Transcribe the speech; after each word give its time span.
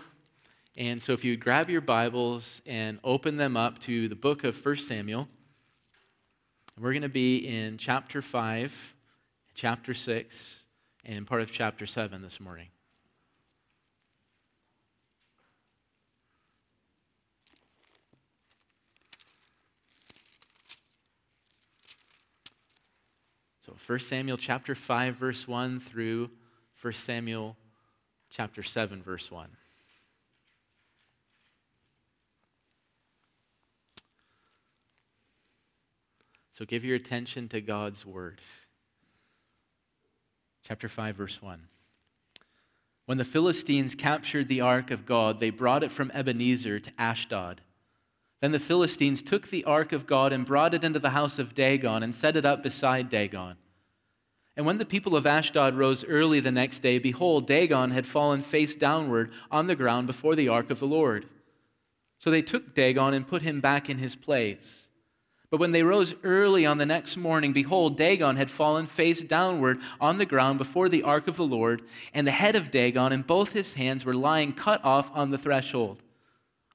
And 0.79 1.03
so 1.03 1.13
if 1.13 1.23
you 1.23 1.37
grab 1.37 1.69
your 1.69 1.83
Bibles 1.83 2.63
and 2.65 2.99
open 3.05 3.37
them 3.37 3.55
up 3.55 3.81
to 3.81 4.09
the 4.09 4.17
book 4.17 4.45
of 4.45 4.65
1 4.65 4.77
Samuel, 4.77 5.29
we're 6.81 6.93
going 6.93 7.03
to 7.03 7.11
be 7.11 7.37
in 7.37 7.77
chapter 7.77 8.23
5, 8.23 8.95
chapter 9.55 9.93
6, 9.93 10.65
and 11.05 11.27
part 11.27 11.43
of 11.43 11.53
chapter 11.53 11.87
7 11.87 12.23
this 12.23 12.41
morning. 12.41 12.69
So 23.65 23.75
1 23.87 23.99
Samuel 24.01 24.37
chapter 24.37 24.75
5 24.75 25.17
verse 25.17 25.49
1 25.49 25.81
through 25.81 26.31
1 26.83 26.93
Samuel 26.93 27.57
chapter 28.31 28.63
7 28.63 29.03
verse 29.03 29.31
1. 29.31 29.49
So 36.55 36.65
give 36.65 36.85
your 36.85 36.95
attention 36.95 37.49
to 37.49 37.61
God's 37.61 38.07
word. 38.07 38.41
Chapter 40.63 40.89
5, 40.89 41.17
verse 41.17 41.43
1. 41.43 41.67
When 43.07 43.19
the 43.19 43.25
Philistines 43.25 43.97
captured 43.97 44.47
the 44.47 44.61
ark 44.61 44.93
of 44.93 45.05
God, 45.05 45.41
they 45.41 45.51
brought 45.51 45.83
it 45.83 45.91
from 45.91 46.13
Ebenezer 46.13 46.79
to 46.79 46.93
Ashdod. 46.97 47.61
Then 48.45 48.53
the 48.53 48.61
Philistines 48.61 49.23
took 49.23 49.49
the 49.49 49.65
ark 49.65 49.95
of 49.95 50.07
God 50.07 50.31
and 50.31 50.45
brought 50.45 50.75
it 50.75 50.85
into 50.85 50.99
the 50.99 51.17
house 51.17 51.39
of 51.39 51.55
Dagon 51.55 52.03
and 52.03 52.15
set 52.15 52.37
it 52.37 52.45
up 52.45 52.63
beside 52.63 53.09
Dagon. 53.09 53.57
And 54.55 54.67
when 54.67 54.77
the 54.77 54.85
people 54.85 55.17
of 55.17 55.27
Ashdod 55.27 55.77
rose 55.77 56.05
early 56.05 56.41
the 56.41 56.53
next 56.53 56.81
day, 56.81 56.99
behold, 56.99 57.47
Dagon 57.47 57.93
had 57.93 58.05
fallen 58.05 58.43
face 58.43 58.75
downward 58.75 59.33
on 59.51 59.67
the 59.67 59.75
ground 59.75 60.07
before 60.07 60.37
the 60.37 60.49
ark 60.49 60.71
of 60.71 60.79
the 60.79 60.87
Lord. 60.87 61.25
So 62.19 62.31
they 62.31 62.43
took 62.43 62.75
Dagon 62.75 63.15
and 63.15 63.27
put 63.27 63.41
him 63.41 63.63
back 63.63 63.89
in 63.89 63.97
his 63.97 64.15
place. 64.15 64.89
But 65.49 65.59
when 65.59 65.73
they 65.73 65.83
rose 65.83 66.15
early 66.23 66.67
on 66.67 66.77
the 66.77 66.85
next 66.85 67.17
morning, 67.17 67.55
behold, 67.55 67.97
Dagon 67.97 68.37
had 68.37 68.51
fallen 68.51 68.85
face 68.85 69.23
downward 69.23 69.81
on 70.03 70.19
the 70.19 70.27
ground 70.27 70.59
before 70.59 70.91
the 70.91 71.03
ark 71.03 71.29
of 71.29 71.37
the 71.37 71.47
Lord, 71.47 71.81
and 72.13 72.27
the 72.27 72.33
head 72.33 72.57
of 72.57 72.71
Dagon 72.71 73.11
and 73.11 73.27
both 73.27 73.53
his 73.55 73.73
hands 73.73 74.05
were 74.05 74.15
lying 74.15 74.53
cut 74.53 74.85
off 74.85 75.11
on 75.15 75.31
the 75.31 75.39
threshold. 75.39 76.03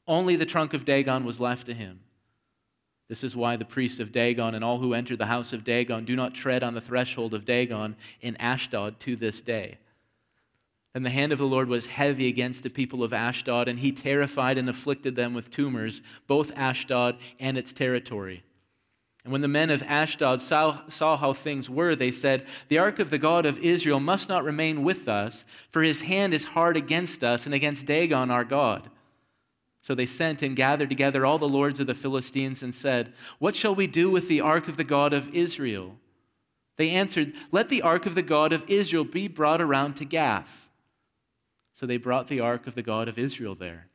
Only 0.10 0.36
the 0.36 0.46
trunk 0.46 0.74
of 0.74 0.86
Dagon 0.86 1.24
was 1.24 1.40
left 1.40 1.68
to 1.68 1.74
him. 1.74 2.00
This 3.10 3.24
is 3.24 3.36
why 3.36 3.56
the 3.56 3.64
priests 3.64 4.00
of 4.00 4.12
Dagon 4.12 4.56
and 4.56 4.64
all 4.64 4.80
who 4.80 4.96
enter 4.96 5.16
the 5.16 5.28
house 5.28 5.54
of 5.54 5.64
Dagon 5.64 6.04
do 6.04 6.16
not 6.16 6.34
tread 6.34 6.64
on 6.64 6.74
the 6.74 6.82
threshold 6.82 7.36
of 7.36 7.46
Dagon 7.46 7.96
in 8.20 8.36
Ashdod 8.38 9.00
to 9.02 9.16
this 9.16 9.40
day. 9.40 9.78
And 10.96 11.06
the 11.06 11.12
hand 11.12 11.32
of 11.32 11.38
the 11.38 11.46
Lord 11.46 11.70
was 11.70 11.86
heavy 11.86 12.28
against 12.28 12.64
the 12.64 12.72
people 12.72 13.04
of 13.04 13.14
Ashdod, 13.14 13.68
and 13.68 13.78
he 13.78 13.92
terrified 13.92 14.58
and 14.58 14.68
afflicted 14.68 15.16
them 15.16 15.36
with 15.36 15.52
tumors, 15.52 16.02
both 16.26 16.52
Ashdod 16.56 17.18
and 17.40 17.56
its 17.56 17.72
territory. 17.72 18.44
And 19.24 19.32
when 19.32 19.42
the 19.42 19.48
men 19.48 19.70
of 19.70 19.84
Ashdod 19.84 20.42
saw, 20.42 20.82
saw, 20.88 21.18
how 21.18 21.34
things 21.34 21.70
were, 21.70 21.96
they 21.96 22.12
said, 22.12 22.48
The 22.68 22.80
ark 22.80 22.98
of 22.98 23.12
the 23.12 23.20
God 23.20 23.46
of 23.46 23.60
Israel 23.60 24.00
must 24.00 24.28
not 24.28 24.44
remain 24.44 24.82
with 24.84 25.08
us, 25.08 25.46
for 25.70 25.84
his 25.84 26.02
hand 26.02 26.34
is 26.34 26.46
hard 26.46 26.78
against 26.78 27.24
us 27.24 27.46
and 27.46 27.54
against 27.54 27.86
Dagon 27.86 28.32
our 28.32 28.44
God. 28.44 28.90
So 29.82 29.96
they 29.96 30.06
sent 30.06 30.42
and 30.42 30.56
gathered 30.56 30.90
together 30.90 31.26
all 31.26 31.38
the 31.38 31.48
lords 31.48 31.80
of 31.80 31.88
the 31.88 31.96
Philistines 31.96 32.62
and 32.62 32.76
said, 32.76 33.14
What 33.40 33.56
shall 33.56 33.74
we 33.74 33.88
do 33.88 34.10
with 34.10 34.28
the 34.28 34.42
ark 34.42 34.68
of 34.68 34.78
the 34.78 34.84
God 34.84 35.14
of 35.14 35.34
Israel? 35.34 35.96
They 36.78 36.92
answered, 36.92 37.34
Let 37.52 37.70
the 37.70 37.82
ark 37.82 38.06
of 38.06 38.16
the 38.16 38.22
God 38.22 38.54
of 38.54 38.70
Israel 38.70 39.06
be 39.06 39.28
brought 39.28 39.62
around 39.62 39.96
to 39.96 40.06
Gath. 40.06 40.70
So 41.74 41.86
they 41.86 41.98
brought 41.98 42.28
the 42.28 42.42
ark 42.42 42.68
of 42.68 42.76
the 42.76 42.84
God 42.84 43.08
of 43.08 43.18
Israel 43.18 43.56
there. 43.56 43.88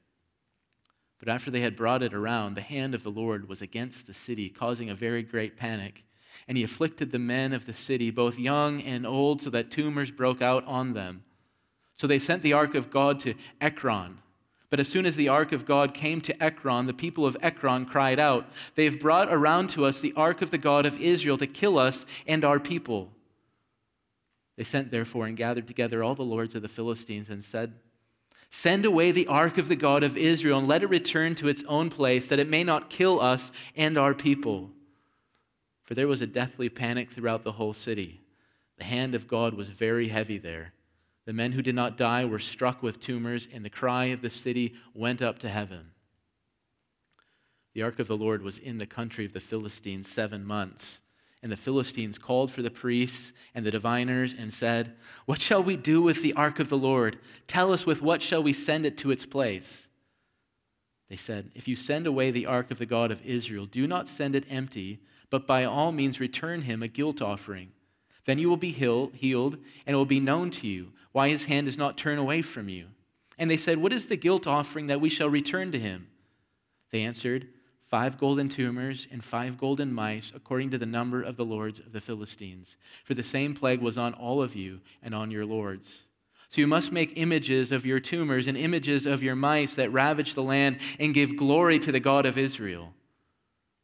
But 1.18 1.28
after 1.28 1.50
they 1.50 1.60
had 1.60 1.76
brought 1.76 2.02
it 2.02 2.14
around, 2.14 2.54
the 2.54 2.62
hand 2.62 2.94
of 2.94 3.02
the 3.02 3.10
Lord 3.10 3.48
was 3.48 3.62
against 3.62 4.06
the 4.06 4.14
city, 4.14 4.48
causing 4.48 4.90
a 4.90 4.94
very 4.94 5.22
great 5.22 5.56
panic. 5.56 6.04
And 6.48 6.58
he 6.58 6.64
afflicted 6.64 7.12
the 7.12 7.18
men 7.18 7.52
of 7.52 7.66
the 7.66 7.72
city, 7.72 8.10
both 8.10 8.38
young 8.38 8.82
and 8.82 9.06
old, 9.06 9.40
so 9.40 9.50
that 9.50 9.70
tumors 9.70 10.10
broke 10.10 10.42
out 10.42 10.66
on 10.66 10.92
them. 10.92 11.24
So 11.94 12.06
they 12.06 12.18
sent 12.18 12.42
the 12.42 12.52
ark 12.52 12.74
of 12.74 12.90
God 12.90 13.20
to 13.20 13.34
Ekron. 13.60 14.18
But 14.74 14.80
as 14.80 14.88
soon 14.88 15.06
as 15.06 15.14
the 15.14 15.28
ark 15.28 15.52
of 15.52 15.66
God 15.66 15.94
came 15.94 16.20
to 16.22 16.42
Ekron, 16.42 16.86
the 16.86 16.92
people 16.92 17.26
of 17.26 17.36
Ekron 17.40 17.86
cried 17.86 18.18
out, 18.18 18.48
They 18.74 18.86
have 18.86 18.98
brought 18.98 19.32
around 19.32 19.70
to 19.70 19.84
us 19.84 20.00
the 20.00 20.12
ark 20.16 20.42
of 20.42 20.50
the 20.50 20.58
God 20.58 20.84
of 20.84 21.00
Israel 21.00 21.38
to 21.38 21.46
kill 21.46 21.78
us 21.78 22.04
and 22.26 22.44
our 22.44 22.58
people. 22.58 23.12
They 24.56 24.64
sent 24.64 24.90
therefore 24.90 25.26
and 25.26 25.36
gathered 25.36 25.68
together 25.68 26.02
all 26.02 26.16
the 26.16 26.24
lords 26.24 26.56
of 26.56 26.62
the 26.62 26.68
Philistines 26.68 27.28
and 27.28 27.44
said, 27.44 27.74
Send 28.50 28.84
away 28.84 29.12
the 29.12 29.28
ark 29.28 29.58
of 29.58 29.68
the 29.68 29.76
God 29.76 30.02
of 30.02 30.16
Israel 30.16 30.58
and 30.58 30.66
let 30.66 30.82
it 30.82 30.90
return 30.90 31.36
to 31.36 31.46
its 31.46 31.62
own 31.68 31.88
place, 31.88 32.26
that 32.26 32.40
it 32.40 32.48
may 32.48 32.64
not 32.64 32.90
kill 32.90 33.20
us 33.20 33.52
and 33.76 33.96
our 33.96 34.12
people. 34.12 34.72
For 35.84 35.94
there 35.94 36.08
was 36.08 36.20
a 36.20 36.26
deathly 36.26 36.68
panic 36.68 37.12
throughout 37.12 37.44
the 37.44 37.52
whole 37.52 37.74
city. 37.74 38.22
The 38.78 38.82
hand 38.82 39.14
of 39.14 39.28
God 39.28 39.54
was 39.54 39.68
very 39.68 40.08
heavy 40.08 40.38
there. 40.38 40.73
The 41.26 41.32
men 41.32 41.52
who 41.52 41.62
did 41.62 41.74
not 41.74 41.96
die 41.96 42.24
were 42.24 42.38
struck 42.38 42.82
with 42.82 43.00
tumors, 43.00 43.48
and 43.52 43.64
the 43.64 43.70
cry 43.70 44.06
of 44.06 44.20
the 44.20 44.30
city 44.30 44.74
went 44.92 45.22
up 45.22 45.38
to 45.40 45.48
heaven. 45.48 45.92
The 47.74 47.82
ark 47.82 47.98
of 47.98 48.08
the 48.08 48.16
Lord 48.16 48.42
was 48.42 48.58
in 48.58 48.78
the 48.78 48.86
country 48.86 49.24
of 49.24 49.32
the 49.32 49.40
Philistines 49.40 50.08
seven 50.08 50.44
months. 50.44 51.00
And 51.42 51.52
the 51.52 51.56
Philistines 51.56 52.18
called 52.18 52.50
for 52.50 52.62
the 52.62 52.70
priests 52.70 53.32
and 53.54 53.66
the 53.66 53.70
diviners 53.70 54.34
and 54.36 54.54
said, 54.54 54.94
What 55.26 55.40
shall 55.40 55.62
we 55.62 55.76
do 55.76 56.00
with 56.00 56.22
the 56.22 56.32
ark 56.34 56.58
of 56.58 56.68
the 56.68 56.78
Lord? 56.78 57.18
Tell 57.46 57.72
us 57.72 57.84
with 57.84 58.00
what 58.00 58.22
shall 58.22 58.42
we 58.42 58.54
send 58.54 58.86
it 58.86 58.96
to 58.98 59.10
its 59.10 59.26
place? 59.26 59.86
They 61.10 61.16
said, 61.16 61.50
If 61.54 61.68
you 61.68 61.76
send 61.76 62.06
away 62.06 62.30
the 62.30 62.46
ark 62.46 62.70
of 62.70 62.78
the 62.78 62.86
God 62.86 63.10
of 63.10 63.24
Israel, 63.26 63.66
do 63.66 63.86
not 63.86 64.08
send 64.08 64.34
it 64.34 64.46
empty, 64.48 65.00
but 65.28 65.46
by 65.46 65.64
all 65.64 65.92
means 65.92 66.18
return 66.18 66.62
him 66.62 66.82
a 66.82 66.88
guilt 66.88 67.20
offering. 67.20 67.72
Then 68.26 68.38
you 68.38 68.48
will 68.48 68.56
be 68.56 68.70
healed, 68.70 69.12
and 69.86 69.94
it 69.94 69.96
will 69.96 70.04
be 70.04 70.20
known 70.20 70.50
to 70.52 70.66
you 70.66 70.92
why 71.12 71.28
his 71.28 71.44
hand 71.44 71.66
does 71.66 71.78
not 71.78 71.98
turn 71.98 72.18
away 72.18 72.42
from 72.42 72.68
you. 72.68 72.86
And 73.38 73.50
they 73.50 73.56
said, 73.56 73.78
What 73.78 73.92
is 73.92 74.06
the 74.06 74.16
guilt 74.16 74.46
offering 74.46 74.86
that 74.86 75.00
we 75.00 75.08
shall 75.08 75.28
return 75.28 75.72
to 75.72 75.78
him? 75.78 76.08
They 76.90 77.02
answered, 77.02 77.48
five 77.94 78.18
golden 78.18 78.48
tumors 78.48 79.06
and 79.12 79.22
five 79.22 79.56
golden 79.56 79.92
mice, 79.92 80.32
according 80.34 80.68
to 80.70 80.78
the 80.78 80.84
number 80.84 81.22
of 81.22 81.36
the 81.36 81.44
lords 81.44 81.78
of 81.78 81.92
the 81.92 82.00
Philistines. 82.00 82.76
For 83.04 83.14
the 83.14 83.22
same 83.22 83.54
plague 83.54 83.80
was 83.80 83.96
on 83.96 84.14
all 84.14 84.42
of 84.42 84.56
you 84.56 84.80
and 85.00 85.14
on 85.14 85.30
your 85.30 85.46
lords. 85.46 86.02
So 86.48 86.60
you 86.60 86.66
must 86.66 86.90
make 86.90 87.12
images 87.16 87.70
of 87.70 87.86
your 87.86 88.00
tumors 88.00 88.48
and 88.48 88.56
images 88.56 89.06
of 89.06 89.22
your 89.22 89.36
mice 89.36 89.76
that 89.76 89.92
ravage 89.92 90.34
the 90.34 90.42
land 90.42 90.78
and 90.98 91.14
give 91.14 91.36
glory 91.36 91.78
to 91.78 91.92
the 91.92 92.00
God 92.00 92.26
of 92.26 92.36
Israel. 92.36 92.94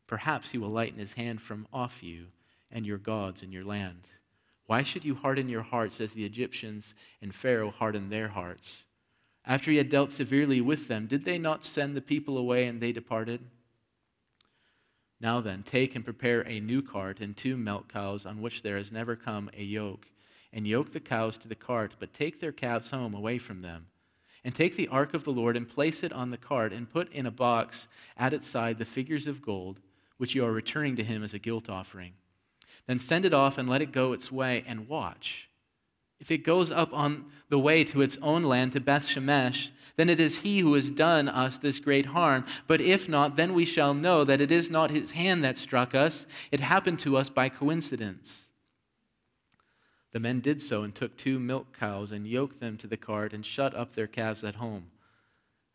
Perhaps 0.09 0.51
he 0.51 0.59
will 0.59 0.71
lighten 0.71 0.99
his 0.99 1.13
hand 1.13 1.41
from 1.41 1.69
off 1.73 2.03
you 2.03 2.27
and 2.71 2.85
your 2.85 2.99
gods 2.99 3.43
and 3.43 3.53
your 3.53 3.65
land. 3.65 4.03
Why 4.71 4.85
should 4.85 5.05
you 5.05 5.17
harden 5.17 5.49
your 5.49 5.63
hearts 5.63 6.01
as 6.01 6.13
the 6.13 6.25
Egyptians 6.25 6.95
and 7.21 7.35
Pharaoh 7.35 7.73
hardened 7.73 8.13
their 8.13 8.29
hearts? 8.29 8.85
After 9.45 9.73
he 9.73 9.79
had 9.79 9.89
dealt 9.89 10.13
severely 10.13 10.61
with 10.61 10.87
them, 10.87 11.09
did 11.09 11.25
they 11.25 11.39
not 11.39 11.65
send 11.65 11.97
the 11.97 12.01
people 12.01 12.39
away 12.39 12.69
and 12.69 12.81
they 12.81 12.93
departed? 12.93 13.41
Now 15.21 15.41
then, 15.41 15.65
take 15.65 15.97
and 15.97 16.05
prepare 16.05 16.43
a 16.43 16.61
new 16.61 16.83
cart 16.83 17.19
and 17.19 17.37
two 17.37 17.57
milk 17.57 17.93
cows 17.93 18.25
on 18.25 18.41
which 18.41 18.63
there 18.63 18.77
has 18.77 18.93
never 18.93 19.17
come 19.17 19.51
a 19.59 19.65
yoke, 19.65 20.07
and 20.53 20.69
yoke 20.69 20.93
the 20.93 21.01
cows 21.01 21.37
to 21.39 21.49
the 21.49 21.57
cart, 21.57 21.97
but 21.99 22.15
take 22.15 22.39
their 22.39 22.53
calves 22.53 22.93
home 22.93 23.13
away 23.13 23.39
from 23.39 23.63
them. 23.63 23.87
And 24.45 24.55
take 24.55 24.77
the 24.77 24.87
ark 24.87 25.15
of 25.15 25.25
the 25.25 25.33
Lord 25.33 25.57
and 25.57 25.69
place 25.69 26.05
it 26.05 26.13
on 26.13 26.31
the 26.31 26.37
cart, 26.37 26.73
and 26.73 26.89
put 26.89 27.13
in 27.13 27.27
a 27.27 27.33
box 27.33 27.89
at 28.17 28.33
its 28.33 28.47
side 28.47 28.79
the 28.79 28.85
figures 28.85 29.27
of 29.27 29.43
gold, 29.43 29.81
which 30.17 30.37
you 30.37 30.45
are 30.45 30.53
returning 30.53 30.95
to 30.95 31.03
him 31.03 31.25
as 31.25 31.35
a 31.35 31.41
guilt 31.41 31.69
offering. 31.69 32.13
Then 32.87 32.99
send 32.99 33.25
it 33.25 33.35
off 33.35 33.59
and 33.59 33.69
let 33.69 33.83
it 33.83 33.93
go 33.93 34.13
its 34.13 34.33
way, 34.33 34.65
and 34.67 34.89
watch. 34.89 35.49
If 36.21 36.31
it 36.31 36.45
goes 36.45 36.71
up 36.71 36.93
on 36.93 37.27
the 37.49 37.59
way 37.59 37.83
to 37.85 38.03
its 38.03 38.19
own 38.21 38.43
land, 38.43 38.73
to 38.73 38.81
Beth 38.81 39.09
Shemesh, 39.09 39.71
then 39.97 40.09
it 40.09 40.21
is 40.21 40.39
he 40.39 40.61
who 40.61 40.75
has 40.75 40.91
done 40.91 41.29
us 41.29 41.59
this 41.59 41.81
great 41.81 42.07
harm. 42.07 42.45
But 42.67 42.81
if 42.81 43.09
not, 43.09 43.37
then 43.37 43.55
we 43.55 43.65
shall 43.65 43.95
know 43.95 44.25
that 44.25 44.41
it 44.41 44.53
is 44.53 44.71
not 44.71 44.91
his 44.91 45.13
hand 45.13 45.43
that 45.45 45.59
struck 45.59 45.95
us, 45.95 46.27
it 46.53 46.61
happened 46.61 46.99
to 47.01 47.17
us 47.17 47.31
by 47.31 47.49
coincidence. 47.49 48.47
The 50.13 50.21
men 50.21 50.41
did 50.41 50.61
so 50.61 50.83
and 50.83 50.95
took 50.95 51.17
two 51.17 51.39
milk 51.39 51.77
cows 51.79 52.13
and 52.13 52.27
yoked 52.27 52.61
them 52.61 52.77
to 52.79 52.87
the 52.87 52.97
cart 52.97 53.33
and 53.33 53.47
shut 53.47 53.75
up 53.75 53.95
their 53.95 54.07
calves 54.07 54.45
at 54.45 54.57
home. 54.57 54.91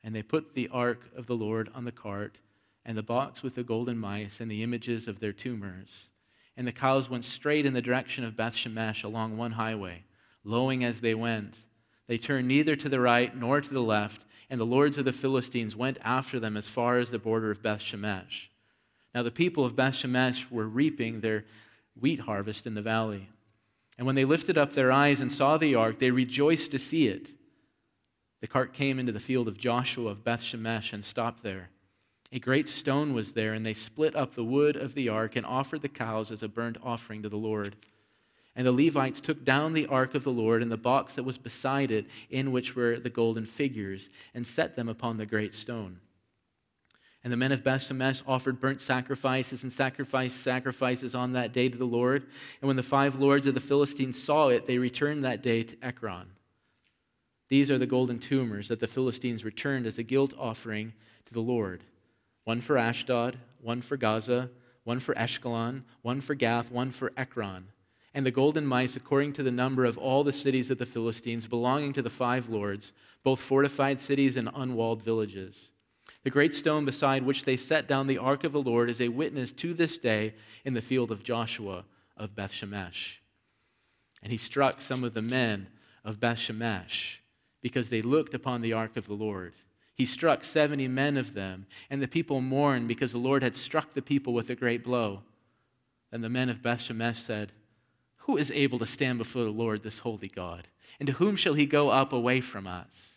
And 0.04 0.14
they 0.14 0.22
put 0.22 0.54
the 0.54 0.70
ark 0.72 1.10
of 1.16 1.26
the 1.26 1.36
Lord 1.36 1.70
on 1.74 1.86
the 1.86 1.92
cart 1.92 2.40
and 2.86 2.98
the 2.98 3.04
box 3.04 3.42
with 3.42 3.56
the 3.56 3.64
golden 3.64 3.98
mice 3.98 4.40
and 4.40 4.52
the 4.52 4.62
images 4.62 5.08
of 5.08 5.20
their 5.20 5.34
tumors. 5.34 6.10
And 6.58 6.66
the 6.66 6.72
cows 6.72 7.10
went 7.10 7.26
straight 7.26 7.66
in 7.66 7.74
the 7.74 7.82
direction 7.82 8.24
of 8.24 8.38
Beth 8.38 8.56
Shemesh 8.56 9.04
along 9.04 9.38
one 9.38 9.54
highway 9.54 10.04
lowing 10.46 10.84
as 10.84 11.02
they 11.02 11.16
went. 11.16 11.58
They 12.08 12.18
turned 12.18 12.48
neither 12.48 12.76
to 12.78 12.88
the 12.88 13.00
right 13.02 13.36
nor 13.36 13.60
to 13.60 13.74
the 13.74 13.82
left, 13.82 14.24
and 14.50 14.62
the 14.62 14.66
lords 14.66 14.98
of 14.98 15.06
the 15.06 15.12
Philistines 15.12 15.76
went 15.76 15.98
after 16.04 16.40
them 16.40 16.56
as 16.56 16.68
far 16.68 17.00
as 17.00 17.10
the 17.10 17.20
border 17.20 17.52
of 17.52 17.64
Beth 17.64 17.82
Shemesh. 17.82 18.48
Now 19.14 19.24
the 19.24 19.32
people 19.32 19.66
of 19.66 19.76
Beth 19.76 19.96
Shemesh 19.96 20.50
were 20.52 20.68
reaping 20.68 21.20
their 21.20 21.46
wheat 22.00 22.22
harvest 22.22 22.68
in 22.68 22.76
the 22.76 22.82
valley. 22.82 23.30
And 23.98 24.06
when 24.06 24.16
they 24.16 24.26
lifted 24.26 24.58
up 24.58 24.74
their 24.74 24.92
eyes 24.92 25.20
and 25.20 25.32
saw 25.32 25.58
the 25.58 25.74
ark, 25.74 26.00
they 26.00 26.12
rejoiced 26.12 26.72
to 26.72 26.80
see 26.80 27.08
it. 27.08 27.30
The 28.42 28.48
cart 28.48 28.74
came 28.74 29.00
into 29.00 29.12
the 29.12 29.20
field 29.20 29.48
of 29.48 29.58
Joshua 29.58 30.12
of 30.12 30.24
Beth 30.24 30.44
Shemesh 30.44 30.94
and 30.94 31.04
stopped 31.04 31.42
there. 31.42 31.70
A 32.32 32.40
great 32.40 32.68
stone 32.68 33.14
was 33.14 33.34
there, 33.34 33.54
and 33.54 33.66
they 33.66 33.74
split 33.74 34.16
up 34.16 34.36
the 34.36 34.44
wood 34.44 34.76
of 34.76 34.94
the 34.94 35.10
ark 35.10 35.36
and 35.36 35.46
offered 35.46 35.82
the 35.82 35.90
cows 35.90 36.32
as 36.32 36.44
a 36.44 36.48
burnt 36.48 36.78
offering 36.84 37.22
to 37.24 37.30
the 37.30 37.38
Lord. 37.38 37.76
And 38.56 38.66
the 38.66 38.72
Levites 38.72 39.22
took 39.22 39.44
down 39.44 39.74
the 39.74 39.88
ark 39.88 40.16
of 40.16 40.24
the 40.24 40.32
Lord 40.32 40.62
and 40.62 40.72
the 40.72 40.78
box 40.78 41.14
that 41.14 41.24
was 41.24 41.38
beside 41.38 41.92
it, 41.92 42.08
in 42.30 42.52
which 42.52 42.76
were 42.76 42.98
the 42.98 43.10
golden 43.10 43.46
figures, 43.46 44.10
and 44.34 44.48
set 44.48 44.76
them 44.76 44.90
upon 44.90 45.18
the 45.18 45.26
great 45.26 45.54
stone. 45.54 46.00
And 47.24 47.34
the 47.34 47.38
men 47.38 47.52
of 47.52 47.64
Beth 47.64 47.82
Shemesh 47.82 48.22
offered 48.28 48.62
burnt 48.62 48.82
sacrifices 48.82 49.64
and 49.64 49.74
sacrificed 49.74 50.42
sacrifices 50.42 51.16
on 51.16 51.34
that 51.34 51.54
day 51.54 51.70
to 51.70 51.78
the 51.78 51.86
Lord. 51.86 52.28
And 52.62 52.68
when 52.68 52.76
the 52.76 52.84
five 52.84 53.16
lords 53.16 53.48
of 53.48 53.56
the 53.56 53.60
Philistines 53.60 54.22
saw 54.22 54.50
it, 54.50 54.68
they 54.68 54.78
returned 54.78 55.24
that 55.24 55.42
day 55.42 55.64
to 55.64 55.76
Ekron. 55.82 56.28
These 57.50 57.72
are 57.72 57.80
the 57.80 57.88
golden 57.88 58.20
tumors 58.20 58.68
that 58.68 58.80
the 58.80 58.88
Philistines 58.88 59.44
returned 59.44 59.86
as 59.86 59.98
a 59.98 60.04
guilt 60.04 60.34
offering 60.38 60.94
to 61.26 61.34
the 61.34 61.42
Lord 61.42 61.82
one 62.46 62.62
for 62.62 62.78
Ashdod, 62.78 63.38
one 63.62 63.82
for 63.82 63.98
Gaza, 63.98 64.50
one 64.86 65.00
for 65.00 65.14
Ashkelon, 65.16 65.84
one 66.02 66.22
for 66.22 66.34
Gath, 66.36 66.72
one 66.72 66.92
for 66.92 67.12
Ekron 67.18 67.68
and 68.16 68.26
the 68.26 68.32
golden 68.32 68.66
mice 68.66 68.96
according 68.96 69.34
to 69.34 69.44
the 69.44 69.52
number 69.52 69.84
of 69.84 69.98
all 69.98 70.24
the 70.24 70.32
cities 70.32 70.72
of 70.72 70.78
the 70.78 70.86
Philistines 70.86 71.48
belonging 71.48 71.92
to 71.92 72.02
the 72.02 72.10
five 72.10 72.48
lords, 72.48 72.94
both 73.24 73.42
fortified 73.42 74.00
cities 74.00 74.38
and 74.38 74.50
unwalled 74.56 75.04
villages. 75.04 75.72
The 76.24 76.30
great 76.30 76.54
stone 76.54 76.86
beside 76.86 77.24
which 77.24 77.44
they 77.44 77.58
set 77.58 77.90
down 77.90 78.08
the 78.08 78.18
ark 78.18 78.46
of 78.46 78.54
the 78.54 78.62
Lord 78.62 78.90
is 78.90 79.02
a 79.02 79.10
witness 79.10 79.52
to 79.54 79.74
this 79.74 79.98
day 79.98 80.34
in 80.64 80.74
the 80.74 80.82
field 80.82 81.12
of 81.12 81.24
Joshua 81.24 81.84
of 82.16 82.34
Beth 82.36 82.54
Shemesh. 82.54 83.18
And 84.24 84.32
he 84.32 84.38
struck 84.38 84.80
some 84.80 85.04
of 85.04 85.14
the 85.14 85.22
men 85.22 85.68
of 86.06 86.22
Beth 86.22 86.38
Shemesh 86.38 87.18
because 87.62 87.90
they 87.90 88.02
looked 88.02 88.34
upon 88.34 88.62
the 88.62 88.72
ark 88.72 88.96
of 88.96 89.08
the 89.08 89.14
Lord. 89.14 89.54
He 89.96 90.06
struck 90.06 90.44
70 90.44 90.88
men 90.90 91.18
of 91.18 91.34
them, 91.34 91.66
and 91.90 92.02
the 92.02 92.08
people 92.08 92.42
mourned 92.42 92.88
because 92.88 93.12
the 93.12 93.18
Lord 93.18 93.42
had 93.42 93.56
struck 93.56 93.94
the 93.94 94.02
people 94.02 94.34
with 94.34 94.50
a 94.50 94.56
great 94.56 94.84
blow. 94.84 95.24
And 96.12 96.24
the 96.24 96.30
men 96.30 96.50
of 96.50 96.62
Beth 96.62 96.82
Shemesh 96.82 97.18
said, 97.18 97.52
who 98.26 98.38
is 98.38 98.50
able 98.52 98.80
to 98.80 98.88
stand 98.88 99.20
before 99.20 99.44
the 99.44 99.52
Lord, 99.52 99.84
this 99.84 100.00
holy 100.00 100.28
God? 100.28 100.68
And 101.00 101.06
to 101.06 101.14
whom 101.14 101.36
shall 101.36 101.54
he 101.54 101.68
go 101.68 101.90
up 101.90 102.12
away 102.12 102.42
from 102.42 102.66
us? 102.66 103.12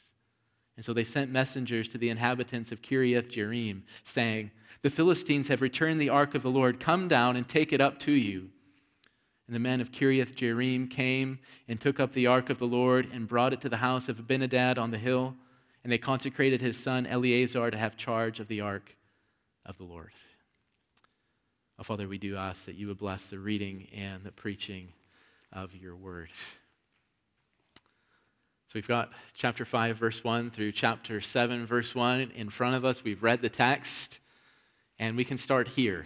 And 0.76 0.84
so 0.84 0.92
they 0.92 1.04
sent 1.04 1.30
messengers 1.30 1.88
to 1.88 1.98
the 1.98 2.10
inhabitants 2.10 2.72
of 2.72 2.82
Kiriath 2.82 3.30
Jearim, 3.30 3.82
saying, 4.04 4.50
The 4.82 4.90
Philistines 4.90 5.48
have 5.48 5.62
returned 5.62 5.98
the 5.98 6.10
ark 6.10 6.34
of 6.34 6.42
the 6.42 6.50
Lord. 6.50 6.78
Come 6.78 7.08
down 7.08 7.36
and 7.36 7.48
take 7.48 7.72
it 7.72 7.80
up 7.80 7.98
to 8.00 8.12
you. 8.12 8.50
And 9.46 9.56
the 9.56 9.60
men 9.60 9.80
of 9.80 9.92
Kiriath 9.92 10.34
Jearim 10.34 10.90
came 10.90 11.38
and 11.66 11.80
took 11.80 11.98
up 11.98 12.12
the 12.12 12.26
ark 12.26 12.50
of 12.50 12.58
the 12.58 12.66
Lord 12.66 13.08
and 13.10 13.26
brought 13.26 13.54
it 13.54 13.62
to 13.62 13.70
the 13.70 13.78
house 13.78 14.10
of 14.10 14.18
Abinadab 14.18 14.78
on 14.78 14.90
the 14.90 14.98
hill. 14.98 15.34
And 15.88 15.92
they 15.94 15.96
consecrated 15.96 16.60
his 16.60 16.76
son 16.76 17.06
Eleazar 17.06 17.70
to 17.70 17.78
have 17.78 17.96
charge 17.96 18.40
of 18.40 18.48
the 18.48 18.60
ark 18.60 18.94
of 19.64 19.78
the 19.78 19.84
Lord. 19.84 20.10
Oh, 21.78 21.82
Father, 21.82 22.06
we 22.06 22.18
do 22.18 22.36
ask 22.36 22.66
that 22.66 22.74
you 22.74 22.88
would 22.88 22.98
bless 22.98 23.28
the 23.28 23.38
reading 23.38 23.88
and 23.96 24.22
the 24.22 24.30
preaching 24.30 24.88
of 25.50 25.74
your 25.74 25.96
word. 25.96 26.28
So 27.74 28.72
we've 28.74 28.86
got 28.86 29.12
chapter 29.32 29.64
5, 29.64 29.96
verse 29.96 30.22
1 30.22 30.50
through 30.50 30.72
chapter 30.72 31.22
7, 31.22 31.64
verse 31.64 31.94
1 31.94 32.32
in 32.36 32.50
front 32.50 32.76
of 32.76 32.84
us. 32.84 33.02
We've 33.02 33.22
read 33.22 33.40
the 33.40 33.48
text, 33.48 34.20
and 34.98 35.16
we 35.16 35.24
can 35.24 35.38
start 35.38 35.68
here. 35.68 36.04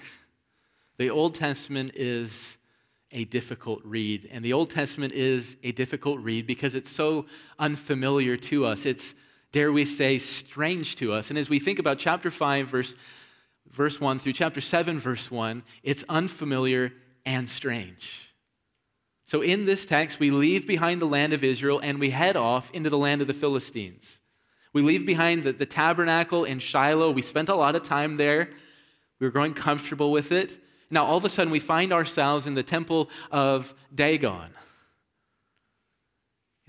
The 0.97 1.11
Old 1.11 1.35
Testament 1.35 1.91
is 1.97 2.57
a 3.11 3.25
difficult 3.25 3.81
read, 3.83 4.29
and 4.31 4.45
the 4.45 4.53
Old 4.53 4.71
Testament 4.71 5.13
is 5.13 5.57
a 5.65 5.73
difficult 5.73 6.21
read 6.21 6.47
because 6.47 6.77
it's 6.77 6.93
so 6.93 7.27
unfamiliar 7.59 8.37
to 8.37 8.65
us. 8.65 8.87
It's, 8.87 9.17
dare 9.53 9.71
we 9.71 9.85
say, 9.85 10.19
strange 10.19 10.97
to 10.97 11.13
us. 11.13 11.31
And 11.31 11.39
as 11.39 11.49
we 11.49 11.59
think 11.59 11.79
about 11.79 11.99
chapter 11.99 12.31
5, 12.31 12.69
verse, 12.69 12.95
verse 13.71 14.01
1 14.01 14.19
through 14.19 14.33
chapter 14.33 14.61
7, 14.61 14.99
verse 14.99 15.31
1, 15.31 15.63
it's 15.83 16.05
unfamiliar 16.09 16.93
and 17.25 17.49
strange. 17.49 18.35
So, 19.27 19.41
in 19.41 19.65
this 19.65 19.87
text, 19.87 20.21
we 20.21 20.31
leave 20.31 20.67
behind 20.67 21.01
the 21.01 21.07
land 21.07 21.33
of 21.33 21.45
Israel 21.45 21.81
and 21.83 21.99
we 21.99 22.11
head 22.11 22.37
off 22.37 22.71
into 22.73 22.91
the 22.91 22.99
land 22.99 23.21
of 23.21 23.27
the 23.27 23.35
Philistines. 23.35 24.21
We 24.73 24.83
leave 24.83 25.07
behind 25.07 25.43
the, 25.43 25.53
the 25.53 25.67
tabernacle 25.67 26.45
in 26.45 26.59
Shiloh. 26.59 27.11
We 27.11 27.23
spent 27.23 27.49
a 27.49 27.55
lot 27.55 27.75
of 27.75 27.83
time 27.83 28.17
there. 28.17 28.51
We 29.21 29.27
were 29.27 29.31
growing 29.31 29.55
comfortable 29.55 30.11
with 30.11 30.33
it. 30.33 30.51
Now, 30.91 31.05
all 31.05 31.17
of 31.17 31.25
a 31.25 31.31
sudden, 31.31 31.51
we 31.51 31.61
find 31.61 31.93
ourselves 31.93 32.47
in 32.47 32.55
the 32.55 32.63
temple 32.63 33.09
of 33.31 33.75
Dagon. 33.95 34.51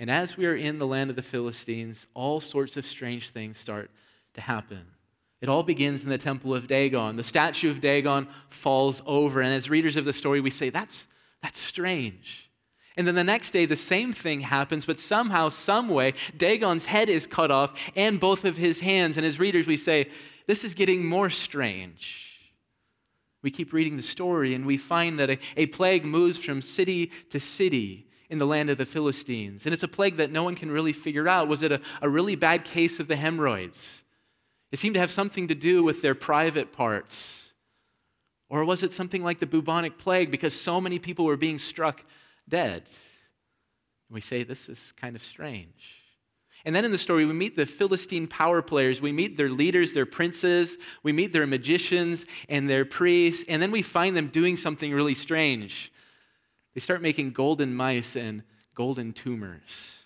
And 0.04 0.12
as 0.12 0.36
we 0.36 0.46
are 0.48 0.56
in 0.56 0.80
the 0.80 0.86
land 0.86 1.10
of 1.10 1.16
the 1.16 1.22
Philistines, 1.22 2.08
all 2.14 2.42
sorts 2.42 2.76
of 2.76 2.86
strange 2.86 3.30
things 3.30 3.58
start 3.58 3.90
to 4.34 4.42
happen. 4.42 4.86
It 5.40 5.48
all 5.48 5.64
begins 5.64 6.04
in 6.04 6.10
the 6.10 6.18
temple 6.18 6.54
of 6.54 6.68
Dagon. 6.68 7.16
The 7.16 7.24
statue 7.24 7.70
of 7.70 7.80
Dagon 7.80 8.28
falls 8.50 9.02
over, 9.06 9.40
and 9.40 9.54
as 9.54 9.70
readers 9.70 9.96
of 9.96 10.04
the 10.04 10.12
story, 10.12 10.42
we 10.42 10.50
say, 10.50 10.70
That's, 10.70 11.08
that's 11.42 11.58
strange. 11.58 12.50
And 12.98 13.08
then 13.08 13.16
the 13.16 13.24
next 13.24 13.52
day, 13.52 13.66
the 13.66 13.78
same 13.78 14.12
thing 14.12 14.42
happens, 14.42 14.84
but 14.84 15.00
somehow, 15.00 15.48
some 15.48 15.88
way, 15.88 16.16
Dagon's 16.36 16.83
head 16.83 17.07
is 17.07 17.26
cut 17.26 17.50
off 17.50 17.74
and 17.95 18.19
both 18.19 18.44
of 18.44 18.57
his 18.57 18.81
hands. 18.81 19.16
And 19.16 19.26
as 19.26 19.40
readers, 19.40 19.68
we 19.68 19.78
say, 19.78 20.10
this 20.48 20.66
is 20.66 20.74
getting 20.74 21.07
more 21.07 21.30
strange. 21.30 22.42
We 23.42 23.52
keep 23.52 23.72
reading 23.72 23.95
the 23.95 24.04
story 24.04 24.54
and 24.54 24.66
we 24.66 24.76
find 24.76 25.18
that 25.19 25.30
a, 25.30 25.40
a 25.56 25.68
plague 25.68 26.04
moves 26.04 26.38
from 26.38 26.62
city 26.62 27.10
to 27.30 27.40
city 27.40 28.10
in 28.30 28.37
the 28.37 28.45
land 28.45 28.69
of 28.69 28.77
the 28.77 28.85
Philistines. 28.85 29.65
And 29.65 29.73
it's 29.73 29.83
a 29.83 29.87
plague 29.87 30.18
that 30.18 30.31
no 30.31 30.44
one 30.44 30.56
can 30.56 30.71
really 30.71 30.94
figure 30.94 31.27
out. 31.27 31.47
Was 31.47 31.61
it 31.61 31.71
a, 31.71 31.81
a 32.01 32.09
really 32.09 32.35
bad 32.35 32.63
case 32.63 32.99
of 32.99 33.07
the 33.07 33.15
hemorrhoids? 33.15 34.03
It 34.71 34.80
seemed 34.80 34.95
to 34.95 34.99
have 34.99 35.11
something 35.11 35.47
to 35.49 35.56
do 35.56 35.83
with 35.83 36.01
their 36.01 36.15
private 36.15 36.73
parts. 36.73 37.53
Or 38.49 38.65
was 38.65 38.83
it 38.83 38.94
something 38.94 39.23
like 39.23 39.39
the 39.39 39.47
bubonic 39.47 39.97
plague 39.97 40.31
because 40.31 40.59
so 40.59 40.80
many 40.81 40.99
people 40.99 41.25
were 41.25 41.37
being 41.37 41.57
struck 41.57 42.03
dead. 42.47 42.83
And 44.09 44.15
we 44.15 44.21
say, 44.21 44.44
this 44.44 44.69
is 44.69 44.94
kind 44.97 45.15
of 45.15 45.23
strange. 45.23 45.99
And 46.65 46.73
then 46.73 46.85
in 46.85 46.92
the 46.92 46.97
story, 46.97 47.25
we 47.25 47.33
meet 47.33 47.57
the 47.57 47.65
Philistine 47.65 48.27
power 48.27 48.61
players. 48.61 49.01
We 49.01 49.11
meet 49.11 49.35
their 49.35 49.49
leaders, 49.49 49.94
their 49.94 50.06
princes. 50.06 50.77
We 51.01 51.11
meet 51.11 51.33
their 51.33 51.45
magicians 51.45 52.25
and 52.47 52.69
their 52.69 52.85
priests. 52.85 53.44
And 53.49 53.61
then 53.61 53.71
we 53.71 53.81
find 53.81 54.15
them 54.15 54.27
doing 54.27 54.56
something 54.56 54.94
really 54.94 55.13
strange. 55.13 55.92
They 56.73 56.81
start 56.81 57.01
making 57.01 57.31
golden 57.31 57.73
mice 57.73 58.15
and 58.15 58.44
golden 58.73 59.13
tumors. 59.13 60.03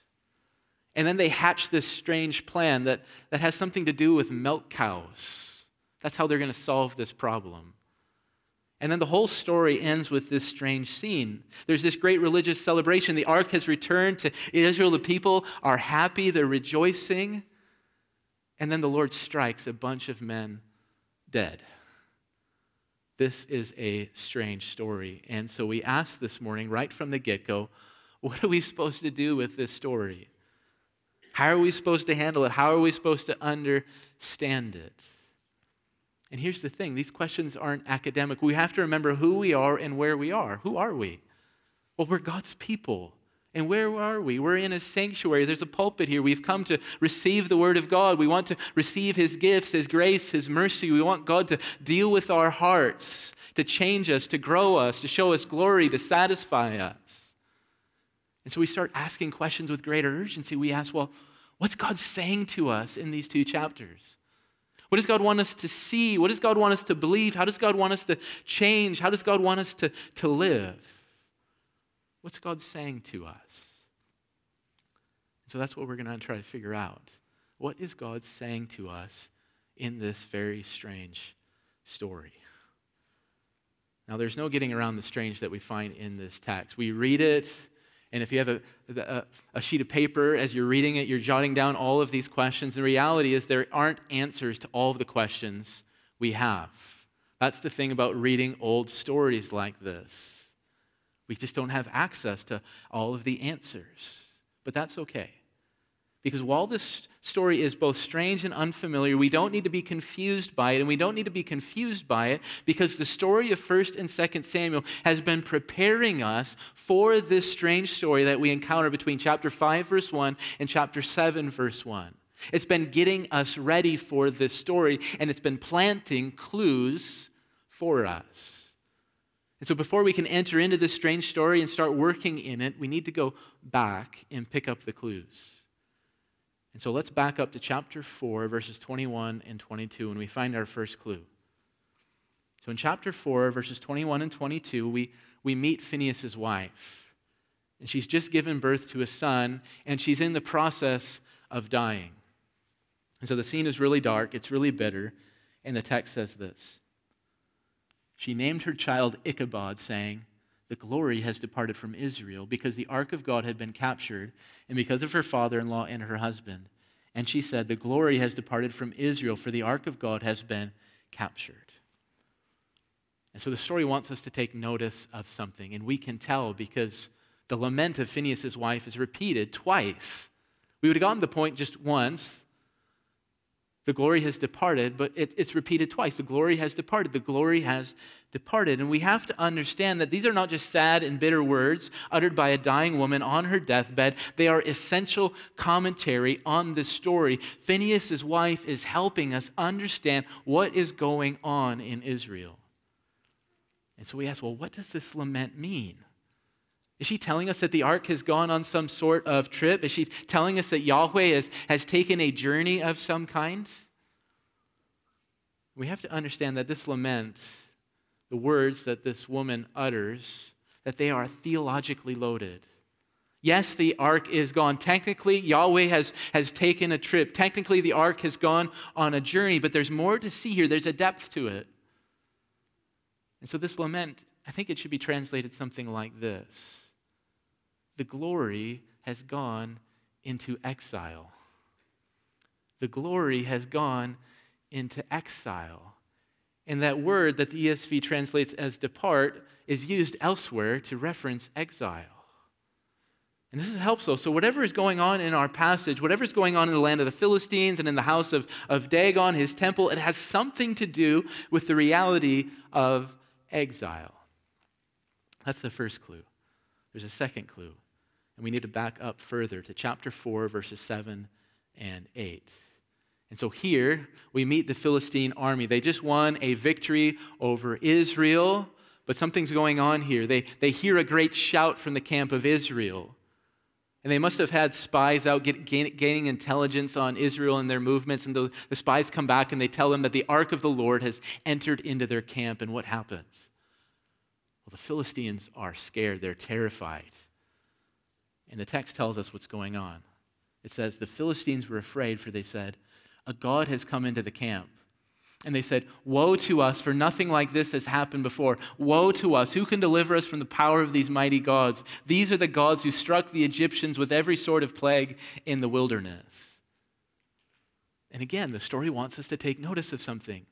And 0.96 1.06
then 1.06 1.18
they 1.18 1.30
hatch 1.30 1.70
this 1.70 1.88
strange 1.88 2.46
plan 2.46 2.86
that, 2.86 3.02
that 3.30 3.40
has 3.40 3.56
something 3.56 3.86
to 3.86 3.94
do 3.94 4.14
with 4.14 4.32
milk 4.32 4.70
cows. 4.70 5.66
That's 6.02 6.16
how 6.16 6.28
they're 6.28 6.40
going 6.40 6.52
to 6.52 6.58
solve 6.58 6.96
this 6.96 7.12
problem. 7.12 7.74
And 8.80 8.92
then 8.92 9.00
the 9.00 9.06
whole 9.08 9.28
story 9.28 9.82
ends 9.82 10.12
with 10.12 10.30
this 10.30 10.48
strange 10.48 10.92
scene. 10.92 11.44
There's 11.66 11.82
this 11.82 11.96
great 11.96 12.22
religious 12.22 12.64
celebration. 12.64 13.16
The 13.16 13.26
ark 13.26 13.52
has 13.52 13.68
returned 13.68 14.20
to 14.20 14.32
Israel. 14.54 14.92
The 14.92 15.00
people 15.00 15.46
are 15.64 15.78
happy, 15.78 16.30
they're 16.30 16.46
rejoicing. 16.46 17.44
And 18.60 18.72
then 18.72 18.82
the 18.82 18.90
Lord 18.90 19.14
strikes 19.14 19.68
a 19.68 19.74
bunch 19.74 20.10
of 20.10 20.22
men 20.22 20.62
dead. 21.30 21.62
This 23.18 23.46
is 23.46 23.74
a 23.78 24.10
strange 24.14 24.68
story. 24.68 25.22
And 25.28 25.50
so 25.50 25.66
we 25.66 25.82
asked 25.84 26.20
this 26.20 26.40
morning, 26.40 26.70
right 26.70 26.94
from 26.94 27.10
the 27.10 27.20
get 27.20 27.48
go, 27.48 27.70
what 28.22 28.44
are 28.44 28.48
we 28.48 28.62
supposed 28.62 29.02
to 29.02 29.12
do 29.12 29.36
with 29.36 29.58
this 29.58 29.72
story? 29.72 30.28
How 31.34 31.50
are 31.50 31.60
we 31.60 31.72
supposed 31.72 32.08
to 32.08 32.16
handle 32.16 32.46
it? 32.46 32.52
How 32.52 32.72
are 32.72 32.80
we 32.80 32.92
supposed 32.92 33.28
to 33.28 33.38
understand 33.42 34.76
it? 34.76 35.02
And 36.32 36.42
here's 36.42 36.62
the 36.62 36.70
thing 36.70 36.96
these 36.96 37.12
questions 37.12 37.56
aren't 37.56 37.88
academic. 37.88 38.42
We 38.42 38.54
have 38.54 38.74
to 38.74 38.82
remember 38.82 39.16
who 39.16 39.38
we 39.38 39.54
are 39.54 39.78
and 39.78 39.98
where 39.98 40.18
we 40.18 40.32
are. 40.32 40.58
Who 40.58 40.78
are 40.78 40.94
we? 40.94 41.22
Well, 41.96 42.08
we're 42.08 42.20
God's 42.20 42.54
people. 42.56 43.14
And 43.54 43.68
where 43.68 43.96
are 43.96 44.22
we? 44.22 44.40
We're 44.40 44.58
in 44.58 44.74
a 44.74 44.80
sanctuary. 44.80 45.46
There's 45.46 45.62
a 45.62 45.68
pulpit 45.68 46.10
here. 46.10 46.22
We've 46.22 46.44
come 46.44 46.64
to 46.66 46.78
receive 47.00 47.50
the 47.50 47.58
Word 47.58 47.78
of 47.78 47.90
God. 47.90 48.20
We 48.20 48.28
want 48.28 48.48
to 48.48 48.58
receive 48.76 49.16
His 49.16 49.36
gifts, 49.36 49.72
His 49.72 49.88
grace, 49.88 50.30
His 50.32 50.50
mercy. 50.50 50.92
We 50.92 51.02
want 51.02 51.26
God 51.26 51.48
to 51.48 51.58
deal 51.82 52.12
with 52.12 52.30
our 52.30 52.50
hearts, 52.50 53.34
to 53.56 53.64
change 53.64 54.10
us, 54.10 54.28
to 54.28 54.38
grow 54.38 54.76
us, 54.76 55.02
to 55.02 55.08
show 55.08 55.34
us 55.34 55.46
glory, 55.46 55.90
to 55.90 55.98
satisfy 55.98 56.78
us. 56.78 57.34
And 58.44 58.54
so 58.54 58.60
we 58.60 58.68
start 58.68 58.92
asking 58.94 59.32
questions 59.32 59.72
with 59.72 59.84
greater 59.84 60.22
urgency. 60.22 60.56
We 60.56 60.72
ask, 60.72 60.94
well, 60.94 61.10
what's 61.58 61.76
God 61.76 61.98
saying 61.98 62.46
to 62.48 62.70
us 62.70 62.96
in 62.96 63.12
these 63.12 63.28
two 63.28 63.44
chapters? 63.44 64.18
What 64.90 64.98
does 64.98 65.06
God 65.06 65.22
want 65.22 65.40
us 65.40 65.54
to 65.56 65.68
see? 65.68 66.18
What 66.18 66.30
does 66.30 66.40
God 66.40 66.58
want 66.58 66.74
us 66.74 66.84
to 66.86 66.96
believe? 66.96 67.36
How 67.36 67.44
does 67.44 67.58
God 67.58 67.76
want 67.76 67.92
us 67.92 68.06
to 68.06 68.18
change? 68.46 69.00
How 69.00 69.10
does 69.10 69.24
God 69.24 69.42
want 69.42 69.60
us 69.60 69.74
to, 69.76 69.92
to 70.16 70.28
live? 70.28 70.76
What's 72.22 72.40
God 72.40 72.62
saying 72.62 73.02
to 73.12 73.26
us? 73.26 73.62
So 75.48 75.58
that's 75.58 75.78
what 75.78 75.88
we're 75.88 75.96
going 75.96 76.08
to 76.08 76.18
try 76.18 76.38
to 76.38 76.44
figure 76.44 76.74
out. 76.74 77.12
What 77.58 77.80
is 77.80 77.94
God 77.94 78.26
saying 78.26 78.68
to 78.68 78.90
us 78.90 79.30
in 79.76 80.00
this 80.00 80.26
very 80.26 80.62
strange 80.62 81.36
story? 81.86 82.34
Now, 84.08 84.18
there's 84.18 84.38
no 84.38 84.48
getting 84.48 84.72
around 84.72 84.96
the 84.96 85.02
strange 85.02 85.42
that 85.42 85.52
we 85.52 85.60
find 85.60 85.94
in 85.94 86.18
this 86.18 86.40
text. 86.40 86.78
We 86.78 86.92
read 86.92 87.20
it, 87.20 87.54
and 88.12 88.24
if 88.24 88.32
you 88.32 88.40
have 88.40 88.48
a, 88.48 88.62
a, 88.96 89.24
a, 89.56 89.62
sheet 89.62 89.82
of 89.82 89.90
paper 89.90 90.34
as 90.34 90.56
you're 90.56 90.66
reading 90.66 90.96
it, 90.96 91.08
you're 91.08 91.20
jotting 91.20 91.54
down 91.54 91.76
all 91.76 92.00
of 92.00 92.10
these 92.10 92.30
questions. 92.30 92.76
The 92.76 92.84
reality 92.84 93.34
is, 93.34 93.48
there 93.48 93.68
aren't 93.74 94.00
answers 94.10 94.60
to 94.60 94.70
all 94.72 94.92
of 94.92 94.98
the 94.98 95.06
questions 95.06 95.84
we 96.20 96.32
have. 96.32 96.70
That's 97.42 97.60
the 97.60 97.70
thing 97.70 97.92
about 97.92 98.16
reading 98.16 98.56
old 98.62 98.90
stories 98.90 99.52
like 99.52 99.80
this. 99.82 100.37
We 101.28 101.36
just 101.36 101.56
don't 101.56 101.70
have 101.70 101.90
access 101.92 102.44
to 102.46 102.62
all 102.92 103.14
of 103.14 103.24
the 103.24 103.42
answers. 103.42 104.24
But 104.64 104.74
that's 104.74 104.98
okay. 104.98 105.32
Because 106.24 106.44
while 106.44 106.68
this 106.68 107.08
story 107.22 107.62
is 107.62 107.74
both 107.74 107.96
strange 107.96 108.44
and 108.44 108.54
unfamiliar, 108.54 109.16
we 109.16 109.30
don't 109.30 109.54
need 109.54 109.64
to 109.64 109.70
be 109.70 109.82
confused 109.82 110.58
by 110.58 110.74
it, 110.74 110.80
and 110.80 110.88
we 110.88 110.98
don't 110.98 111.16
need 111.16 111.24
to 111.24 111.32
be 111.32 111.44
confused 111.44 112.06
by 112.06 112.28
it 112.28 112.42
because 112.66 112.98
the 112.98 113.06
story 113.06 113.52
of 113.54 113.62
1st 113.62 113.98
and 113.98 114.10
2nd 114.10 114.44
Samuel 114.44 114.84
has 115.06 115.22
been 115.22 115.42
preparing 115.42 116.22
us 116.22 116.58
for 116.76 117.22
this 117.22 117.50
strange 117.50 117.94
story 117.94 118.26
that 118.26 118.42
we 118.42 118.52
encounter 118.52 118.90
between 118.90 119.18
chapter 119.18 119.50
5, 119.50 119.88
verse 119.88 120.12
1, 120.12 120.36
and 120.60 120.68
chapter 120.68 121.02
7, 121.02 121.50
verse 121.50 121.86
1. 121.86 122.14
It's 122.52 122.66
been 122.66 122.92
getting 122.92 123.28
us 123.32 123.58
ready 123.58 123.96
for 123.96 124.30
this 124.30 124.54
story, 124.54 125.00
and 125.20 125.30
it's 125.30 125.40
been 125.40 125.58
planting 125.58 126.32
clues 126.32 127.30
for 127.70 128.06
us. 128.06 128.67
And 129.60 129.68
so, 129.68 129.74
before 129.74 130.04
we 130.04 130.14
can 130.14 130.28
enter 130.28 130.60
into 130.60 130.78
this 130.78 130.94
strange 130.94 131.30
story 131.30 131.62
and 131.62 131.70
start 131.70 131.94
working 131.94 132.38
in 132.38 132.62
it, 132.62 132.80
we 132.80 132.88
need 132.88 133.06
to 133.06 133.12
go 133.12 133.34
back 133.64 134.26
and 134.30 134.50
pick 134.50 134.68
up 134.68 134.84
the 134.84 134.94
clues. 134.94 135.64
And 136.74 136.82
so, 136.82 136.92
let's 136.92 137.10
back 137.10 137.40
up 137.40 137.52
to 137.54 137.60
chapter 137.60 138.04
4, 138.04 138.48
verses 138.48 138.78
21 138.78 139.42
and 139.48 139.60
22, 139.60 140.10
and 140.10 140.20
we 140.20 140.28
find 140.28 140.56
our 140.56 140.68
first 140.68 141.00
clue. 141.00 141.24
So, 142.64 142.70
in 142.70 142.78
chapter 142.78 143.12
4, 143.12 143.50
verses 143.50 143.80
21 143.80 144.22
and 144.22 144.32
22, 144.32 144.88
we, 144.88 145.12
we 145.44 145.56
meet 145.56 145.82
Phinehas's 145.82 146.38
wife. 146.38 147.14
And 147.80 147.90
she's 147.90 148.08
just 148.08 148.32
given 148.32 148.60
birth 148.60 148.90
to 148.92 149.02
a 149.02 149.08
son, 149.08 149.62
and 149.88 150.00
she's 150.00 150.22
in 150.22 150.34
the 150.34 150.42
process 150.42 151.20
of 151.50 151.70
dying. 151.70 152.12
And 153.22 153.28
so, 153.28 153.36
the 153.36 153.44
scene 153.44 153.66
is 153.66 153.80
really 153.80 154.02
dark, 154.02 154.36
it's 154.36 154.52
really 154.52 154.70
bitter, 154.70 155.14
and 155.64 155.76
the 155.76 155.82
text 155.82 156.14
says 156.14 156.36
this. 156.36 156.80
She 158.18 158.34
named 158.34 158.64
her 158.64 158.74
child 158.74 159.16
Ichabod, 159.24 159.80
saying, 159.80 160.24
The 160.68 160.76
glory 160.76 161.22
has 161.22 161.40
departed 161.40 161.78
from 161.78 161.96
Israel, 161.96 162.46
because 162.46 162.76
the 162.76 162.88
ark 162.88 163.14
of 163.14 163.24
God 163.24 163.46
had 163.46 163.58
been 163.58 163.72
captured, 163.72 164.34
and 164.68 164.76
because 164.76 165.04
of 165.04 165.14
her 165.14 165.24
father 165.24 165.60
in 165.60 165.70
law 165.70 165.86
and 165.86 166.04
her 166.04 166.18
husband. 166.18 166.66
And 167.16 167.30
she 167.30 167.42
said, 167.42 167.68
The 167.68 167.76
glory 167.76 168.18
has 168.18 168.34
departed 168.34 168.74
from 168.74 168.94
Israel, 168.98 169.38
for 169.38 169.52
the 169.52 169.62
ark 169.62 169.88
of 169.88 170.00
God 170.00 170.24
has 170.24 170.42
been 170.42 170.72
captured. 171.12 171.56
And 173.34 173.42
so 173.42 173.52
the 173.52 173.58
story 173.58 173.86
wants 173.86 174.10
us 174.10 174.20
to 174.22 174.32
take 174.32 174.56
notice 174.56 175.08
of 175.14 175.30
something, 175.30 175.76
and 175.76 175.84
we 175.84 176.00
can 176.00 176.18
tell 176.18 176.54
because 176.54 177.10
the 177.50 177.56
lament 177.56 178.00
of 178.00 178.10
Phinehas's 178.10 178.58
wife 178.58 178.88
is 178.88 178.98
repeated 178.98 179.54
twice. 179.54 180.30
We 180.82 180.90
would 180.90 180.96
have 180.96 181.02
gotten 181.02 181.20
the 181.22 181.28
point 181.28 181.56
just 181.56 181.80
once, 181.80 182.44
the 183.88 183.94
glory 183.94 184.20
has 184.20 184.38
departed, 184.38 184.98
but 184.98 185.14
it, 185.16 185.34
it's 185.38 185.56
repeated 185.56 185.90
twice. 185.90 186.18
The 186.18 186.24
glory 186.24 186.58
has 186.58 186.76
departed. 186.76 187.14
The 187.14 187.20
glory 187.20 187.62
has 187.62 187.96
departed. 188.34 188.82
And 188.82 188.90
we 188.90 189.00
have 189.00 189.26
to 189.28 189.42
understand 189.42 190.02
that 190.02 190.12
these 190.12 190.26
are 190.26 190.34
not 190.34 190.50
just 190.50 190.70
sad 190.70 191.06
and 191.06 191.22
bitter 191.22 191.42
words 191.42 191.90
uttered 192.12 192.36
by 192.36 192.50
a 192.50 192.58
dying 192.58 193.00
woman 193.00 193.22
on 193.22 193.46
her 193.46 193.62
deathbed, 193.62 194.16
they 194.36 194.50
are 194.50 194.60
essential 194.60 195.34
commentary 195.56 196.42
on 196.46 196.74
this 196.74 196.90
story. 196.90 197.38
Phinehas' 197.62 198.26
wife 198.26 198.68
is 198.68 198.84
helping 198.84 199.34
us 199.34 199.52
understand 199.58 200.26
what 200.44 200.76
is 200.76 200.92
going 200.92 201.38
on 201.42 201.80
in 201.80 202.02
Israel. 202.02 202.60
And 203.98 204.06
so 204.06 204.18
we 204.18 204.28
ask, 204.28 204.44
well, 204.44 204.54
what 204.54 204.74
does 204.74 204.92
this 204.92 205.16
lament 205.16 205.58
mean? 205.58 205.96
Is 207.00 207.06
she 207.06 207.18
telling 207.18 207.50
us 207.50 207.60
that 207.60 207.72
the 207.72 207.84
ark 207.84 208.08
has 208.08 208.24
gone 208.24 208.50
on 208.50 208.64
some 208.64 208.90
sort 208.90 209.28
of 209.28 209.50
trip? 209.50 209.84
Is 209.84 209.92
she 209.92 210.06
telling 210.06 210.58
us 210.58 210.72
that 210.72 210.80
Yahweh 210.80 211.28
has, 211.36 211.50
has 211.70 211.86
taken 211.86 212.20
a 212.20 212.32
journey 212.32 212.82
of 212.82 212.98
some 212.98 213.28
kind? 213.28 213.70
We 215.76 215.88
have 215.88 216.02
to 216.02 216.12
understand 216.12 216.58
that 216.58 216.68
this 216.68 216.88
lament, 216.88 217.38
the 218.32 218.38
words 218.38 218.84
that 218.86 219.04
this 219.04 219.30
woman 219.30 219.68
utters, 219.76 220.54
that 220.86 220.98
they 220.98 221.12
are 221.12 221.28
theologically 221.28 222.16
loaded. 222.16 222.62
Yes, 223.44 223.76
the 223.76 223.96
ark 224.00 224.28
is 224.32 224.52
gone. 224.52 224.78
Technically, 224.78 225.38
Yahweh 225.38 225.86
has, 225.86 226.14
has 226.34 226.52
taken 226.52 226.92
a 226.92 226.98
trip. 226.98 227.36
Technically, 227.36 227.80
the 227.80 227.94
ark 227.94 228.22
has 228.22 228.38
gone 228.38 228.72
on 228.96 229.14
a 229.14 229.22
journey, 229.22 229.60
but 229.60 229.72
there's 229.72 229.92
more 229.92 230.18
to 230.18 230.32
see 230.32 230.54
here. 230.54 230.68
There's 230.68 230.88
a 230.88 230.94
depth 230.94 231.30
to 231.32 231.48
it. 231.48 231.68
And 233.40 233.48
so, 233.48 233.60
this 233.60 233.78
lament, 233.78 234.24
I 234.48 234.52
think 234.52 234.72
it 234.72 234.80
should 234.80 234.90
be 234.90 234.98
translated 234.98 235.54
something 235.54 235.88
like 235.88 236.20
this 236.20 236.87
the 237.98 238.04
glory 238.04 238.84
has 239.02 239.24
gone 239.24 239.80
into 240.24 240.58
exile. 240.64 241.32
The 242.80 242.88
glory 242.88 243.44
has 243.44 243.66
gone 243.66 244.18
into 244.72 245.04
exile. 245.14 245.96
And 246.68 246.82
that 246.82 247.00
word 247.00 247.38
that 247.38 247.50
the 247.50 247.68
ESV 247.68 248.02
translates 248.02 248.54
as 248.54 248.78
depart 248.78 249.46
is 249.66 249.86
used 249.86 250.16
elsewhere 250.22 250.80
to 250.82 250.98
reference 250.98 251.50
exile. 251.56 252.04
And 253.52 253.62
this 253.62 253.76
helps 253.78 254.06
though. 254.06 254.18
So, 254.18 254.30
whatever 254.30 254.62
is 254.62 254.74
going 254.74 255.00
on 255.00 255.22
in 255.22 255.34
our 255.34 255.48
passage, 255.48 256.02
whatever 256.02 256.24
is 256.24 256.34
going 256.34 256.58
on 256.58 256.68
in 256.68 256.74
the 256.74 256.82
land 256.82 257.00
of 257.00 257.06
the 257.06 257.12
Philistines 257.12 257.80
and 257.80 257.88
in 257.88 257.96
the 257.96 258.02
house 258.02 258.34
of, 258.34 258.46
of 258.68 258.90
Dagon, 258.90 259.36
his 259.36 259.54
temple, 259.54 259.90
it 259.90 259.98
has 259.98 260.18
something 260.18 260.76
to 260.76 260.86
do 260.86 261.26
with 261.50 261.68
the 261.68 261.76
reality 261.76 262.48
of 262.74 263.16
exile. 263.52 264.14
That's 265.46 265.62
the 265.62 265.70
first 265.70 266.02
clue. 266.02 266.24
There's 266.92 267.06
a 267.06 267.10
second 267.10 267.48
clue. 267.48 267.74
And 268.38 268.44
we 268.44 268.52
need 268.52 268.62
to 268.62 268.68
back 268.68 269.00
up 269.02 269.20
further 269.20 269.62
to 269.64 269.74
chapter 269.74 270.12
4, 270.12 270.48
verses 270.48 270.80
7 270.80 271.28
and 271.78 272.08
8. 272.16 272.48
And 273.30 273.38
so 273.38 273.50
here 273.50 274.08
we 274.32 274.46
meet 274.46 274.68
the 274.68 274.74
Philistine 274.74 275.34
army. 275.36 275.66
They 275.66 275.82
just 275.82 276.04
won 276.04 276.38
a 276.42 276.54
victory 276.54 277.18
over 277.42 277.76
Israel, 277.78 278.70
but 279.06 279.18
something's 279.18 279.52
going 279.52 279.80
on 279.80 280.04
here. 280.04 280.28
They, 280.28 280.46
they 280.60 280.72
hear 280.72 280.98
a 280.98 281.04
great 281.04 281.36
shout 281.36 281.78
from 281.80 281.94
the 281.94 282.02
camp 282.02 282.32
of 282.32 282.46
Israel. 282.46 283.16
And 284.04 284.12
they 284.12 284.20
must 284.20 284.38
have 284.38 284.52
had 284.52 284.74
spies 284.74 285.26
out 285.26 285.44
get, 285.44 285.66
gain, 285.66 285.94
gaining 285.98 286.28
intelligence 286.28 286.96
on 286.96 287.18
Israel 287.18 287.58
and 287.58 287.70
their 287.70 287.82
movements. 287.82 288.26
And 288.26 288.36
the, 288.36 288.52
the 288.70 288.76
spies 288.76 289.10
come 289.10 289.28
back 289.28 289.52
and 289.52 289.60
they 289.60 289.68
tell 289.68 289.90
them 289.90 290.04
that 290.04 290.14
the 290.14 290.24
ark 290.30 290.54
of 290.54 290.62
the 290.62 290.70
Lord 290.70 291.04
has 291.04 291.20
entered 291.46 291.82
into 291.82 292.08
their 292.08 292.22
camp. 292.22 292.62
And 292.62 292.72
what 292.72 292.86
happens? 292.86 293.50
Well, 294.66 294.72
the 294.72 294.78
Philistines 294.78 295.50
are 295.56 295.74
scared, 295.74 296.22
they're 296.22 296.36
terrified. 296.36 297.12
And 298.50 298.60
the 298.60 298.66
text 298.66 298.96
tells 298.96 299.18
us 299.18 299.34
what's 299.34 299.48
going 299.48 299.76
on. 299.76 300.04
It 300.64 300.74
says, 300.74 300.98
The 300.98 301.08
Philistines 301.08 301.70
were 301.70 301.78
afraid, 301.78 302.20
for 302.20 302.32
they 302.32 302.44
said, 302.44 302.78
A 303.26 303.34
God 303.34 303.68
has 303.68 303.86
come 303.86 304.06
into 304.06 304.22
the 304.22 304.32
camp. 304.32 304.70
And 305.46 305.56
they 305.56 305.62
said, 305.62 305.86
Woe 306.04 306.36
to 306.36 306.62
us, 306.62 306.82
for 306.82 306.94
nothing 306.94 307.30
like 307.30 307.54
this 307.54 307.72
has 307.72 307.86
happened 307.86 308.24
before. 308.24 308.58
Woe 308.78 309.12
to 309.14 309.36
us, 309.36 309.54
who 309.54 309.66
can 309.66 309.80
deliver 309.80 310.16
us 310.16 310.26
from 310.26 310.40
the 310.40 310.46
power 310.46 310.82
of 310.82 310.94
these 310.94 311.10
mighty 311.10 311.40
gods? 311.40 311.84
These 312.06 312.32
are 312.32 312.38
the 312.38 312.48
gods 312.48 312.84
who 312.84 312.92
struck 312.92 313.32
the 313.32 313.46
Egyptians 313.46 314.00
with 314.00 314.12
every 314.12 314.36
sort 314.36 314.64
of 314.64 314.76
plague 314.76 315.18
in 315.46 315.62
the 315.62 315.70
wilderness. 315.70 316.56
And 318.10 318.24
again, 318.24 318.52
the 318.52 318.60
story 318.60 318.90
wants 318.90 319.20
us 319.20 319.28
to 319.28 319.38
take 319.38 319.60
notice 319.60 319.94
of 319.94 320.02
something. 320.02 320.46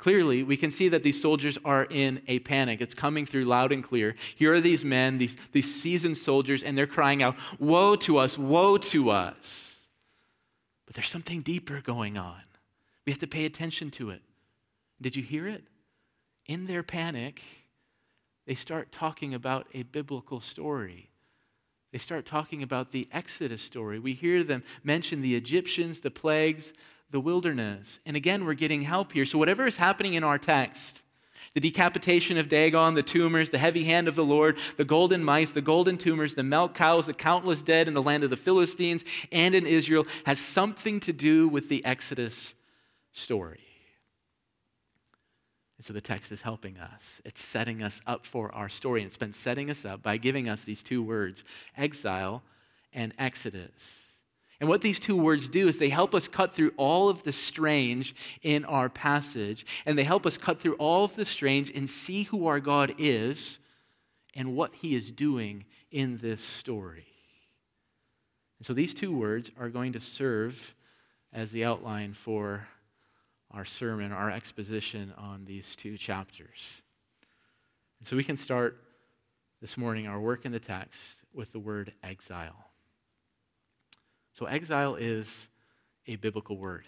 Clearly, 0.00 0.42
we 0.42 0.56
can 0.56 0.70
see 0.70 0.88
that 0.88 1.02
these 1.02 1.20
soldiers 1.20 1.58
are 1.62 1.84
in 1.84 2.22
a 2.26 2.38
panic. 2.38 2.80
It's 2.80 2.94
coming 2.94 3.26
through 3.26 3.44
loud 3.44 3.70
and 3.70 3.84
clear. 3.84 4.14
Here 4.34 4.54
are 4.54 4.60
these 4.60 4.82
men, 4.82 5.18
these, 5.18 5.36
these 5.52 5.72
seasoned 5.72 6.16
soldiers, 6.16 6.62
and 6.62 6.76
they're 6.76 6.86
crying 6.86 7.22
out, 7.22 7.36
Woe 7.58 7.96
to 7.96 8.16
us, 8.16 8.38
woe 8.38 8.78
to 8.78 9.10
us. 9.10 9.76
But 10.86 10.94
there's 10.94 11.10
something 11.10 11.42
deeper 11.42 11.82
going 11.82 12.16
on. 12.16 12.40
We 13.04 13.12
have 13.12 13.20
to 13.20 13.26
pay 13.26 13.44
attention 13.44 13.90
to 13.92 14.08
it. 14.08 14.22
Did 15.02 15.16
you 15.16 15.22
hear 15.22 15.46
it? 15.46 15.64
In 16.46 16.66
their 16.66 16.82
panic, 16.82 17.42
they 18.46 18.54
start 18.54 18.92
talking 18.92 19.34
about 19.34 19.66
a 19.74 19.82
biblical 19.82 20.40
story. 20.40 21.10
they 21.92 21.98
start 21.98 22.24
talking 22.24 22.62
about 22.62 22.92
the 22.92 23.06
Exodus 23.12 23.60
story. 23.60 23.98
We 23.98 24.14
hear 24.14 24.42
them 24.44 24.62
mention 24.82 25.20
the 25.20 25.34
Egyptians, 25.36 26.00
the 26.00 26.10
plagues, 26.10 26.72
the 27.10 27.20
wilderness. 27.20 28.00
And 28.06 28.16
again, 28.16 28.44
we're 28.44 28.54
getting 28.54 28.82
help 28.82 29.12
here. 29.12 29.24
So, 29.24 29.38
whatever 29.38 29.66
is 29.66 29.76
happening 29.76 30.14
in 30.14 30.24
our 30.24 30.38
text, 30.38 31.02
the 31.54 31.60
decapitation 31.60 32.38
of 32.38 32.48
Dagon, 32.48 32.94
the 32.94 33.02
tumors, 33.02 33.50
the 33.50 33.58
heavy 33.58 33.84
hand 33.84 34.06
of 34.06 34.14
the 34.14 34.24
Lord, 34.24 34.58
the 34.76 34.84
golden 34.84 35.24
mice, 35.24 35.50
the 35.50 35.60
golden 35.60 35.98
tumors, 35.98 36.34
the 36.34 36.44
milk 36.44 36.74
cows, 36.74 37.06
the 37.06 37.14
countless 37.14 37.62
dead 37.62 37.88
in 37.88 37.94
the 37.94 38.02
land 38.02 38.22
of 38.22 38.30
the 38.30 38.36
Philistines 38.36 39.04
and 39.32 39.54
in 39.54 39.66
Israel 39.66 40.06
has 40.26 40.38
something 40.38 41.00
to 41.00 41.12
do 41.12 41.48
with 41.48 41.68
the 41.68 41.84
Exodus 41.84 42.54
story. 43.12 43.60
And 45.76 45.84
so 45.84 45.94
the 45.94 46.00
text 46.02 46.30
is 46.30 46.42
helping 46.42 46.76
us. 46.78 47.22
It's 47.24 47.42
setting 47.42 47.82
us 47.82 48.02
up 48.06 48.26
for 48.26 48.54
our 48.54 48.68
story. 48.68 49.00
And 49.00 49.08
it's 49.08 49.16
been 49.16 49.32
setting 49.32 49.70
us 49.70 49.84
up 49.84 50.02
by 50.02 50.18
giving 50.18 50.46
us 50.48 50.62
these 50.62 50.82
two 50.82 51.02
words 51.02 51.42
exile 51.76 52.42
and 52.92 53.14
exodus. 53.18 53.99
And 54.60 54.68
what 54.68 54.82
these 54.82 55.00
two 55.00 55.16
words 55.16 55.48
do 55.48 55.68
is 55.68 55.78
they 55.78 55.88
help 55.88 56.14
us 56.14 56.28
cut 56.28 56.52
through 56.52 56.72
all 56.76 57.08
of 57.08 57.22
the 57.22 57.32
strange 57.32 58.14
in 58.42 58.66
our 58.66 58.90
passage, 58.90 59.64
and 59.86 59.98
they 59.98 60.04
help 60.04 60.26
us 60.26 60.36
cut 60.36 60.60
through 60.60 60.74
all 60.74 61.04
of 61.04 61.16
the 61.16 61.24
strange 61.24 61.70
and 61.74 61.88
see 61.88 62.24
who 62.24 62.46
our 62.46 62.60
God 62.60 62.94
is 62.98 63.58
and 64.36 64.54
what 64.54 64.74
he 64.74 64.94
is 64.94 65.10
doing 65.10 65.64
in 65.90 66.18
this 66.18 66.42
story. 66.42 67.06
And 68.58 68.66
so 68.66 68.74
these 68.74 68.92
two 68.92 69.16
words 69.16 69.50
are 69.58 69.70
going 69.70 69.94
to 69.94 70.00
serve 70.00 70.74
as 71.32 71.50
the 71.50 71.64
outline 71.64 72.12
for 72.12 72.68
our 73.50 73.64
sermon, 73.64 74.12
our 74.12 74.30
exposition 74.30 75.14
on 75.16 75.46
these 75.46 75.74
two 75.74 75.96
chapters. 75.96 76.82
And 77.98 78.06
so 78.06 78.16
we 78.16 78.24
can 78.24 78.36
start 78.36 78.76
this 79.62 79.78
morning 79.78 80.06
our 80.06 80.20
work 80.20 80.44
in 80.44 80.52
the 80.52 80.60
text 80.60 81.00
with 81.32 81.52
the 81.52 81.58
word 81.58 81.92
exile. 82.02 82.69
So, 84.40 84.46
exile 84.46 84.94
is 84.94 85.48
a 86.06 86.16
biblical 86.16 86.56
word. 86.56 86.86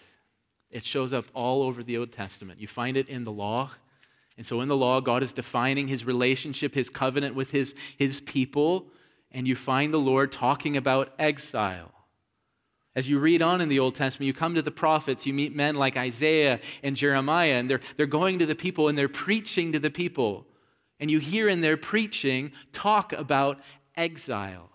It 0.71 0.83
shows 0.83 1.13
up 1.13 1.25
all 1.35 1.61
over 1.61 1.83
the 1.83 1.99
Old 1.99 2.11
Testament. 2.11 2.59
You 2.59 2.65
find 2.65 2.97
it 2.97 3.07
in 3.07 3.25
the 3.25 3.31
law. 3.31 3.69
And 4.39 4.47
so, 4.47 4.61
in 4.61 4.69
the 4.69 4.75
law, 4.75 4.99
God 5.01 5.21
is 5.21 5.33
defining 5.33 5.87
his 5.87 6.03
relationship, 6.03 6.73
his 6.73 6.89
covenant 6.89 7.35
with 7.35 7.51
his, 7.51 7.75
his 7.95 8.21
people. 8.21 8.87
And 9.31 9.47
you 9.47 9.55
find 9.55 9.93
the 9.93 9.99
Lord 9.99 10.31
talking 10.31 10.75
about 10.75 11.13
exile. 11.19 11.91
As 12.95 13.07
you 13.07 13.19
read 13.19 13.43
on 13.43 13.61
in 13.61 13.69
the 13.69 13.77
Old 13.77 13.93
Testament, 13.93 14.25
you 14.25 14.33
come 14.33 14.55
to 14.55 14.63
the 14.63 14.71
prophets, 14.71 15.27
you 15.27 15.33
meet 15.35 15.55
men 15.55 15.75
like 15.75 15.95
Isaiah 15.95 16.59
and 16.81 16.95
Jeremiah, 16.95 17.53
and 17.53 17.69
they're, 17.69 17.81
they're 17.97 18.07
going 18.07 18.39
to 18.39 18.47
the 18.47 18.55
people 18.55 18.87
and 18.87 18.97
they're 18.97 19.07
preaching 19.07 19.73
to 19.73 19.79
the 19.79 19.91
people. 19.91 20.47
And 20.99 21.11
you 21.11 21.19
hear 21.19 21.47
in 21.47 21.61
their 21.61 21.77
preaching 21.77 22.51
talk 22.71 23.13
about 23.13 23.61
exile. 23.95 24.72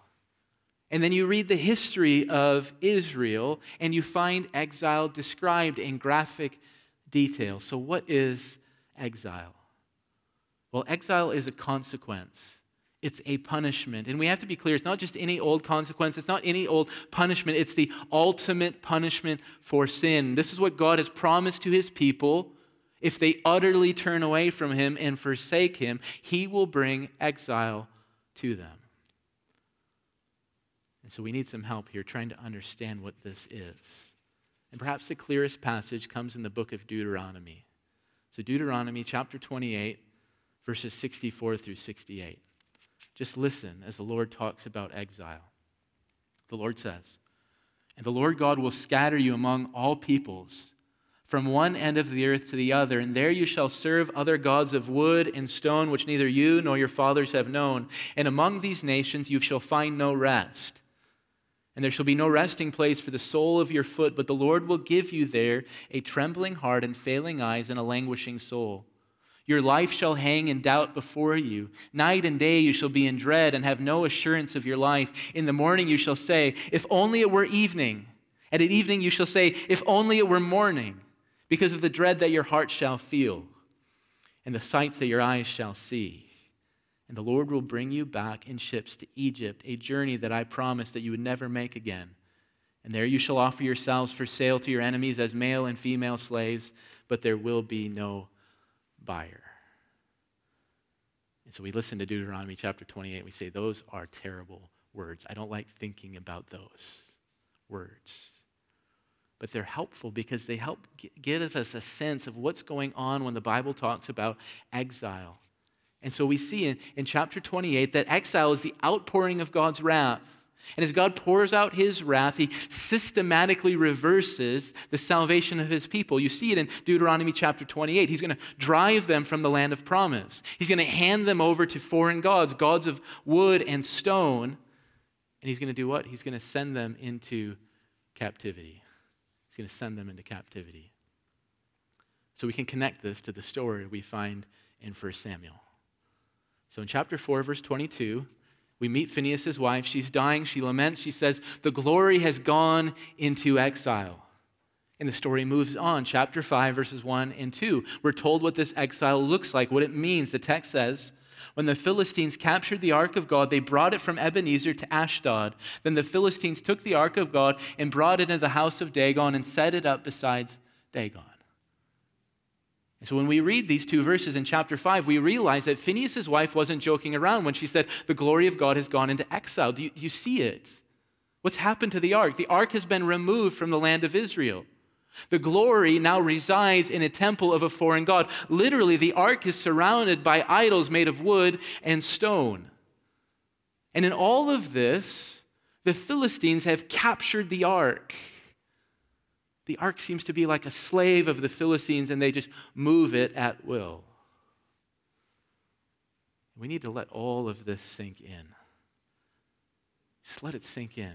And 0.90 1.02
then 1.02 1.12
you 1.12 1.26
read 1.26 1.49
the 1.49 1.57
history 1.57 2.28
of 2.28 2.73
Israel 2.80 3.61
and 3.78 3.95
you 3.95 4.02
find 4.02 4.49
exile 4.54 5.09
described 5.09 5.78
in 5.78 5.99
graphic 5.99 6.61
detail. 7.11 7.61
So, 7.61 7.76
what 7.76 8.04
is 8.09 8.59
exile? 8.99 9.54
Well, 10.73 10.85
exile 10.88 11.30
is 11.30 11.47
a 11.47 11.52
consequence 11.52 12.59
it's 13.00 13.21
a 13.26 13.38
punishment. 13.38 14.09
And 14.09 14.18
we 14.18 14.26
have 14.26 14.40
to 14.40 14.47
be 14.47 14.57
clear 14.57 14.75
it's 14.75 14.85
not 14.85 14.99
just 14.99 15.16
any 15.16 15.38
old 15.38 15.62
consequence, 15.62 16.18
it's 16.18 16.28
not 16.28 16.42
any 16.45 16.66
old 16.66 16.90
punishment, 17.11 17.57
it's 17.57 17.75
the 17.75 17.92
ultimate 18.11 18.83
punishment 18.83 19.40
for 19.61 19.87
sin. 19.87 20.35
This 20.35 20.52
is 20.52 20.61
what 20.61 20.76
God 20.76 20.99
has 20.99 21.09
promised 21.09 21.62
to 21.62 21.71
his 21.71 21.90
people. 21.90 22.52
If 23.00 23.18
they 23.18 23.40
utterly 23.45 23.95
turn 23.95 24.25
away 24.25 24.50
from 24.50 24.73
him 24.73 24.97
and 25.00 25.18
forsake 25.18 25.76
him, 25.76 26.00
he 26.21 26.49
will 26.49 26.66
bring 26.66 27.11
exile 27.21 27.88
to 28.37 28.57
them. 28.57 28.77
And 31.09 31.12
so 31.15 31.23
we 31.23 31.33
need 31.33 31.49
some 31.49 31.62
help 31.62 31.88
here 31.88 32.03
trying 32.03 32.29
to 32.29 32.38
understand 32.38 33.00
what 33.00 33.15
this 33.23 33.49
is. 33.50 34.13
And 34.71 34.78
perhaps 34.78 35.09
the 35.09 35.15
clearest 35.15 35.63
passage 35.63 36.06
comes 36.06 36.37
in 36.37 36.43
the 36.43 36.50
book 36.50 36.75
of 36.75 36.87
Deuteronomy. 36.87 37.65
So, 38.30 38.43
Deuteronomy 38.43 39.04
chapter 39.04 39.39
28, 39.39 40.00
verses 40.67 40.93
64 40.93 41.56
through 41.56 41.76
68. 41.76 42.41
Just 43.15 43.39
listen 43.39 43.82
as 43.87 43.97
the 43.97 44.02
Lord 44.02 44.30
talks 44.30 44.67
about 44.67 44.95
exile. 44.95 45.50
The 46.50 46.56
Lord 46.56 46.78
says, 46.78 47.21
And 47.97 48.04
the 48.04 48.13
Lord 48.13 48.37
God 48.37 48.59
will 48.59 48.71
scatter 48.71 49.17
you 49.17 49.32
among 49.32 49.71
all 49.75 49.97
peoples, 49.97 50.73
from 51.25 51.47
one 51.47 51.75
end 51.75 51.97
of 51.97 52.11
the 52.11 52.26
earth 52.26 52.50
to 52.50 52.56
the 52.56 52.75
other, 52.75 53.00
and 53.00 53.15
there 53.15 53.30
you 53.30 53.47
shall 53.47 53.71
serve 53.71 54.11
other 54.15 54.37
gods 54.37 54.75
of 54.75 54.91
wood 54.91 55.32
and 55.35 55.49
stone, 55.49 55.91
which 55.91 56.06
neither 56.06 56.28
you 56.28 56.61
nor 56.61 56.76
your 56.76 56.87
fathers 56.87 57.32
have 57.32 57.49
known. 57.49 57.89
And 58.15 58.28
among 58.28 58.61
these 58.61 58.85
nations 58.85 59.30
you 59.30 59.41
shall 59.41 59.59
find 59.59 59.97
no 59.97 60.13
rest. 60.13 60.82
And 61.78 61.84
there 61.84 61.93
shall 61.93 62.04
be 62.04 62.17
no 62.17 62.26
resting 62.26 62.73
place 62.73 63.00
for 63.00 63.12
the 63.12 63.21
sole 63.21 63.60
of 63.60 63.71
your 63.71 63.84
foot, 63.84 64.17
but 64.17 64.26
the 64.26 64.34
Lord 64.34 64.67
will 64.67 64.78
give 64.78 65.12
you 65.12 65.26
there 65.26 65.62
a 65.93 66.00
trembling 66.00 66.56
heart 66.56 66.82
and 66.82 66.97
failing 66.97 67.41
eyes 67.41 67.71
and 67.71 67.78
a 67.78 67.84
languishing 67.84 68.41
soul. 68.41 68.84
Your 69.47 69.62
life 69.62 69.93
shall 69.93 70.17
hang 70.17 70.49
in 70.49 70.60
doubt 70.60 70.93
before 70.93 71.36
you. 71.36 71.71
Night 71.93 72.25
and 72.25 72.36
day 72.36 72.58
you 72.58 72.73
shall 72.73 72.88
be 72.88 73.06
in 73.06 73.17
dread 73.17 73.54
and 73.54 73.64
have 73.64 73.78
no 73.78 74.04
assurance 74.04 74.56
of 74.56 74.67
your 74.67 74.76
life. 74.76 75.12
In 75.34 75.47
the 75.47 75.52
morning 75.52 75.86
you 75.86 75.99
shall 75.99 76.17
say, 76.17 76.56
If 76.73 76.84
only 76.91 77.21
it 77.21 77.30
were 77.30 77.45
evening. 77.45 78.08
And 78.50 78.60
at 78.60 78.73
evening 78.73 79.00
you 79.00 79.10
shall 79.10 79.25
say, 79.25 79.54
If 79.69 79.80
only 79.86 80.19
it 80.19 80.26
were 80.26 80.41
morning, 80.41 81.00
because 81.49 81.73
of 81.73 81.80
the 81.80 81.88
dread 81.88 82.19
that 82.19 82.32
your 82.32 82.43
heart 82.43 82.73
shall 82.73 82.99
feel 82.99 83.45
and 84.45 84.52
the 84.52 84.60
sights 84.60 84.99
that 84.99 85.06
your 85.06 85.21
eyes 85.21 85.47
shall 85.47 85.75
see. 85.75 86.27
And 87.08 87.16
the 87.16 87.23
Lord 87.23 87.50
will 87.50 87.62
bring 87.62 87.90
you 87.90 88.04
back 88.04 88.47
in 88.47 88.58
ships 88.58 88.94
to 88.97 89.06
Egypt, 89.14 89.62
a 89.64 89.76
journey 89.76 90.16
that 90.16 90.30
I 90.30 90.44
promised 90.44 90.92
that 90.92 91.00
you 91.00 91.10
would 91.10 91.21
never 91.21 91.49
make 91.49 91.75
again. 91.75 92.10
And 92.84 92.94
there 92.94 93.06
you 93.06 93.18
shall 93.18 93.38
offer 93.38 93.62
yourselves 93.62 94.12
for 94.12 94.26
sale 94.26 94.60
to 94.60 94.71
your 94.71 94.82
enemies 94.82 95.18
as 95.18 95.34
male 95.34 95.66
and 95.66 95.78
female 95.78 96.18
slaves, 96.18 96.73
but 97.08 97.23
there 97.23 97.36
will 97.36 97.62
be 97.62 97.88
no 97.88 98.28
buyer. 99.02 99.42
And 101.47 101.54
so 101.54 101.62
we 101.62 101.73
listen 101.73 101.99
to 101.99 102.06
Deuteronomy 102.06 102.54
chapter 102.54 102.84
28. 102.84 103.25
We 103.25 103.30
say, 103.30 103.49
those 103.49 103.82
are 103.90 104.06
terrible 104.06 104.68
words. 104.92 105.25
I 105.30 105.34
don't 105.34 105.50
like 105.50 105.66
thinking 105.78 106.16
about 106.16 106.50
those 106.50 107.02
words. 107.71 108.30
But 109.38 109.52
they're 109.52 109.62
helpful 109.62 110.10
because 110.10 110.44
they 110.44 110.56
help 110.56 110.86
give 111.21 111.56
us 111.56 111.75
a 111.75 111.80
sense 111.80 112.26
of 112.26 112.36
what's 112.36 112.62
going 112.62 112.92
on 112.97 113.25
when 113.25 113.32
the 113.32 113.40
Bible 113.40 113.73
talks 113.73 114.10
about 114.10 114.36
exile. 114.75 115.38
And 116.02 116.13
so 116.13 116.26
we 116.26 116.37
see 116.37 116.67
in, 116.67 116.78
in 116.97 117.04
chapter 117.04 117.41
28 117.41 117.93
that 117.93 118.08
exile 118.08 118.52
is 118.52 118.63
the 118.63 118.75
outpouring 118.84 119.41
of 119.41 119.50
God's 119.50 119.82
wrath. 119.82 120.39
And 120.76 120.84
as 120.84 120.93
God 120.93 121.17
pours 121.17 121.52
out 121.52 121.75
his 121.75 122.02
wrath, 122.02 122.37
he 122.37 122.50
systematically 122.69 123.75
reverses 123.75 124.75
the 124.91 124.99
salvation 124.99 125.61
of 125.61 125.69
his 125.69 125.87
people. 125.87 126.21
You 126.21 126.28
see 126.28 126.52
it 126.52 126.58
in 126.58 126.69
Deuteronomy 126.84 127.32
chapter 127.32 127.65
28. 127.65 128.08
He's 128.08 128.21
going 128.21 128.37
to 128.37 128.43
drive 128.58 129.06
them 129.06 129.25
from 129.25 129.43
the 129.43 129.50
land 129.50 129.73
of 129.73 129.84
promise. 129.84 130.43
He's 130.58 130.69
going 130.69 130.78
to 130.78 130.84
hand 130.84 131.26
them 131.26 131.41
over 131.41 131.65
to 131.67 131.78
foreign 131.78 132.21
gods, 132.21 132.54
gods 132.54 132.87
of 132.87 133.00
wood 133.25 133.63
and 133.63 133.84
stone. 133.84 134.58
And 135.41 135.49
he's 135.49 135.58
going 135.58 135.69
to 135.69 135.73
do 135.73 135.89
what? 135.89 136.06
He's 136.06 136.23
going 136.23 136.39
to 136.39 136.45
send 136.45 136.76
them 136.76 136.97
into 137.00 137.56
captivity. 138.15 138.82
He's 139.49 139.56
going 139.56 139.69
to 139.69 139.75
send 139.75 139.97
them 139.97 140.11
into 140.11 140.23
captivity. 140.23 140.93
So 142.34 142.47
we 142.47 142.52
can 142.52 142.67
connect 142.67 143.02
this 143.02 143.21
to 143.23 143.32
the 143.32 143.43
story 143.43 143.87
we 143.87 144.00
find 144.00 144.47
in 144.80 144.93
1 144.93 145.13
Samuel. 145.13 145.54
So 146.71 146.83
in 146.83 146.89
chapter 146.89 147.17
4, 147.17 147.43
verse 147.43 147.61
22, 147.61 148.26
we 148.81 148.89
meet 148.89 149.11
Phinehas' 149.11 149.59
wife. 149.59 149.87
She's 149.87 150.11
dying. 150.11 150.45
She 150.45 150.61
laments. 150.61 151.00
She 151.00 151.11
says, 151.11 151.41
The 151.63 151.71
glory 151.71 152.21
has 152.21 152.39
gone 152.39 152.95
into 153.17 153.59
exile. 153.59 154.25
And 155.00 155.09
the 155.09 155.13
story 155.13 155.45
moves 155.45 155.76
on. 155.76 156.04
Chapter 156.04 156.43
5, 156.43 156.75
verses 156.75 157.04
1 157.04 157.33
and 157.33 157.52
2. 157.52 157.85
We're 158.02 158.13
told 158.13 158.43
what 158.43 158.54
this 158.54 158.75
exile 158.76 159.23
looks 159.23 159.54
like, 159.54 159.71
what 159.71 159.83
it 159.83 159.95
means. 159.95 160.31
The 160.31 160.39
text 160.39 160.73
says, 160.73 161.13
When 161.54 161.67
the 161.67 161.75
Philistines 161.75 162.37
captured 162.37 162.81
the 162.81 162.93
ark 162.93 163.17
of 163.17 163.28
God, 163.28 163.50
they 163.50 163.61
brought 163.61 163.95
it 163.95 164.00
from 164.00 164.19
Ebenezer 164.19 164.75
to 164.75 164.93
Ashdod. 164.93 165.54
Then 165.83 165.95
the 165.95 166.02
Philistines 166.02 166.61
took 166.61 166.83
the 166.83 166.95
ark 166.95 167.17
of 167.17 167.33
God 167.33 167.59
and 167.78 167.91
brought 167.91 168.21
it 168.21 168.31
into 168.31 168.39
the 168.39 168.50
house 168.50 168.81
of 168.81 168.93
Dagon 168.93 169.35
and 169.35 169.47
set 169.47 169.75
it 169.75 169.87
up 169.87 170.04
beside 170.04 170.52
Dagon. 170.93 171.23
So 173.04 173.15
when 173.15 173.28
we 173.28 173.41
read 173.41 173.69
these 173.69 173.87
two 173.87 174.02
verses 174.02 174.34
in 174.34 174.45
chapter 174.45 174.76
5, 174.76 175.06
we 175.06 175.19
realize 175.19 175.67
that 175.67 175.78
Phinehas' 175.78 176.28
wife 176.28 176.54
wasn't 176.54 176.82
joking 176.82 177.15
around 177.15 177.45
when 177.45 177.54
she 177.54 177.67
said, 177.67 177.87
The 178.06 178.15
glory 178.15 178.49
of 178.49 178.58
God 178.58 178.76
has 178.76 178.89
gone 178.89 179.08
into 179.08 179.32
exile. 179.32 179.73
Do 179.73 179.84
you, 179.84 179.91
do 179.91 180.00
you 180.00 180.08
see 180.08 180.43
it? 180.43 180.69
What's 181.43 181.58
happened 181.58 181.93
to 181.93 182.00
the 182.00 182.15
ark? 182.15 182.37
The 182.37 182.47
ark 182.47 182.73
has 182.73 182.84
been 182.84 183.06
removed 183.06 183.56
from 183.56 183.71
the 183.71 183.78
land 183.78 184.02
of 184.02 184.17
Israel. 184.17 184.65
The 185.30 185.39
glory 185.39 185.99
now 185.99 186.19
resides 186.19 186.91
in 186.91 187.02
a 187.02 187.08
temple 187.08 187.52
of 187.52 187.63
a 187.63 187.69
foreign 187.69 188.04
God. 188.04 188.28
Literally, 188.49 188.97
the 188.97 189.13
ark 189.13 189.47
is 189.47 189.56
surrounded 189.56 190.25
by 190.25 190.45
idols 190.49 190.91
made 190.91 191.08
of 191.08 191.21
wood 191.21 191.61
and 191.82 192.02
stone. 192.02 192.71
And 193.95 194.04
in 194.04 194.13
all 194.13 194.50
of 194.50 194.73
this, 194.73 195.43
the 195.84 195.95
Philistines 195.95 196.65
have 196.65 196.89
captured 196.89 197.49
the 197.49 197.65
ark 197.65 198.15
the 199.69 199.76
ark 199.76 200.00
seems 200.00 200.25
to 200.25 200.33
be 200.33 200.47
like 200.47 200.65
a 200.65 200.71
slave 200.71 201.28
of 201.28 201.43
the 201.43 201.49
Philistines 201.49 202.09
and 202.09 202.21
they 202.21 202.33
just 202.33 202.49
move 202.75 203.15
it 203.15 203.35
at 203.35 203.67
will. 203.67 204.02
We 206.59 206.69
need 206.69 206.81
to 206.83 206.91
let 206.91 207.11
all 207.11 207.50
of 207.50 207.67
this 207.67 207.83
sink 207.83 208.23
in. 208.23 208.49
Just 210.26 210.43
let 210.43 210.54
it 210.54 210.65
sink 210.65 210.97
in. 210.97 211.15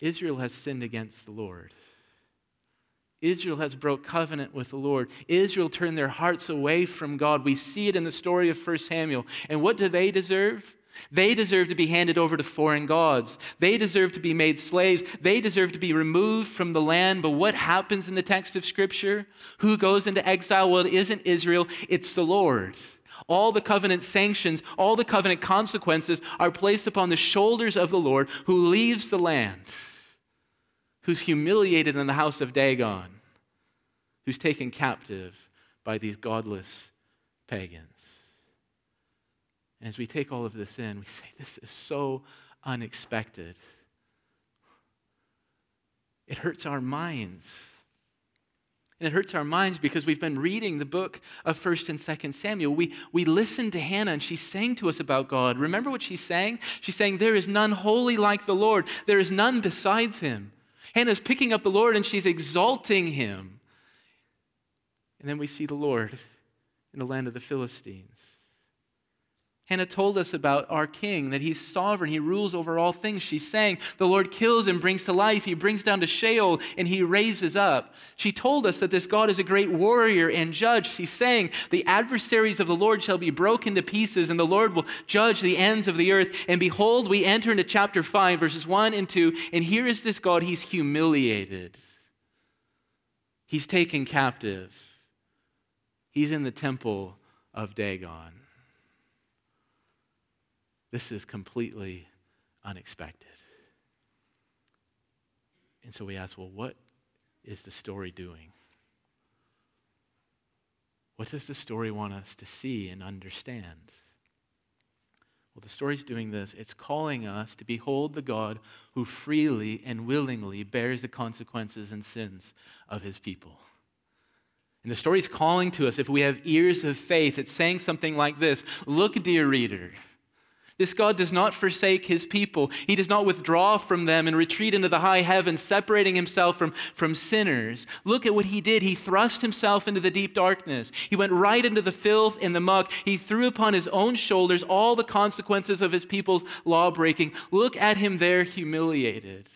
Israel 0.00 0.38
has 0.38 0.52
sinned 0.52 0.82
against 0.82 1.26
the 1.26 1.30
Lord. 1.30 1.72
Israel 3.20 3.58
has 3.58 3.76
broke 3.76 4.04
covenant 4.04 4.52
with 4.52 4.70
the 4.70 4.76
Lord. 4.76 5.08
Israel 5.28 5.70
turned 5.70 5.96
their 5.96 6.08
hearts 6.08 6.48
away 6.48 6.86
from 6.86 7.16
God. 7.16 7.44
We 7.44 7.54
see 7.54 7.86
it 7.86 7.94
in 7.94 8.02
the 8.02 8.10
story 8.10 8.50
of 8.50 8.66
1 8.66 8.78
Samuel. 8.78 9.26
And 9.48 9.62
what 9.62 9.76
do 9.76 9.88
they 9.88 10.10
deserve? 10.10 10.74
They 11.10 11.34
deserve 11.34 11.68
to 11.68 11.74
be 11.74 11.86
handed 11.86 12.18
over 12.18 12.36
to 12.36 12.42
foreign 12.42 12.86
gods. 12.86 13.38
They 13.58 13.78
deserve 13.78 14.12
to 14.12 14.20
be 14.20 14.34
made 14.34 14.58
slaves. 14.58 15.04
They 15.20 15.40
deserve 15.40 15.72
to 15.72 15.78
be 15.78 15.92
removed 15.92 16.48
from 16.48 16.72
the 16.72 16.82
land. 16.82 17.22
But 17.22 17.30
what 17.30 17.54
happens 17.54 18.08
in 18.08 18.14
the 18.14 18.22
text 18.22 18.56
of 18.56 18.64
Scripture? 18.64 19.26
Who 19.58 19.76
goes 19.76 20.06
into 20.06 20.26
exile? 20.26 20.70
Well, 20.70 20.86
it 20.86 20.92
isn't 20.92 21.22
Israel, 21.24 21.68
it's 21.88 22.12
the 22.12 22.24
Lord. 22.24 22.76
All 23.28 23.50
the 23.50 23.60
covenant 23.60 24.02
sanctions, 24.02 24.62
all 24.76 24.94
the 24.94 25.04
covenant 25.04 25.40
consequences 25.40 26.20
are 26.38 26.50
placed 26.50 26.86
upon 26.86 27.08
the 27.08 27.16
shoulders 27.16 27.76
of 27.76 27.90
the 27.90 27.98
Lord 27.98 28.28
who 28.44 28.66
leaves 28.66 29.08
the 29.08 29.18
land, 29.18 29.62
who's 31.02 31.20
humiliated 31.20 31.96
in 31.96 32.06
the 32.06 32.12
house 32.12 32.40
of 32.40 32.52
Dagon, 32.52 33.20
who's 34.26 34.38
taken 34.38 34.70
captive 34.70 35.48
by 35.84 35.98
these 35.98 36.16
godless 36.16 36.92
pagans. 37.48 37.95
And 39.80 39.88
as 39.88 39.98
we 39.98 40.06
take 40.06 40.32
all 40.32 40.44
of 40.44 40.54
this 40.54 40.78
in, 40.78 40.98
we 40.98 41.06
say, 41.06 41.26
This 41.38 41.58
is 41.58 41.70
so 41.70 42.22
unexpected. 42.64 43.56
It 46.26 46.38
hurts 46.38 46.66
our 46.66 46.80
minds. 46.80 47.46
And 48.98 49.06
it 49.06 49.12
hurts 49.12 49.34
our 49.34 49.44
minds 49.44 49.78
because 49.78 50.06
we've 50.06 50.20
been 50.20 50.38
reading 50.38 50.78
the 50.78 50.86
book 50.86 51.20
of 51.44 51.62
1st 51.62 51.90
and 51.90 51.98
2nd 51.98 52.32
Samuel. 52.32 52.74
We, 52.74 52.94
we 53.12 53.26
listened 53.26 53.72
to 53.72 53.80
Hannah 53.80 54.12
and 54.12 54.22
she 54.22 54.36
sang 54.36 54.74
to 54.76 54.88
us 54.88 55.00
about 55.00 55.28
God. 55.28 55.58
Remember 55.58 55.90
what 55.90 56.00
she 56.00 56.16
sang? 56.16 56.58
She's 56.80 56.96
saying, 56.96 57.18
There 57.18 57.34
is 57.34 57.46
none 57.46 57.72
holy 57.72 58.16
like 58.16 58.46
the 58.46 58.54
Lord, 58.54 58.86
there 59.06 59.18
is 59.18 59.30
none 59.30 59.60
besides 59.60 60.20
him. 60.20 60.52
Hannah's 60.94 61.20
picking 61.20 61.52
up 61.52 61.62
the 61.62 61.70
Lord 61.70 61.94
and 61.94 62.06
she's 62.06 62.24
exalting 62.24 63.08
him. 63.08 63.60
And 65.20 65.28
then 65.28 65.36
we 65.36 65.46
see 65.46 65.66
the 65.66 65.74
Lord 65.74 66.18
in 66.92 66.98
the 66.98 67.04
land 67.04 67.26
of 67.26 67.34
the 67.34 67.40
Philistines. 67.40 68.35
Hannah 69.66 69.84
told 69.86 70.16
us 70.16 70.32
about 70.32 70.70
our 70.70 70.86
king, 70.86 71.30
that 71.30 71.40
he's 71.40 71.60
sovereign, 71.60 72.12
he 72.12 72.20
rules 72.20 72.54
over 72.54 72.78
all 72.78 72.92
things. 72.92 73.20
She's 73.20 73.50
saying, 73.50 73.78
The 73.98 74.06
Lord 74.06 74.30
kills 74.30 74.68
and 74.68 74.80
brings 74.80 75.02
to 75.04 75.12
life, 75.12 75.44
he 75.44 75.54
brings 75.54 75.82
down 75.82 75.98
to 76.00 76.06
Sheol, 76.06 76.60
and 76.78 76.86
he 76.86 77.02
raises 77.02 77.56
up. 77.56 77.92
She 78.14 78.30
told 78.30 78.64
us 78.64 78.78
that 78.78 78.92
this 78.92 79.06
God 79.06 79.28
is 79.28 79.40
a 79.40 79.44
great 79.44 79.72
warrior 79.72 80.30
and 80.30 80.52
judge. 80.52 80.88
She's 80.88 81.10
saying, 81.10 81.50
The 81.70 81.84
adversaries 81.84 82.60
of 82.60 82.68
the 82.68 82.76
Lord 82.76 83.02
shall 83.02 83.18
be 83.18 83.30
broken 83.30 83.74
to 83.74 83.82
pieces, 83.82 84.30
and 84.30 84.38
the 84.38 84.46
Lord 84.46 84.72
will 84.72 84.86
judge 85.08 85.40
the 85.40 85.58
ends 85.58 85.88
of 85.88 85.96
the 85.96 86.12
earth. 86.12 86.44
And 86.46 86.60
behold, 86.60 87.08
we 87.08 87.24
enter 87.24 87.50
into 87.50 87.64
chapter 87.64 88.04
5, 88.04 88.38
verses 88.38 88.68
1 88.68 88.94
and 88.94 89.08
2, 89.08 89.32
and 89.52 89.64
here 89.64 89.88
is 89.88 90.04
this 90.04 90.20
God, 90.20 90.44
he's 90.44 90.62
humiliated, 90.62 91.76
he's 93.46 93.66
taken 93.66 94.04
captive, 94.04 95.02
he's 96.12 96.30
in 96.30 96.44
the 96.44 96.52
temple 96.52 97.16
of 97.52 97.74
Dagon. 97.74 98.45
This 100.96 101.12
is 101.12 101.26
completely 101.26 102.08
unexpected. 102.64 103.28
And 105.84 105.94
so 105.94 106.06
we 106.06 106.16
ask, 106.16 106.38
well, 106.38 106.48
what 106.48 106.74
is 107.44 107.60
the 107.60 107.70
story 107.70 108.10
doing? 108.10 108.54
What 111.16 111.28
does 111.28 111.46
the 111.46 111.54
story 111.54 111.90
want 111.90 112.14
us 112.14 112.34
to 112.36 112.46
see 112.46 112.88
and 112.88 113.02
understand? 113.02 113.92
Well, 115.54 115.60
the 115.62 115.68
story's 115.68 116.02
doing 116.02 116.30
this. 116.30 116.54
It's 116.54 116.72
calling 116.72 117.26
us 117.26 117.54
to 117.56 117.66
behold 117.66 118.14
the 118.14 118.22
God 118.22 118.58
who 118.94 119.04
freely 119.04 119.82
and 119.84 120.06
willingly 120.06 120.64
bears 120.64 121.02
the 121.02 121.08
consequences 121.08 121.92
and 121.92 122.02
sins 122.02 122.54
of 122.88 123.02
his 123.02 123.18
people. 123.18 123.58
And 124.82 124.90
the 124.90 124.96
story's 124.96 125.28
calling 125.28 125.70
to 125.72 125.88
us, 125.88 125.98
if 125.98 126.08
we 126.08 126.22
have 126.22 126.40
ears 126.44 126.84
of 126.84 126.96
faith, 126.96 127.38
it's 127.38 127.52
saying 127.52 127.80
something 127.80 128.16
like 128.16 128.38
this 128.38 128.64
Look, 128.86 129.22
dear 129.22 129.46
reader, 129.46 129.92
this 130.78 130.92
God 130.92 131.16
does 131.16 131.32
not 131.32 131.54
forsake 131.54 132.04
his 132.04 132.26
people. 132.26 132.70
He 132.86 132.96
does 132.96 133.08
not 133.08 133.24
withdraw 133.24 133.78
from 133.78 134.04
them 134.04 134.28
and 134.28 134.36
retreat 134.36 134.74
into 134.74 134.90
the 134.90 135.00
high 135.00 135.22
heavens, 135.22 135.60
separating 135.60 136.14
himself 136.14 136.58
from, 136.58 136.72
from 136.94 137.14
sinners. 137.14 137.86
Look 138.04 138.26
at 138.26 138.34
what 138.34 138.46
he 138.46 138.60
did. 138.60 138.82
He 138.82 138.94
thrust 138.94 139.40
himself 139.40 139.88
into 139.88 140.00
the 140.00 140.10
deep 140.10 140.34
darkness. 140.34 140.92
He 141.08 141.16
went 141.16 141.32
right 141.32 141.64
into 141.64 141.80
the 141.80 141.92
filth 141.92 142.36
and 142.42 142.54
the 142.54 142.60
muck. 142.60 142.92
He 143.06 143.16
threw 143.16 143.46
upon 143.46 143.72
his 143.72 143.88
own 143.88 144.16
shoulders 144.16 144.62
all 144.62 144.94
the 144.94 145.04
consequences 145.04 145.80
of 145.80 145.92
his 145.92 146.04
people's 146.04 146.44
law 146.66 146.90
breaking. 146.90 147.32
Look 147.50 147.74
at 147.78 147.96
him 147.96 148.18
there 148.18 148.44
humiliated. 148.44 149.48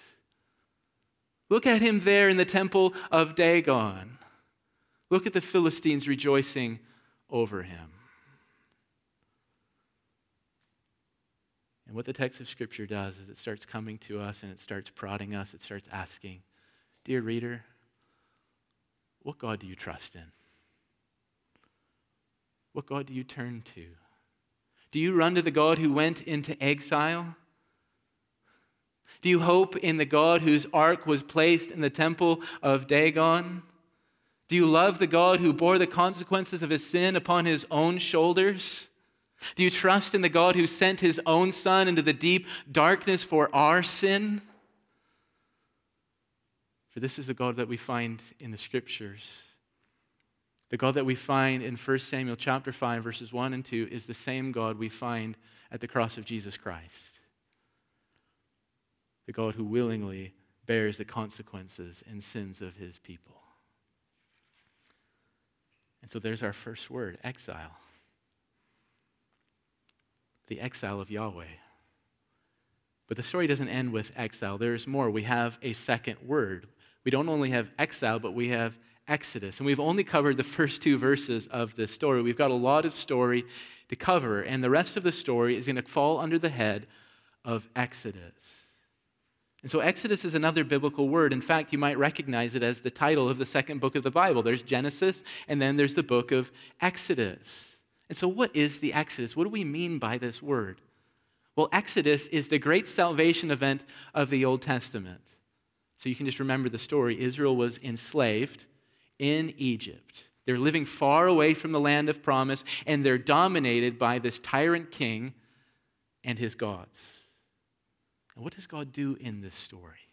Look 1.50 1.66
at 1.66 1.82
him 1.82 2.00
there 2.00 2.30
in 2.30 2.38
the 2.38 2.46
temple 2.46 2.94
of 3.10 3.34
Dagon. 3.34 4.16
Look 5.10 5.26
at 5.26 5.34
the 5.34 5.40
Philistines 5.42 6.08
rejoicing 6.08 6.78
over 7.28 7.62
him. 7.64 7.90
And 11.90 11.96
what 11.96 12.06
the 12.06 12.12
text 12.12 12.38
of 12.38 12.48
Scripture 12.48 12.86
does 12.86 13.18
is 13.18 13.28
it 13.28 13.36
starts 13.36 13.66
coming 13.66 13.98
to 13.98 14.20
us 14.20 14.44
and 14.44 14.52
it 14.52 14.60
starts 14.60 14.90
prodding 14.90 15.34
us. 15.34 15.54
It 15.54 15.60
starts 15.60 15.88
asking, 15.90 16.42
Dear 17.04 17.20
reader, 17.20 17.64
what 19.24 19.38
God 19.38 19.58
do 19.58 19.66
you 19.66 19.74
trust 19.74 20.14
in? 20.14 20.30
What 22.74 22.86
God 22.86 23.06
do 23.06 23.12
you 23.12 23.24
turn 23.24 23.62
to? 23.74 23.86
Do 24.92 25.00
you 25.00 25.12
run 25.12 25.34
to 25.34 25.42
the 25.42 25.50
God 25.50 25.78
who 25.78 25.92
went 25.92 26.22
into 26.22 26.56
exile? 26.62 27.34
Do 29.20 29.28
you 29.28 29.40
hope 29.40 29.76
in 29.76 29.96
the 29.96 30.04
God 30.04 30.42
whose 30.42 30.68
ark 30.72 31.08
was 31.08 31.24
placed 31.24 31.72
in 31.72 31.80
the 31.80 31.90
temple 31.90 32.40
of 32.62 32.86
Dagon? 32.86 33.64
Do 34.46 34.54
you 34.54 34.66
love 34.66 35.00
the 35.00 35.08
God 35.08 35.40
who 35.40 35.52
bore 35.52 35.76
the 35.76 35.88
consequences 35.88 36.62
of 36.62 36.70
his 36.70 36.86
sin 36.86 37.16
upon 37.16 37.46
his 37.46 37.66
own 37.68 37.98
shoulders? 37.98 38.89
Do 39.56 39.62
you 39.62 39.70
trust 39.70 40.14
in 40.14 40.20
the 40.20 40.28
God 40.28 40.54
who 40.54 40.66
sent 40.66 41.00
his 41.00 41.20
own 41.26 41.52
Son 41.52 41.88
into 41.88 42.02
the 42.02 42.12
deep 42.12 42.46
darkness 42.70 43.22
for 43.22 43.54
our 43.54 43.82
sin? 43.82 44.42
For 46.90 47.00
this 47.00 47.18
is 47.18 47.26
the 47.26 47.34
God 47.34 47.56
that 47.56 47.68
we 47.68 47.76
find 47.76 48.22
in 48.38 48.50
the 48.50 48.58
scriptures. 48.58 49.42
The 50.70 50.76
God 50.76 50.94
that 50.94 51.06
we 51.06 51.14
find 51.14 51.62
in 51.62 51.76
1 51.76 51.98
Samuel 51.98 52.36
chapter 52.36 52.72
5 52.72 53.02
verses 53.02 53.32
1 53.32 53.54
and 53.54 53.64
2 53.64 53.88
is 53.90 54.06
the 54.06 54.14
same 54.14 54.52
God 54.52 54.78
we 54.78 54.88
find 54.88 55.36
at 55.72 55.80
the 55.80 55.88
cross 55.88 56.18
of 56.18 56.24
Jesus 56.24 56.56
Christ. 56.56 57.18
The 59.26 59.32
God 59.32 59.54
who 59.54 59.64
willingly 59.64 60.34
bears 60.66 60.98
the 60.98 61.04
consequences 61.04 62.02
and 62.08 62.22
sins 62.22 62.60
of 62.60 62.76
his 62.76 62.98
people. 62.98 63.36
And 66.02 66.10
so 66.10 66.18
there's 66.18 66.42
our 66.42 66.52
first 66.52 66.90
word, 66.90 67.18
exile 67.22 67.76
the 70.50 70.60
exile 70.60 71.00
of 71.00 71.10
Yahweh. 71.10 71.44
But 73.08 73.16
the 73.16 73.22
story 73.22 73.46
doesn't 73.46 73.68
end 73.68 73.92
with 73.92 74.12
exile. 74.16 74.58
There's 74.58 74.86
more. 74.86 75.08
We 75.10 75.22
have 75.22 75.58
a 75.62 75.72
second 75.72 76.16
word. 76.26 76.66
We 77.04 77.10
don't 77.10 77.28
only 77.28 77.50
have 77.50 77.70
exile, 77.78 78.18
but 78.18 78.34
we 78.34 78.48
have 78.48 78.76
Exodus. 79.08 79.58
And 79.58 79.66
we've 79.66 79.80
only 79.80 80.04
covered 80.04 80.36
the 80.36 80.44
first 80.58 80.82
two 80.82 80.98
verses 80.98 81.46
of 81.46 81.76
this 81.76 81.92
story. 81.92 82.20
We've 82.20 82.36
got 82.36 82.50
a 82.50 82.54
lot 82.54 82.84
of 82.84 82.94
story 82.94 83.44
to 83.88 83.96
cover, 83.96 84.42
and 84.42 84.62
the 84.62 84.70
rest 84.70 84.96
of 84.96 85.02
the 85.02 85.12
story 85.12 85.56
is 85.56 85.66
going 85.66 85.76
to 85.76 85.82
fall 85.82 86.18
under 86.18 86.38
the 86.38 86.50
head 86.50 86.86
of 87.44 87.68
Exodus. 87.74 88.60
And 89.62 89.70
so, 89.70 89.80
Exodus 89.80 90.24
is 90.24 90.34
another 90.34 90.64
biblical 90.64 91.08
word. 91.08 91.32
In 91.32 91.40
fact, 91.40 91.72
you 91.72 91.78
might 91.78 91.98
recognize 91.98 92.54
it 92.54 92.62
as 92.62 92.80
the 92.80 92.90
title 92.90 93.28
of 93.28 93.38
the 93.38 93.46
second 93.46 93.80
book 93.80 93.94
of 93.94 94.02
the 94.02 94.10
Bible. 94.10 94.42
There's 94.42 94.62
Genesis, 94.62 95.22
and 95.48 95.60
then 95.60 95.76
there's 95.76 95.94
the 95.94 96.02
book 96.02 96.32
of 96.32 96.50
Exodus. 96.80 97.69
And 98.10 98.16
so, 98.16 98.26
what 98.26 98.54
is 98.56 98.80
the 98.80 98.92
Exodus? 98.92 99.36
What 99.36 99.44
do 99.44 99.50
we 99.50 99.62
mean 99.62 100.00
by 100.00 100.18
this 100.18 100.42
word? 100.42 100.80
Well, 101.54 101.68
Exodus 101.72 102.26
is 102.26 102.48
the 102.48 102.58
great 102.58 102.88
salvation 102.88 103.52
event 103.52 103.84
of 104.12 104.30
the 104.30 104.44
Old 104.44 104.62
Testament. 104.62 105.20
So 105.96 106.08
you 106.08 106.16
can 106.16 106.26
just 106.26 106.40
remember 106.40 106.68
the 106.68 106.78
story. 106.78 107.20
Israel 107.20 107.54
was 107.54 107.78
enslaved 107.78 108.66
in 109.20 109.54
Egypt. 109.58 110.24
They're 110.44 110.58
living 110.58 110.86
far 110.86 111.28
away 111.28 111.54
from 111.54 111.70
the 111.70 111.78
land 111.78 112.08
of 112.08 112.20
promise, 112.20 112.64
and 112.84 113.06
they're 113.06 113.16
dominated 113.16 113.96
by 113.96 114.18
this 114.18 114.40
tyrant 114.40 114.90
king 114.90 115.34
and 116.24 116.36
his 116.36 116.56
gods. 116.56 117.20
And 118.34 118.42
what 118.42 118.56
does 118.56 118.66
God 118.66 118.90
do 118.90 119.16
in 119.20 119.40
this 119.40 119.54
story? 119.54 120.08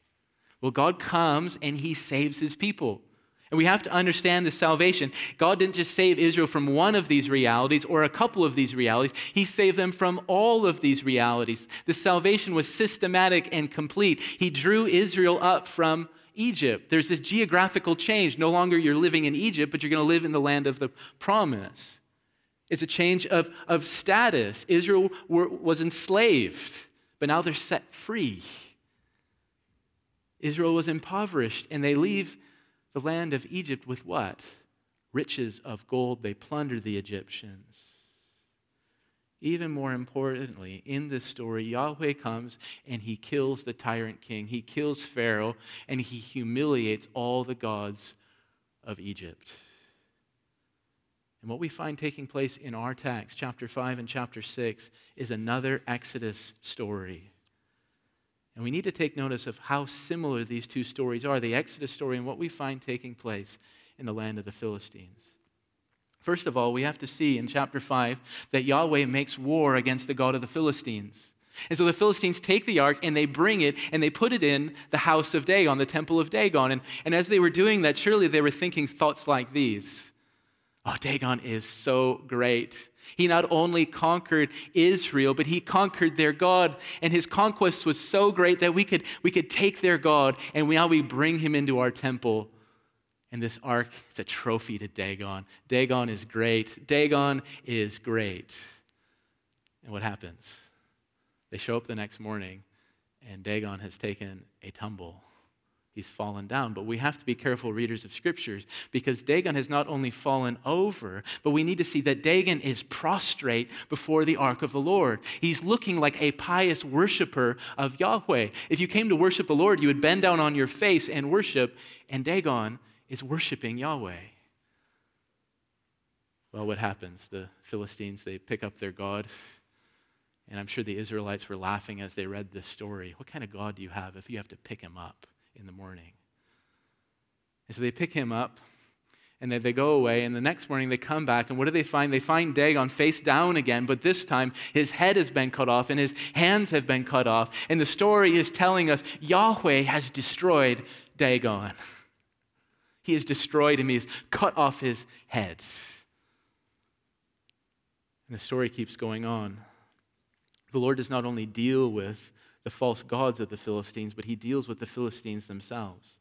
Well, 0.61 0.71
God 0.71 0.99
comes 0.99 1.57
and 1.63 1.79
he 1.79 1.95
saves 1.95 2.37
his 2.37 2.55
people. 2.55 3.01
And 3.49 3.57
we 3.57 3.65
have 3.65 3.83
to 3.83 3.91
understand 3.91 4.45
the 4.45 4.51
salvation. 4.51 5.11
God 5.37 5.59
didn't 5.59 5.75
just 5.75 5.93
save 5.93 6.19
Israel 6.19 6.47
from 6.47 6.67
one 6.67 6.95
of 6.95 7.07
these 7.07 7.29
realities 7.29 7.85
or 7.85 8.03
a 8.03 8.09
couple 8.09 8.43
of 8.43 8.55
these 8.55 8.75
realities, 8.75 9.13
He 9.33 9.45
saved 9.45 9.77
them 9.77 9.91
from 9.91 10.21
all 10.27 10.65
of 10.65 10.81
these 10.81 11.03
realities. 11.03 11.67
The 11.85 11.93
salvation 11.93 12.53
was 12.53 12.73
systematic 12.73 13.49
and 13.51 13.71
complete. 13.71 14.19
He 14.19 14.49
drew 14.49 14.85
Israel 14.85 15.39
up 15.41 15.67
from 15.67 16.09
Egypt. 16.35 16.89
There's 16.89 17.07
this 17.07 17.19
geographical 17.19 17.95
change. 17.95 18.37
No 18.37 18.49
longer 18.49 18.77
you're 18.77 18.95
living 18.95 19.25
in 19.25 19.35
Egypt, 19.35 19.71
but 19.71 19.81
you're 19.81 19.89
going 19.89 20.03
to 20.03 20.07
live 20.07 20.25
in 20.25 20.31
the 20.31 20.41
land 20.41 20.67
of 20.67 20.79
the 20.79 20.89
promise. 21.19 21.99
It's 22.69 22.81
a 22.81 22.87
change 22.87 23.25
of, 23.27 23.49
of 23.67 23.85
status. 23.85 24.65
Israel 24.67 25.09
were, 25.27 25.47
was 25.47 25.81
enslaved 25.81 26.87
but 27.19 27.27
now 27.27 27.41
they're 27.41 27.53
set 27.53 27.93
free. 27.93 28.41
Israel 30.39 30.75
was 30.75 30.87
impoverished, 30.87 31.67
and 31.71 31.83
they 31.83 31.95
leave 31.95 32.37
the 32.93 32.99
land 32.99 33.33
of 33.33 33.45
Egypt 33.49 33.87
with 33.87 34.05
what? 34.05 34.41
Riches 35.13 35.59
of 35.63 35.87
gold. 35.87 36.23
They 36.23 36.33
plunder 36.33 36.79
the 36.79 36.97
Egyptians. 36.97 37.81
Even 39.39 39.69
more 39.69 39.93
importantly, 39.93 40.81
in 40.85 41.09
this 41.09 41.23
story, 41.23 41.63
Yahweh 41.63 42.13
comes 42.13 42.57
and 42.87 43.03
he 43.03 43.15
kills 43.15 43.63
the 43.63 43.73
tyrant 43.73 44.19
king. 44.19 44.47
He 44.47 44.61
kills 44.61 45.03
Pharaoh 45.03 45.55
and 45.87 46.01
he 46.01 46.17
humiliates 46.17 47.07
all 47.13 47.43
the 47.43 47.55
gods 47.55 48.15
of 48.83 48.99
Egypt. 48.99 49.53
And 51.41 51.51
what 51.51 51.59
we 51.59 51.69
find 51.69 51.97
taking 51.97 52.25
place 52.25 52.57
in 52.57 52.73
our 52.73 52.95
text, 52.95 53.37
chapter 53.37 53.67
5 53.67 53.99
and 53.99 54.07
chapter 54.07 54.41
6, 54.41 54.89
is 55.15 55.29
another 55.29 55.83
Exodus 55.87 56.53
story. 56.59 57.31
And 58.57 58.63
we 58.63 58.71
need 58.71 58.85
to 58.85 58.91
take 58.91 59.15
notice 59.15 59.45
of 59.45 59.59
how 59.59 59.85
similar 59.85 60.43
these 60.43 60.65
two 60.65 60.83
stories 60.83 61.23
are 61.25 61.39
the 61.39 61.53
Exodus 61.53 61.91
story 61.91 62.17
and 62.17 62.25
what 62.25 62.39
we 62.39 62.49
find 62.49 62.81
taking 62.81 63.13
place 63.13 63.59
in 63.99 64.07
the 64.07 64.13
land 64.13 64.39
of 64.39 64.45
the 64.45 64.51
Philistines. 64.51 65.35
First 66.21 66.47
of 66.47 66.57
all, 66.57 66.73
we 66.73 66.81
have 66.81 66.97
to 66.97 67.05
see 67.05 67.37
in 67.37 67.45
chapter 67.45 67.79
5 67.79 68.19
that 68.49 68.63
Yahweh 68.63 69.05
makes 69.05 69.37
war 69.37 69.75
against 69.75 70.07
the 70.07 70.15
God 70.15 70.33
of 70.33 70.41
the 70.41 70.47
Philistines. 70.47 71.27
And 71.69 71.77
so 71.77 71.85
the 71.85 71.93
Philistines 71.93 72.39
take 72.39 72.65
the 72.65 72.79
ark 72.79 72.97
and 73.03 73.15
they 73.15 73.27
bring 73.27 73.61
it 73.61 73.75
and 73.91 74.01
they 74.01 74.09
put 74.09 74.33
it 74.33 74.41
in 74.41 74.73
the 74.89 74.97
house 74.97 75.35
of 75.35 75.45
Dagon, 75.45 75.77
the 75.77 75.85
temple 75.85 76.19
of 76.19 76.31
Dagon. 76.31 76.71
And, 76.71 76.81
and 77.05 77.13
as 77.13 77.27
they 77.27 77.39
were 77.39 77.51
doing 77.51 77.83
that, 77.83 77.95
surely 77.95 78.27
they 78.27 78.41
were 78.41 78.49
thinking 78.49 78.87
thoughts 78.87 79.27
like 79.27 79.53
these 79.53 80.11
Oh, 80.83 80.95
Dagon 80.99 81.41
is 81.41 81.65
so 81.65 82.21
great. 82.27 82.89
He 83.15 83.27
not 83.27 83.45
only 83.51 83.85
conquered 83.85 84.51
Israel, 84.73 85.33
but 85.33 85.45
he 85.45 85.59
conquered 85.59 86.17
their 86.17 86.33
God. 86.33 86.75
And 87.01 87.13
his 87.13 87.25
conquest 87.25 87.85
was 87.85 87.99
so 87.99 88.31
great 88.31 88.59
that 88.59 88.73
we 88.73 88.83
could, 88.83 89.03
we 89.23 89.31
could 89.31 89.49
take 89.49 89.81
their 89.81 89.97
God 89.97 90.37
and 90.53 90.67
now 90.67 90.87
we 90.87 91.01
bring 91.01 91.39
him 91.39 91.55
into 91.55 91.79
our 91.79 91.91
temple. 91.91 92.49
And 93.31 93.41
this 93.41 93.59
ark 93.63 93.89
is 94.11 94.19
a 94.19 94.23
trophy 94.23 94.77
to 94.77 94.87
Dagon. 94.87 95.45
Dagon 95.67 96.09
is 96.09 96.25
great. 96.25 96.87
Dagon 96.87 97.41
is 97.65 97.99
great. 97.99 98.55
And 99.83 99.91
what 99.91 100.01
happens? 100.01 100.55
They 101.49 101.57
show 101.57 101.77
up 101.77 101.87
the 101.87 101.95
next 101.95 102.19
morning, 102.19 102.63
and 103.29 103.41
Dagon 103.41 103.79
has 103.79 103.97
taken 103.97 104.43
a 104.61 104.69
tumble 104.71 105.23
he's 105.97 106.07
fallen 106.07 106.45
down. 106.45 106.73
But 106.73 106.85
we 106.85 106.97
have 106.99 107.17
to 107.17 107.25
be 107.25 107.33
careful 107.33 107.73
readers 107.73 108.05
of 108.05 108.13
scriptures 108.13 108.67
because 108.91 109.23
Dagon 109.23 109.55
has 109.55 109.67
not 109.67 109.87
only 109.87 110.11
fallen 110.11 110.59
over, 110.63 111.23
but 111.41 111.51
we 111.51 111.63
need 111.63 111.79
to 111.79 111.83
see 111.83 112.01
that 112.01 112.21
Dagon 112.21 112.61
is 112.61 112.83
prostrate 112.83 113.71
before 113.89 114.23
the 114.23 114.37
ark 114.37 114.61
of 114.61 114.71
the 114.71 114.79
Lord. 114.79 115.19
He's 115.41 115.63
looking 115.63 115.99
like 115.99 116.21
a 116.21 116.33
pious 116.33 116.85
worshiper 116.85 117.57
of 117.79 117.99
Yahweh. 117.99 118.49
If 118.69 118.79
you 118.79 118.87
came 118.87 119.09
to 119.09 119.15
worship 119.15 119.47
the 119.47 119.55
Lord, 119.55 119.81
you 119.81 119.87
would 119.87 119.99
bend 119.99 120.21
down 120.21 120.39
on 120.39 120.53
your 120.53 120.67
face 120.67 121.09
and 121.09 121.31
worship, 121.31 121.75
and 122.09 122.23
Dagon 122.23 122.77
is 123.09 123.23
worshiping 123.23 123.79
Yahweh. 123.79 124.13
Well, 126.53 126.67
what 126.67 126.77
happens? 126.77 127.27
The 127.31 127.49
Philistines, 127.63 128.23
they 128.23 128.37
pick 128.37 128.63
up 128.63 128.77
their 128.77 128.91
God. 128.91 129.25
And 130.47 130.59
I'm 130.59 130.67
sure 130.67 130.83
the 130.83 130.97
Israelites 130.97 131.49
were 131.49 131.57
laughing 131.57 132.01
as 132.01 132.13
they 132.13 132.27
read 132.27 132.51
this 132.51 132.67
story. 132.67 133.15
What 133.17 133.27
kind 133.27 133.43
of 133.43 133.51
God 133.51 133.75
do 133.75 133.81
you 133.81 133.89
have 133.89 134.15
if 134.15 134.29
you 134.29 134.37
have 134.37 134.47
to 134.49 134.57
pick 134.57 134.81
him 134.81 134.95
up? 134.95 135.25
In 135.59 135.65
the 135.65 135.71
morning. 135.71 136.13
And 137.67 137.75
so 137.75 137.81
they 137.81 137.91
pick 137.91 138.13
him 138.13 138.31
up 138.31 138.59
and 139.39 139.51
then 139.51 139.61
they 139.61 139.73
go 139.73 139.91
away. 139.91 140.23
And 140.23 140.35
the 140.35 140.41
next 140.41 140.69
morning 140.69 140.89
they 140.89 140.97
come 140.97 141.25
back. 141.25 141.49
And 141.49 141.57
what 141.57 141.65
do 141.65 141.71
they 141.71 141.83
find? 141.83 142.11
They 142.11 142.19
find 142.19 142.55
Dagon 142.55 142.89
face 142.89 143.21
down 143.21 143.57
again, 143.57 143.85
but 143.85 144.01
this 144.01 144.25
time 144.25 144.53
his 144.73 144.91
head 144.91 145.15
has 145.15 145.29
been 145.29 145.51
cut 145.51 145.69
off 145.69 145.89
and 145.89 145.99
his 145.99 146.15
hands 146.33 146.71
have 146.71 146.87
been 146.87 147.03
cut 147.03 147.27
off. 147.27 147.49
And 147.69 147.79
the 147.79 147.85
story 147.85 148.35
is 148.35 148.49
telling 148.49 148.89
us 148.89 149.03
Yahweh 149.19 149.81
has 149.81 150.09
destroyed 150.09 150.83
Dagon. 151.17 151.73
He 153.03 153.13
has 153.13 153.23
destroyed 153.23 153.79
him, 153.79 153.87
he 153.87 153.95
has 153.95 154.07
cut 154.31 154.57
off 154.57 154.81
his 154.81 155.05
head. 155.27 155.63
And 158.27 158.35
the 158.35 158.39
story 158.39 158.67
keeps 158.67 158.97
going 158.97 159.23
on. 159.23 159.59
The 160.73 160.79
Lord 160.79 160.97
does 160.97 161.09
not 161.09 161.23
only 161.23 161.45
deal 161.45 161.89
with 161.89 162.33
the 162.67 162.71
false 162.71 163.01
gods 163.01 163.39
of 163.39 163.47
the 163.47 163.55
Philistines, 163.55 164.13
but 164.13 164.25
he 164.25 164.35
deals 164.35 164.67
with 164.67 164.79
the 164.79 164.85
Philistines 164.85 165.47
themselves. 165.47 166.19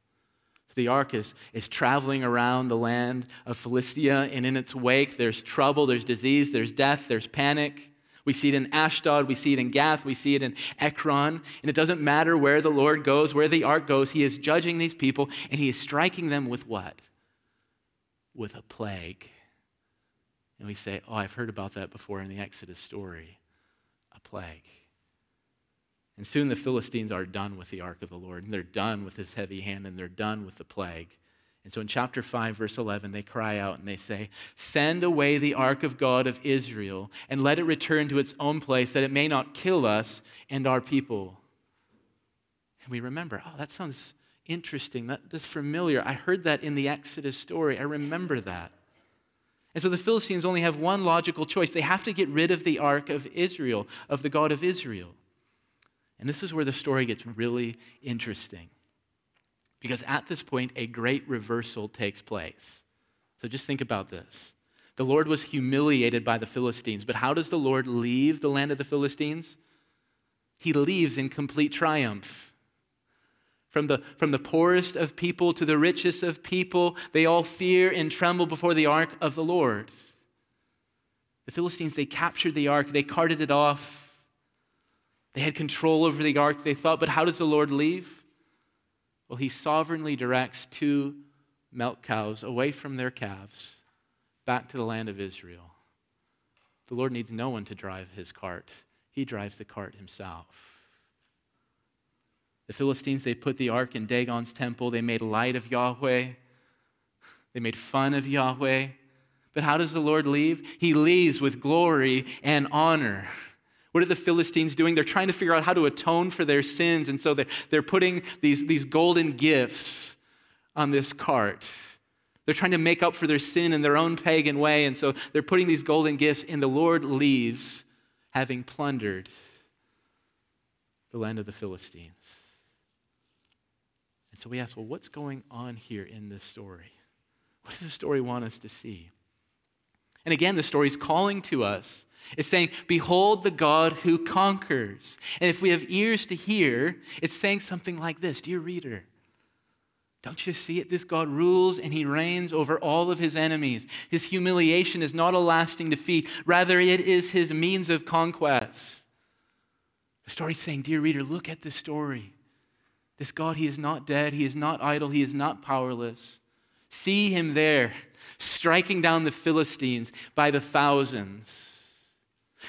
So 0.68 0.74
the 0.76 0.86
ark 0.86 1.12
is, 1.12 1.34
is 1.52 1.68
traveling 1.68 2.22
around 2.22 2.68
the 2.68 2.76
land 2.76 3.26
of 3.46 3.56
Philistia, 3.56 4.28
and 4.32 4.46
in 4.46 4.56
its 4.56 4.72
wake, 4.72 5.16
there's 5.16 5.42
trouble, 5.42 5.86
there's 5.86 6.04
disease, 6.04 6.52
there's 6.52 6.70
death, 6.70 7.08
there's 7.08 7.26
panic. 7.26 7.90
We 8.24 8.32
see 8.32 8.50
it 8.50 8.54
in 8.54 8.72
Ashdod, 8.72 9.26
we 9.26 9.34
see 9.34 9.54
it 9.54 9.58
in 9.58 9.72
Gath, 9.72 10.04
we 10.04 10.14
see 10.14 10.36
it 10.36 10.42
in 10.44 10.54
Ekron. 10.78 11.42
And 11.62 11.68
it 11.68 11.74
doesn't 11.74 12.00
matter 12.00 12.38
where 12.38 12.60
the 12.60 12.70
Lord 12.70 13.02
goes, 13.02 13.34
where 13.34 13.48
the 13.48 13.64
ark 13.64 13.88
goes, 13.88 14.12
he 14.12 14.22
is 14.22 14.38
judging 14.38 14.78
these 14.78 14.94
people, 14.94 15.28
and 15.50 15.58
he 15.58 15.68
is 15.68 15.80
striking 15.80 16.28
them 16.28 16.48
with 16.48 16.68
what? 16.68 17.02
With 18.36 18.54
a 18.54 18.62
plague. 18.62 19.28
And 20.60 20.68
we 20.68 20.74
say, 20.74 21.00
Oh, 21.08 21.16
I've 21.16 21.32
heard 21.32 21.48
about 21.48 21.74
that 21.74 21.90
before 21.90 22.20
in 22.20 22.28
the 22.28 22.38
Exodus 22.38 22.78
story. 22.78 23.40
A 24.14 24.20
plague. 24.20 24.62
And 26.16 26.26
soon 26.26 26.48
the 26.48 26.56
Philistines 26.56 27.12
are 27.12 27.26
done 27.26 27.56
with 27.56 27.70
the 27.70 27.82
ark 27.82 27.98
of 28.02 28.08
the 28.08 28.16
Lord, 28.16 28.44
and 28.44 28.52
they're 28.52 28.62
done 28.62 29.04
with 29.04 29.16
his 29.16 29.34
heavy 29.34 29.60
hand, 29.60 29.86
and 29.86 29.98
they're 29.98 30.08
done 30.08 30.46
with 30.46 30.56
the 30.56 30.64
plague. 30.64 31.16
And 31.64 31.72
so 31.72 31.80
in 31.80 31.88
chapter 31.88 32.22
5, 32.22 32.56
verse 32.56 32.78
11, 32.78 33.10
they 33.10 33.22
cry 33.22 33.58
out 33.58 33.80
and 33.80 33.88
they 33.88 33.96
say, 33.96 34.30
Send 34.54 35.02
away 35.02 35.36
the 35.36 35.54
ark 35.54 35.82
of 35.82 35.98
God 35.98 36.26
of 36.28 36.38
Israel, 36.44 37.10
and 37.28 37.42
let 37.42 37.58
it 37.58 37.64
return 37.64 38.08
to 38.08 38.18
its 38.18 38.34
own 38.38 38.60
place, 38.60 38.92
that 38.92 39.02
it 39.02 39.10
may 39.10 39.26
not 39.26 39.52
kill 39.52 39.84
us 39.84 40.22
and 40.48 40.66
our 40.66 40.80
people. 40.80 41.40
And 42.84 42.92
we 42.92 43.00
remember, 43.00 43.42
oh, 43.44 43.58
that 43.58 43.72
sounds 43.72 44.14
interesting. 44.46 45.08
That, 45.08 45.28
that's 45.28 45.44
familiar. 45.44 46.02
I 46.06 46.12
heard 46.12 46.44
that 46.44 46.62
in 46.62 46.76
the 46.76 46.88
Exodus 46.88 47.36
story. 47.36 47.78
I 47.78 47.82
remember 47.82 48.40
that. 48.40 48.70
And 49.74 49.82
so 49.82 49.88
the 49.88 49.98
Philistines 49.98 50.44
only 50.44 50.60
have 50.60 50.76
one 50.76 51.04
logical 51.04 51.44
choice. 51.44 51.70
They 51.70 51.80
have 51.80 52.04
to 52.04 52.12
get 52.12 52.28
rid 52.28 52.52
of 52.52 52.62
the 52.64 52.78
ark 52.78 53.10
of 53.10 53.26
Israel, 53.34 53.88
of 54.08 54.22
the 54.22 54.30
God 54.30 54.52
of 54.52 54.62
Israel. 54.62 55.10
And 56.18 56.28
this 56.28 56.42
is 56.42 56.54
where 56.54 56.64
the 56.64 56.72
story 56.72 57.06
gets 57.06 57.26
really 57.26 57.76
interesting. 58.02 58.68
Because 59.80 60.02
at 60.06 60.26
this 60.26 60.42
point, 60.42 60.72
a 60.76 60.86
great 60.86 61.28
reversal 61.28 61.88
takes 61.88 62.22
place. 62.22 62.82
So 63.42 63.48
just 63.48 63.66
think 63.66 63.80
about 63.80 64.08
this. 64.08 64.54
The 64.96 65.04
Lord 65.04 65.28
was 65.28 65.42
humiliated 65.42 66.24
by 66.24 66.38
the 66.38 66.46
Philistines, 66.46 67.04
but 67.04 67.16
how 67.16 67.34
does 67.34 67.50
the 67.50 67.58
Lord 67.58 67.86
leave 67.86 68.40
the 68.40 68.48
land 68.48 68.72
of 68.72 68.78
the 68.78 68.84
Philistines? 68.84 69.58
He 70.58 70.72
leaves 70.72 71.18
in 71.18 71.28
complete 71.28 71.70
triumph. 71.72 72.54
From 73.68 73.88
the, 73.88 73.98
from 74.16 74.30
the 74.30 74.38
poorest 74.38 74.96
of 74.96 75.16
people 75.16 75.52
to 75.52 75.66
the 75.66 75.76
richest 75.76 76.22
of 76.22 76.42
people, 76.42 76.96
they 77.12 77.26
all 77.26 77.42
fear 77.42 77.90
and 77.90 78.10
tremble 78.10 78.46
before 78.46 78.72
the 78.72 78.86
ark 78.86 79.10
of 79.20 79.34
the 79.34 79.44
Lord. 79.44 79.90
The 81.44 81.52
Philistines, 81.52 81.94
they 81.94 82.06
captured 82.06 82.54
the 82.54 82.68
ark, 82.68 82.88
they 82.88 83.02
carted 83.02 83.42
it 83.42 83.50
off 83.50 84.05
they 85.36 85.42
had 85.42 85.54
control 85.54 86.06
over 86.06 86.22
the 86.22 86.38
ark, 86.38 86.64
they 86.64 86.72
thought, 86.72 86.98
but 86.98 87.10
how 87.10 87.26
does 87.26 87.36
the 87.36 87.44
Lord 87.44 87.70
leave? 87.70 88.24
Well, 89.28 89.36
he 89.36 89.50
sovereignly 89.50 90.16
directs 90.16 90.64
two 90.64 91.14
milk 91.70 92.02
cows 92.02 92.42
away 92.42 92.72
from 92.72 92.96
their 92.96 93.10
calves 93.10 93.76
back 94.46 94.66
to 94.70 94.78
the 94.78 94.82
land 94.82 95.10
of 95.10 95.20
Israel. 95.20 95.74
The 96.88 96.94
Lord 96.94 97.12
needs 97.12 97.30
no 97.30 97.50
one 97.50 97.66
to 97.66 97.74
drive 97.74 98.12
his 98.16 98.32
cart, 98.32 98.70
he 99.10 99.26
drives 99.26 99.58
the 99.58 99.66
cart 99.66 99.96
himself. 99.96 100.46
The 102.66 102.72
Philistines, 102.72 103.22
they 103.22 103.34
put 103.34 103.58
the 103.58 103.68
ark 103.68 103.94
in 103.94 104.06
Dagon's 104.06 104.54
temple. 104.54 104.90
They 104.90 105.02
made 105.02 105.20
light 105.20 105.54
of 105.54 105.70
Yahweh. 105.70 106.28
They 107.52 107.60
made 107.60 107.76
fun 107.76 108.14
of 108.14 108.26
Yahweh. 108.26 108.86
But 109.52 109.62
how 109.62 109.76
does 109.76 109.92
the 109.92 110.00
Lord 110.00 110.26
leave? 110.26 110.76
He 110.80 110.94
leaves 110.94 111.42
with 111.42 111.60
glory 111.60 112.24
and 112.42 112.66
honor. 112.72 113.28
What 113.96 114.02
are 114.02 114.08
the 114.08 114.14
Philistines 114.14 114.74
doing? 114.74 114.94
They're 114.94 115.04
trying 115.04 115.28
to 115.28 115.32
figure 115.32 115.54
out 115.54 115.64
how 115.64 115.72
to 115.72 115.86
atone 115.86 116.28
for 116.28 116.44
their 116.44 116.62
sins. 116.62 117.08
And 117.08 117.18
so 117.18 117.32
they're, 117.32 117.46
they're 117.70 117.82
putting 117.82 118.20
these, 118.42 118.66
these 118.66 118.84
golden 118.84 119.32
gifts 119.32 120.18
on 120.76 120.90
this 120.90 121.14
cart. 121.14 121.72
They're 122.44 122.54
trying 122.54 122.72
to 122.72 122.78
make 122.78 123.02
up 123.02 123.14
for 123.14 123.26
their 123.26 123.38
sin 123.38 123.72
in 123.72 123.80
their 123.80 123.96
own 123.96 124.18
pagan 124.18 124.58
way. 124.58 124.84
And 124.84 124.98
so 124.98 125.14
they're 125.32 125.42
putting 125.42 125.66
these 125.66 125.82
golden 125.82 126.16
gifts, 126.16 126.44
and 126.46 126.62
the 126.62 126.66
Lord 126.66 127.06
leaves 127.06 127.86
having 128.32 128.64
plundered 128.64 129.30
the 131.10 131.16
land 131.16 131.38
of 131.38 131.46
the 131.46 131.52
Philistines. 131.52 132.12
And 134.30 134.38
so 134.38 134.50
we 134.50 134.58
ask, 134.58 134.76
well, 134.76 134.84
what's 134.84 135.08
going 135.08 135.42
on 135.50 135.74
here 135.76 136.04
in 136.04 136.28
this 136.28 136.44
story? 136.44 136.92
What 137.62 137.70
does 137.70 137.80
the 137.80 137.88
story 137.88 138.20
want 138.20 138.44
us 138.44 138.58
to 138.58 138.68
see? 138.68 139.08
And 140.26 140.34
again, 140.34 140.54
the 140.54 140.62
story 140.62 140.86
is 140.86 140.98
calling 140.98 141.40
to 141.40 141.64
us 141.64 142.02
it's 142.36 142.48
saying, 142.48 142.70
Behold 142.86 143.42
the 143.42 143.50
God 143.50 143.92
who 143.92 144.24
conquers. 144.24 145.18
And 145.40 145.48
if 145.48 145.62
we 145.62 145.70
have 145.70 145.84
ears 145.88 146.26
to 146.26 146.34
hear, 146.34 146.96
it's 147.22 147.36
saying 147.36 147.60
something 147.60 147.98
like 147.98 148.20
this 148.20 148.40
Dear 148.40 148.58
reader, 148.58 149.04
don't 150.22 150.44
you 150.46 150.52
see 150.52 150.80
it? 150.80 150.90
This 150.90 151.04
God 151.04 151.28
rules 151.28 151.78
and 151.78 151.92
he 151.92 152.04
reigns 152.04 152.52
over 152.52 152.78
all 152.78 153.10
of 153.10 153.18
his 153.18 153.36
enemies. 153.36 153.86
His 154.10 154.24
humiliation 154.24 155.02
is 155.02 155.14
not 155.14 155.34
a 155.34 155.38
lasting 155.38 155.90
defeat, 155.90 156.28
rather, 156.44 156.80
it 156.80 157.00
is 157.00 157.30
his 157.30 157.52
means 157.52 157.88
of 157.88 158.04
conquest. 158.04 159.02
The 160.24 160.30
story's 160.30 160.58
saying, 160.58 160.82
Dear 160.82 161.00
reader, 161.00 161.22
look 161.22 161.48
at 161.48 161.62
this 161.62 161.76
story. 161.76 162.32
This 163.18 163.32
God, 163.32 163.56
He 163.56 163.66
is 163.66 163.78
not 163.78 164.06
dead, 164.06 164.32
He 164.32 164.44
is 164.44 164.54
not 164.54 164.82
idle, 164.82 165.08
He 165.08 165.22
is 165.22 165.32
not 165.32 165.62
powerless. 165.62 166.38
See 166.90 167.30
Him 167.30 167.54
there, 167.54 167.92
striking 168.38 169.00
down 169.00 169.24
the 169.24 169.30
Philistines 169.30 170.12
by 170.34 170.50
the 170.50 170.60
thousands. 170.60 171.75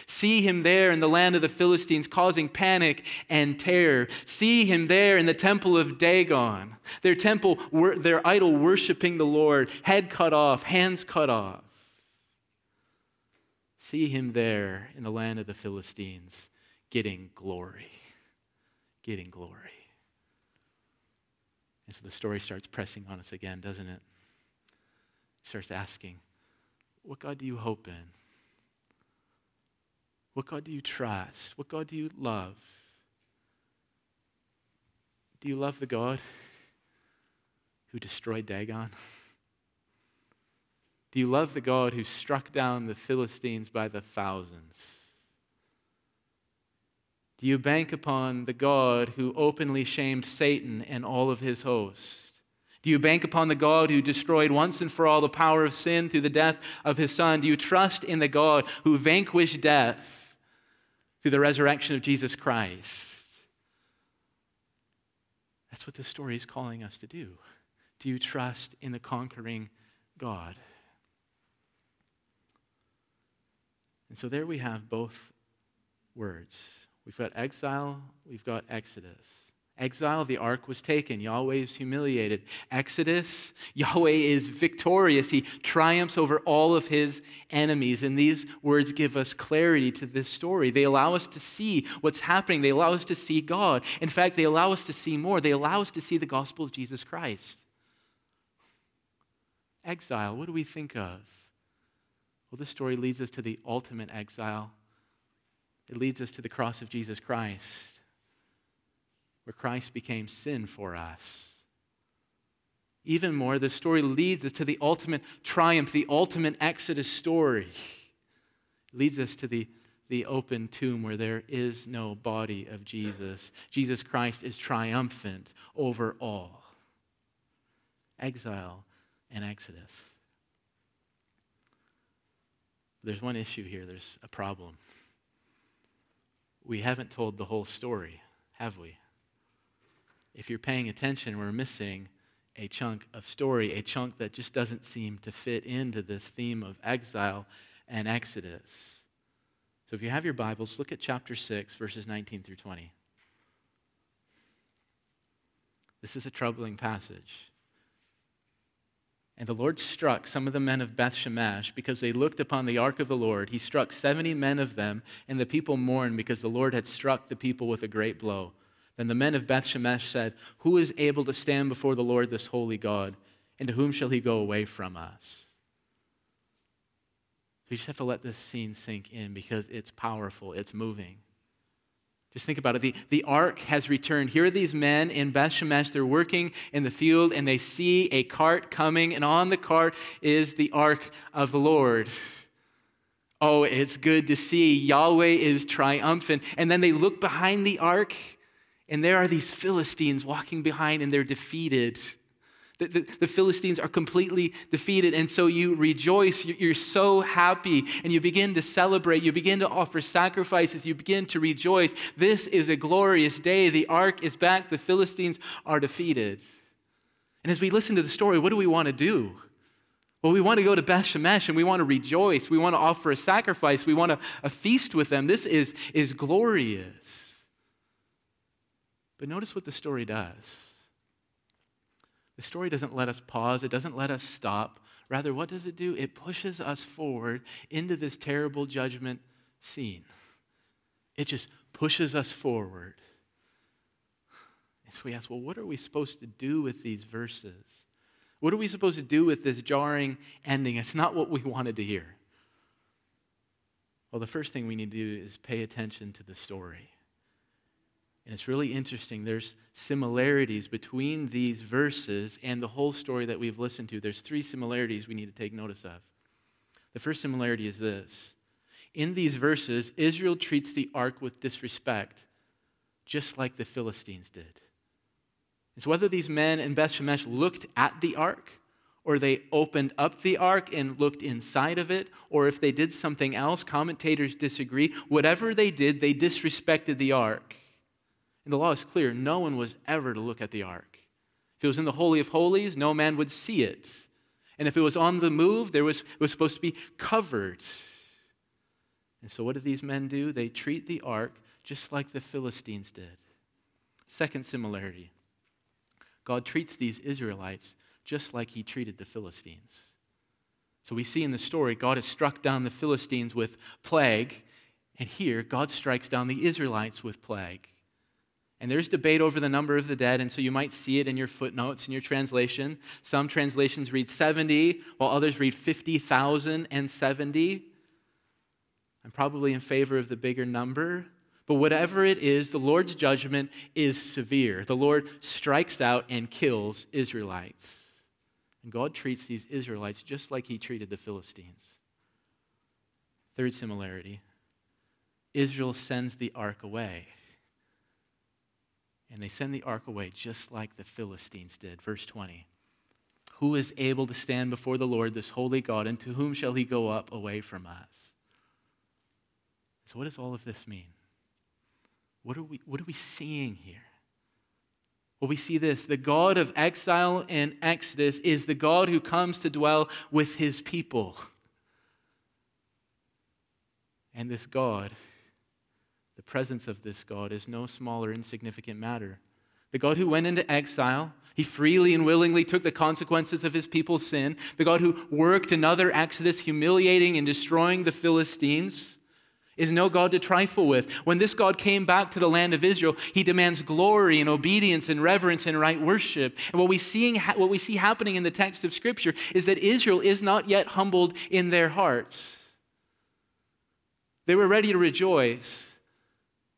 See 0.05 0.41
him 0.41 0.63
there 0.63 0.91
in 0.91 0.99
the 0.99 1.09
land 1.09 1.35
of 1.35 1.41
the 1.41 1.49
Philistines, 1.49 2.07
causing 2.07 2.49
panic 2.49 3.05
and 3.29 3.59
terror. 3.59 4.07
See 4.25 4.65
him 4.65 4.87
there 4.87 5.17
in 5.17 5.25
the 5.25 5.33
temple 5.33 5.77
of 5.77 5.97
Dagon, 5.97 6.75
their 7.01 7.15
temple, 7.15 7.57
their 7.97 8.25
idol 8.25 8.55
worshiping 8.55 9.17
the 9.17 9.25
Lord, 9.25 9.69
head 9.83 10.09
cut 10.09 10.33
off, 10.33 10.63
hands 10.63 11.03
cut 11.03 11.29
off. 11.29 11.63
See 13.79 14.09
him 14.09 14.33
there 14.33 14.89
in 14.97 15.03
the 15.03 15.11
land 15.11 15.39
of 15.39 15.47
the 15.47 15.53
Philistines, 15.53 16.49
getting 16.89 17.29
glory. 17.35 17.91
Getting 19.01 19.29
glory. 19.29 19.77
And 21.87 21.95
so 21.95 22.01
the 22.03 22.11
story 22.11 22.41
starts 22.41 22.67
pressing 22.67 23.05
on 23.09 23.19
us 23.19 23.31
again, 23.31 23.61
doesn't 23.61 23.87
it? 23.87 24.01
It 24.01 25.47
starts 25.47 25.71
asking, 25.71 26.19
What 27.03 27.19
God 27.19 27.37
do 27.37 27.45
you 27.45 27.55
hope 27.55 27.87
in? 27.87 28.11
What 30.37 30.45
God 30.45 30.65
do 30.65 30.71
you 30.71 30.81
trust? 30.81 31.57
What 31.57 31.67
God 31.67 31.87
do 31.87 31.95
you 31.95 32.11
love? 32.15 32.53
Do 35.41 35.47
you 35.47 35.55
love 35.55 35.79
the 35.79 35.87
God 35.87 36.19
who 37.91 37.97
destroyed 37.97 38.45
Dagon? 38.45 38.91
Do 41.11 41.19
you 41.19 41.27
love 41.27 41.55
the 41.55 41.61
God 41.61 41.93
who 41.93 42.03
struck 42.03 42.51
down 42.51 42.85
the 42.85 42.93
Philistines 42.93 43.69
by 43.69 43.87
the 43.87 43.99
thousands? 43.99 44.97
Do 47.39 47.47
you 47.47 47.57
bank 47.57 47.91
upon 47.91 48.45
the 48.45 48.53
God 48.53 49.13
who 49.15 49.33
openly 49.35 49.85
shamed 49.85 50.25
Satan 50.25 50.83
and 50.83 51.03
all 51.03 51.31
of 51.31 51.39
his 51.39 51.63
hosts? 51.63 52.33
Do 52.83 52.91
you 52.91 52.99
bank 52.99 53.23
upon 53.23 53.47
the 53.47 53.55
God 53.55 53.89
who 53.89 54.03
destroyed 54.03 54.51
once 54.51 54.81
and 54.81 54.91
for 54.91 55.07
all 55.07 55.21
the 55.21 55.29
power 55.29 55.65
of 55.65 55.73
sin 55.73 56.09
through 56.09 56.21
the 56.21 56.29
death 56.29 56.59
of 56.85 56.97
his 56.97 57.11
Son? 57.11 57.41
Do 57.41 57.47
you 57.47 57.57
trust 57.57 58.03
in 58.03 58.19
the 58.19 58.27
God 58.27 58.65
who 58.83 58.99
vanquished 58.99 59.61
death 59.61 60.25
through 61.21 61.31
the 61.31 61.39
resurrection 61.39 61.95
of 61.95 62.01
Jesus 62.01 62.35
Christ? 62.35 63.05
That's 65.71 65.85
what 65.85 65.95
this 65.95 66.07
story 66.07 66.35
is 66.35 66.45
calling 66.45 66.83
us 66.83 66.97
to 66.99 67.07
do. 67.07 67.37
Do 67.99 68.09
you 68.09 68.19
trust 68.19 68.75
in 68.81 68.91
the 68.91 68.99
conquering 68.99 69.69
God? 70.17 70.55
And 74.09 74.17
so 74.17 74.29
there 74.29 74.45
we 74.45 74.59
have 74.59 74.89
both 74.89 75.31
words 76.15 76.87
We've 77.05 77.17
got 77.17 77.31
exile, 77.35 78.01
we've 78.29 78.43
got 78.43 78.65
exodus. 78.67 79.46
Exile, 79.79 80.25
the 80.25 80.37
ark 80.37 80.67
was 80.67 80.81
taken. 80.81 81.19
Yahweh 81.19 81.55
is 81.55 81.75
humiliated. 81.75 82.41
Exodus, 82.71 83.53
Yahweh 83.75 84.09
is 84.09 84.47
victorious. 84.47 85.29
He 85.29 85.41
triumphs 85.41 86.17
over 86.17 86.39
all 86.39 86.75
of 86.75 86.87
his 86.87 87.21
enemies. 87.51 88.01
And 88.01 88.17
these 88.17 88.45
words 88.61 88.91
give 88.91 89.15
us 89.15 89.33
clarity 89.33 89.91
to 89.93 90.05
this 90.05 90.27
story. 90.27 90.71
They 90.71 90.83
allow 90.83 91.13
us 91.13 91.27
to 91.27 91.39
see 91.39 91.85
what's 92.01 92.21
happening, 92.21 92.61
they 92.61 92.69
allow 92.69 92.93
us 92.93 93.05
to 93.05 93.15
see 93.15 93.41
God. 93.41 93.83
In 94.01 94.09
fact, 94.09 94.35
they 94.35 94.43
allow 94.43 94.71
us 94.71 94.83
to 94.83 94.93
see 94.93 95.17
more. 95.17 95.39
They 95.39 95.51
allow 95.51 95.81
us 95.81 95.91
to 95.91 96.01
see 96.01 96.17
the 96.17 96.25
gospel 96.25 96.65
of 96.65 96.71
Jesus 96.71 97.03
Christ. 97.03 97.57
Exile, 99.85 100.35
what 100.35 100.47
do 100.47 100.53
we 100.53 100.63
think 100.63 100.95
of? 100.95 101.21
Well, 102.51 102.57
this 102.57 102.69
story 102.69 102.95
leads 102.95 103.21
us 103.21 103.29
to 103.31 103.41
the 103.41 103.59
ultimate 103.65 104.09
exile 104.13 104.71
it 105.89 105.97
leads 105.97 106.19
us 106.21 106.31
to 106.31 106.41
the 106.41 106.49
cross 106.49 106.81
of 106.81 106.89
Jesus 106.89 107.19
Christ, 107.19 107.96
where 109.47 109.53
Christ 109.53 109.93
became 109.93 110.27
sin 110.27 110.65
for 110.65 110.93
us. 110.93 111.47
Even 113.05 113.33
more, 113.33 113.57
the 113.57 113.69
story 113.69 114.01
leads 114.01 114.43
us 114.43 114.51
to 114.51 114.65
the 114.65 114.77
ultimate 114.81 115.21
triumph, 115.41 115.93
the 115.93 116.05
ultimate 116.09 116.57
Exodus 116.59 117.09
story. 117.09 117.69
It 118.91 118.99
leads 118.99 119.17
us 119.17 119.37
to 119.37 119.47
the, 119.47 119.69
the 120.09 120.25
open 120.25 120.67
tomb 120.67 121.01
where 121.01 121.15
there 121.15 121.43
is 121.47 121.87
no 121.87 122.13
body 122.13 122.67
of 122.69 122.83
Jesus. 122.83 123.53
Jesus 123.69 124.03
Christ 124.03 124.43
is 124.43 124.57
triumphant 124.57 125.53
over 125.77 126.17
all. 126.19 126.65
Exile 128.19 128.83
and 129.31 129.45
Exodus. 129.45 129.91
There's 133.01 133.21
one 133.21 133.37
issue 133.37 133.63
here, 133.63 133.85
there's 133.85 134.19
a 134.21 134.27
problem 134.27 134.77
we 136.65 136.81
haven't 136.81 137.11
told 137.11 137.37
the 137.37 137.45
whole 137.45 137.63
story, 137.63 138.21
have 138.57 138.77
we? 138.77 138.97
If 140.37 140.51
you're 140.51 140.59
paying 140.59 140.87
attention, 140.87 141.39
we're 141.39 141.51
missing 141.51 142.09
a 142.55 142.67
chunk 142.67 143.07
of 143.11 143.27
story, 143.27 143.73
a 143.73 143.81
chunk 143.81 144.19
that 144.19 144.33
just 144.33 144.53
doesn't 144.53 144.85
seem 144.85 145.17
to 145.23 145.31
fit 145.31 145.65
into 145.65 146.03
this 146.03 146.29
theme 146.29 146.61
of 146.61 146.77
exile 146.83 147.47
and 147.87 148.07
exodus. 148.07 148.99
So 149.89 149.95
if 149.95 150.03
you 150.03 150.11
have 150.11 150.25
your 150.25 150.35
Bibles, 150.35 150.77
look 150.77 150.91
at 150.91 150.99
chapter 150.99 151.35
6, 151.35 151.75
verses 151.75 152.05
19 152.07 152.43
through 152.43 152.55
20. 152.55 152.91
This 156.01 156.15
is 156.15 156.27
a 156.27 156.31
troubling 156.31 156.77
passage. 156.77 157.51
And 159.39 159.47
the 159.47 159.53
Lord 159.53 159.79
struck 159.79 160.27
some 160.27 160.45
of 160.45 160.53
the 160.53 160.59
men 160.59 160.81
of 160.81 160.95
Beth 160.95 161.15
Shemesh 161.15 161.73
because 161.73 161.99
they 161.99 162.11
looked 162.11 162.39
upon 162.39 162.65
the 162.65 162.77
ark 162.77 162.99
of 162.99 163.07
the 163.07 163.17
Lord. 163.17 163.49
He 163.49 163.57
struck 163.57 163.91
70 163.91 164.35
men 164.35 164.59
of 164.59 164.75
them, 164.75 165.01
and 165.27 165.39
the 165.39 165.45
people 165.47 165.77
mourned 165.77 166.15
because 166.15 166.41
the 166.41 166.47
Lord 166.47 166.75
had 166.75 166.85
struck 166.85 167.27
the 167.27 167.35
people 167.35 167.67
with 167.67 167.81
a 167.81 167.87
great 167.87 168.19
blow. 168.19 168.53
Then 168.97 169.07
the 169.07 169.15
men 169.15 169.35
of 169.35 169.47
Beth 169.47 169.65
Shemesh 169.65 170.07
said, 170.07 170.33
Who 170.59 170.77
is 170.77 170.93
able 170.97 171.23
to 171.25 171.33
stand 171.33 171.69
before 171.69 171.95
the 171.95 172.03
Lord, 172.03 172.29
this 172.29 172.47
holy 172.47 172.77
God? 172.77 173.15
And 173.59 173.67
to 173.67 173.73
whom 173.73 173.91
shall 173.91 174.09
he 174.09 174.19
go 174.19 174.37
away 174.39 174.65
from 174.65 174.97
us? 174.97 175.45
We 177.69 177.77
just 177.77 177.87
have 177.87 177.97
to 177.97 178.03
let 178.03 178.23
this 178.23 178.37
scene 178.37 178.73
sink 178.73 179.13
in 179.13 179.33
because 179.33 179.67
it's 179.69 179.91
powerful, 179.91 180.53
it's 180.53 180.73
moving. 180.73 181.17
Just 182.33 182.45
think 182.45 182.59
about 182.59 182.75
it. 182.75 182.81
The, 182.81 182.93
the 183.09 183.23
ark 183.23 183.59
has 183.59 183.89
returned. 183.89 184.29
Here 184.29 184.45
are 184.45 184.49
these 184.49 184.73
men 184.73 185.09
in 185.09 185.31
Beth 185.31 185.51
Shemesh. 185.51 185.91
They're 185.91 186.05
working 186.05 186.51
in 186.71 186.83
the 186.83 186.91
field 186.91 187.33
and 187.33 187.47
they 187.47 187.57
see 187.57 188.07
a 188.07 188.23
cart 188.23 188.69
coming, 188.69 189.15
and 189.15 189.25
on 189.25 189.49
the 189.49 189.57
cart 189.57 189.95
is 190.21 190.55
the 190.55 190.69
ark 190.71 191.11
of 191.33 191.51
the 191.51 191.59
Lord. 191.59 192.09
Oh, 193.39 193.63
it's 193.63 193.97
good 193.97 194.27
to 194.27 194.35
see. 194.35 194.75
Yahweh 194.77 195.25
is 195.25 195.65
triumphant. 195.65 196.43
And 196.57 196.69
then 196.69 196.81
they 196.81 196.91
look 196.91 197.21
behind 197.21 197.65
the 197.65 197.79
ark, 197.79 198.13
and 198.89 199.03
there 199.03 199.17
are 199.17 199.27
these 199.27 199.51
Philistines 199.51 200.23
walking 200.23 200.61
behind, 200.61 201.01
and 201.01 201.11
they're 201.11 201.23
defeated. 201.23 201.99
The, 202.79 202.87
the, 202.87 202.99
the, 203.21 203.27
Philistines 203.27 203.79
are 203.79 203.87
completely 203.87 204.53
defeated. 204.69 205.15
And 205.15 205.29
so 205.29 205.47
you 205.47 205.75
rejoice. 205.75 206.45
You're 206.45 206.75
so 206.75 207.21
happy. 207.21 207.85
And 208.03 208.13
you 208.13 208.21
begin 208.21 208.53
to 208.53 208.61
celebrate. 208.61 209.23
You 209.23 209.31
begin 209.31 209.59
to 209.59 209.67
offer 209.67 209.99
sacrifices. 209.99 210.85
You 210.85 210.93
begin 210.93 211.25
to 211.27 211.39
rejoice. 211.39 211.91
This 212.15 212.45
is 212.45 212.69
a 212.69 212.75
glorious 212.75 213.39
day. 213.39 213.69
The 213.69 213.87
ark 213.87 214.23
is 214.23 214.35
back. 214.35 214.69
The 214.69 214.77
Philistines 214.77 215.39
are 215.65 215.79
defeated. 215.79 216.39
And 217.43 217.51
as 217.51 217.59
we 217.59 217.71
listen 217.71 217.95
to 217.95 218.03
the 218.03 218.09
story, 218.09 218.37
what 218.37 218.49
do 218.49 218.57
we 218.57 218.67
want 218.67 218.85
to 218.85 218.93
do? 218.93 219.35
Well, 220.21 220.33
we 220.33 220.41
want 220.41 220.59
to 220.59 220.63
go 220.63 220.75
to 220.75 220.81
Beth 220.81 221.05
Shemesh 221.05 221.47
and 221.47 221.55
we 221.55 221.63
want 221.63 221.79
to 221.79 221.83
rejoice. 221.83 222.49
We 222.49 222.57
want 222.59 222.73
to 222.73 222.79
offer 222.79 223.11
a 223.11 223.15
sacrifice. 223.15 223.87
We 223.87 223.95
want 223.95 224.11
to, 224.11 224.19
a 224.43 224.49
feast 224.49 224.93
with 224.93 225.09
them. 225.09 225.25
This 225.25 225.47
is, 225.47 225.73
is 225.95 226.13
glorious. 226.13 227.26
But 229.17 229.29
notice 229.29 229.55
what 229.55 229.65
the 229.65 229.71
story 229.71 230.05
does. 230.05 230.71
The 232.35 232.43
story 232.43 232.69
doesn't 232.69 232.95
let 232.95 233.09
us 233.09 233.19
pause, 233.19 233.63
it 233.63 233.71
doesn't 233.71 233.97
let 233.97 234.11
us 234.11 234.23
stop. 234.23 234.79
Rather, 235.09 235.33
what 235.33 235.49
does 235.49 235.65
it 235.65 235.75
do? 235.75 235.95
It 235.95 236.15
pushes 236.15 236.59
us 236.59 236.83
forward 236.83 237.41
into 237.69 237.95
this 237.95 238.17
terrible 238.17 238.65
judgment 238.65 239.21
scene. 239.61 240.03
It 241.15 241.25
just 241.25 241.47
pushes 241.73 242.13
us 242.13 242.31
forward. 242.31 242.95
And 244.85 244.93
so 244.93 245.01
we 245.05 245.13
ask, 245.13 245.29
well, 245.29 245.39
what 245.39 245.57
are 245.57 245.65
we 245.65 245.77
supposed 245.77 246.19
to 246.19 246.27
do 246.27 246.61
with 246.61 246.83
these 246.83 247.03
verses? 247.03 247.63
What 248.39 248.53
are 248.53 248.57
we 248.57 248.67
supposed 248.67 248.97
to 248.97 249.03
do 249.03 249.25
with 249.25 249.43
this 249.43 249.61
jarring 249.61 250.17
ending? 250.45 250.75
It's 250.75 250.93
not 250.93 251.15
what 251.15 251.29
we 251.29 251.41
wanted 251.41 251.75
to 251.77 251.83
hear. 251.83 252.15
Well, 254.11 254.19
the 254.19 254.27
first 254.27 254.53
thing 254.53 254.67
we 254.67 254.75
need 254.75 254.91
to 254.91 254.97
do 254.97 255.25
is 255.25 255.37
pay 255.37 255.63
attention 255.63 256.13
to 256.13 256.23
the 256.23 256.35
story. 256.35 256.89
And 258.27 258.33
it's 258.33 258.49
really 258.49 258.73
interesting. 258.73 259.23
There's 259.23 259.55
similarities 259.73 260.67
between 260.67 261.29
these 261.29 261.61
verses 261.61 262.37
and 262.43 262.61
the 262.61 262.67
whole 262.67 262.91
story 262.91 263.25
that 263.25 263.39
we've 263.39 263.57
listened 263.57 263.87
to. 263.87 264.01
There's 264.01 264.19
three 264.19 264.41
similarities 264.41 265.07
we 265.07 265.15
need 265.15 265.33
to 265.33 265.43
take 265.43 265.53
notice 265.53 265.85
of. 265.85 266.01
The 266.91 266.99
first 266.99 267.21
similarity 267.21 267.67
is 267.67 267.79
this 267.79 268.33
In 268.93 269.13
these 269.13 269.37
verses, 269.37 269.93
Israel 269.95 270.35
treats 270.35 270.73
the 270.73 270.91
ark 270.93 271.21
with 271.21 271.39
disrespect, 271.39 272.25
just 273.05 273.37
like 273.37 273.55
the 273.55 273.63
Philistines 273.63 274.29
did. 274.29 274.59
And 275.75 275.83
so, 275.83 275.89
whether 275.89 276.09
these 276.09 276.27
men 276.27 276.59
in 276.59 276.73
Beth 276.73 276.91
Shemesh 276.91 277.25
looked 277.25 277.65
at 277.77 278.01
the 278.01 278.17
ark 278.17 278.51
or 279.05 279.17
they 279.17 279.43
opened 279.53 279.93
up 279.97 280.21
the 280.21 280.35
ark 280.35 280.73
and 280.73 280.99
looked 280.99 281.21
inside 281.21 281.77
of 281.77 281.89
it, 281.89 282.09
or 282.29 282.49
if 282.49 282.59
they 282.59 282.73
did 282.73 282.93
something 282.93 283.37
else, 283.37 283.63
commentators 283.63 284.35
disagree. 284.35 284.93
Whatever 285.07 285.53
they 285.53 285.71
did, 285.71 286.01
they 286.01 286.13
disrespected 286.13 286.97
the 286.97 287.13
ark. 287.13 287.55
And 288.47 288.53
the 288.53 288.57
law 288.57 288.71
is 288.71 288.85
clear 288.85 289.13
no 289.13 289.39
one 289.39 289.57
was 289.57 289.75
ever 289.89 290.13
to 290.13 290.21
look 290.21 290.39
at 290.39 290.51
the 290.51 290.63
ark. 290.63 290.99
If 291.57 291.65
it 291.65 291.67
was 291.67 291.77
in 291.77 291.83
the 291.83 291.91
Holy 291.91 292.21
of 292.21 292.29
Holies, 292.29 292.77
no 292.77 292.93
man 292.93 293.17
would 293.17 293.29
see 293.29 293.61
it. 293.63 293.89
And 294.57 294.69
if 294.69 294.77
it 294.77 294.81
was 294.81 294.95
on 294.95 295.19
the 295.19 295.29
move, 295.29 295.73
there 295.73 295.83
was, 295.83 295.99
it 295.99 296.21
was 296.21 296.31
supposed 296.31 296.55
to 296.55 296.61
be 296.61 296.73
covered. 296.97 297.61
And 299.21 299.29
so, 299.29 299.43
what 299.43 299.55
do 299.55 299.59
these 299.59 299.83
men 299.83 300.07
do? 300.07 300.31
They 300.31 300.47
treat 300.47 300.87
the 300.87 301.01
ark 301.01 301.33
just 301.61 301.91
like 301.91 302.13
the 302.13 302.21
Philistines 302.21 302.89
did. 302.89 303.17
Second 304.07 304.45
similarity 304.45 305.11
God 306.23 306.45
treats 306.45 306.77
these 306.77 306.99
Israelites 306.99 307.75
just 308.05 308.33
like 308.33 308.51
he 308.51 308.63
treated 308.63 308.97
the 308.97 309.03
Philistines. 309.03 309.81
So 310.83 310.95
we 310.95 311.03
see 311.03 311.21
in 311.21 311.31
the 311.31 311.37
story, 311.37 311.75
God 311.75 311.97
has 311.97 312.05
struck 312.05 312.41
down 312.41 312.63
the 312.63 312.69
Philistines 312.69 313.35
with 313.35 313.57
plague, 313.83 314.41
and 314.97 315.09
here, 315.09 315.43
God 315.43 315.69
strikes 315.69 316.07
down 316.07 316.29
the 316.29 316.45
Israelites 316.45 317.03
with 317.03 317.21
plague. 317.21 317.67
And 318.59 318.71
there's 318.71 318.87
debate 318.87 319.21
over 319.21 319.39
the 319.39 319.49
number 319.49 319.77
of 319.77 319.87
the 319.87 319.95
dead, 319.95 320.19
and 320.19 320.31
so 320.31 320.41
you 320.41 320.51
might 320.51 320.73
see 320.73 320.99
it 320.99 321.07
in 321.07 321.15
your 321.15 321.27
footnotes 321.27 321.87
in 321.87 321.91
your 321.91 322.01
translation. 322.01 322.79
Some 323.03 323.27
translations 323.27 323.93
read 323.93 324.09
70, 324.09 324.81
while 324.97 325.11
others 325.11 325.39
read 325.39 325.53
50,070. 325.53 327.65
I'm 329.05 329.11
probably 329.11 329.53
in 329.53 329.59
favor 329.59 329.97
of 329.97 330.09
the 330.09 330.17
bigger 330.17 330.45
number. 330.45 331.05
But 331.45 331.55
whatever 331.55 332.03
it 332.03 332.17
is, 332.17 332.51
the 332.51 332.57
Lord's 332.57 332.93
judgment 332.93 333.51
is 333.73 334.01
severe. 334.01 334.65
The 334.65 334.75
Lord 334.75 335.07
strikes 335.21 335.79
out 335.79 336.03
and 336.09 336.29
kills 336.29 336.87
Israelites. 336.91 337.75
And 338.63 338.71
God 338.71 338.93
treats 338.93 339.27
these 339.27 339.45
Israelites 339.45 340.03
just 340.03 340.29
like 340.29 340.45
he 340.45 340.57
treated 340.57 340.89
the 340.89 340.97
Philistines. 340.97 341.77
Third 343.37 343.53
similarity 343.53 344.19
Israel 345.33 345.73
sends 345.73 346.15
the 346.15 346.33
ark 346.35 346.63
away. 346.63 347.07
And 349.11 349.21
they 349.21 349.29
send 349.29 349.53
the 349.53 349.63
ark 349.63 349.83
away 349.87 350.11
just 350.13 350.51
like 350.51 350.75
the 350.75 350.83
Philistines 350.83 351.57
did. 351.57 351.81
Verse 351.81 352.05
20. 352.05 352.45
Who 353.39 353.55
is 353.55 353.73
able 353.77 354.07
to 354.07 354.13
stand 354.13 354.49
before 354.49 354.77
the 354.77 354.87
Lord, 354.87 355.13
this 355.13 355.29
holy 355.29 355.61
God, 355.61 355.87
and 355.87 355.99
to 356.01 356.13
whom 356.13 356.33
shall 356.33 356.53
he 356.53 356.63
go 356.63 356.89
up 356.89 357.11
away 357.11 357.39
from 357.41 357.67
us? 357.67 358.13
So, 359.85 359.99
what 359.99 360.05
does 360.05 360.17
all 360.17 360.33
of 360.33 360.43
this 360.43 360.67
mean? 360.67 360.87
What 362.23 362.35
are 362.35 362.43
we, 362.43 362.59
what 362.65 362.81
are 362.81 362.85
we 362.85 362.93
seeing 362.93 363.55
here? 363.55 363.77
Well, 365.19 365.29
we 365.29 365.35
see 365.35 365.57
this 365.57 365.85
the 365.85 365.97
God 365.97 366.37
of 366.37 366.51
exile 366.55 367.25
and 367.29 367.55
exodus 367.61 368.19
is 368.19 368.45
the 368.45 368.53
God 368.53 368.89
who 368.89 368.99
comes 368.99 369.39
to 369.39 369.49
dwell 369.49 369.89
with 370.11 370.35
his 370.35 370.61
people. 370.61 371.15
And 374.13 374.29
this 374.29 374.45
God, 374.45 374.91
the 376.17 376.23
presence 376.23 376.67
of 376.67 376.83
this 376.83 377.03
God, 377.03 377.31
is 377.31 377.47
no 377.47 377.65
small 377.65 378.03
or 378.03 378.11
insignificant 378.11 378.79
matter. 378.79 379.19
The 379.71 379.79
God 379.79 379.97
who 379.97 380.09
went 380.09 380.27
into 380.27 380.49
exile, 380.51 381.13
he 381.35 381.43
freely 381.43 381.93
and 381.93 382.05
willingly 382.05 382.43
took 382.43 382.63
the 382.63 382.71
consequences 382.71 383.43
of 383.43 383.53
his 383.53 383.67
people's 383.67 384.05
sin. 384.05 384.35
The 384.57 384.65
God 384.65 384.81
who 384.81 385.05
worked 385.11 385.51
another 385.51 385.95
exodus, 385.95 386.39
humiliating 386.39 387.17
and 387.17 387.25
destroying 387.25 387.83
the 387.83 387.91
Philistines 387.91 388.97
is 389.57 389.71
no 389.71 389.89
God 389.89 390.11
to 390.11 390.19
trifle 390.19 390.67
with. 390.67 390.91
When 391.05 391.19
this 391.19 391.33
God 391.33 391.57
came 391.57 391.85
back 391.85 392.11
to 392.11 392.19
the 392.19 392.29
land 392.29 392.53
of 392.53 392.63
Israel, 392.63 392.95
he 393.13 393.23
demands 393.23 393.61
glory 393.61 394.19
and 394.19 394.29
obedience 394.29 394.89
and 394.89 395.01
reverence 395.01 395.45
and 395.45 395.59
right 395.59 395.79
worship. 395.79 396.37
And 396.51 396.59
what 396.59 396.69
we, 396.69 396.77
seeing, 396.77 397.19
what 397.19 397.49
we 397.49 397.57
see 397.57 397.75
happening 397.75 398.15
in 398.15 398.23
the 398.23 398.31
text 398.31 398.63
of 398.63 398.73
Scripture 398.73 399.13
is 399.35 399.45
that 399.45 399.57
Israel 399.59 399.99
is 399.99 400.21
not 400.23 400.49
yet 400.49 400.67
humbled 400.67 401.13
in 401.29 401.49
their 401.49 401.69
hearts. 401.69 402.37
They 404.25 404.35
were 404.35 404.47
ready 404.47 404.71
to 404.71 404.77
rejoice, 404.77 405.63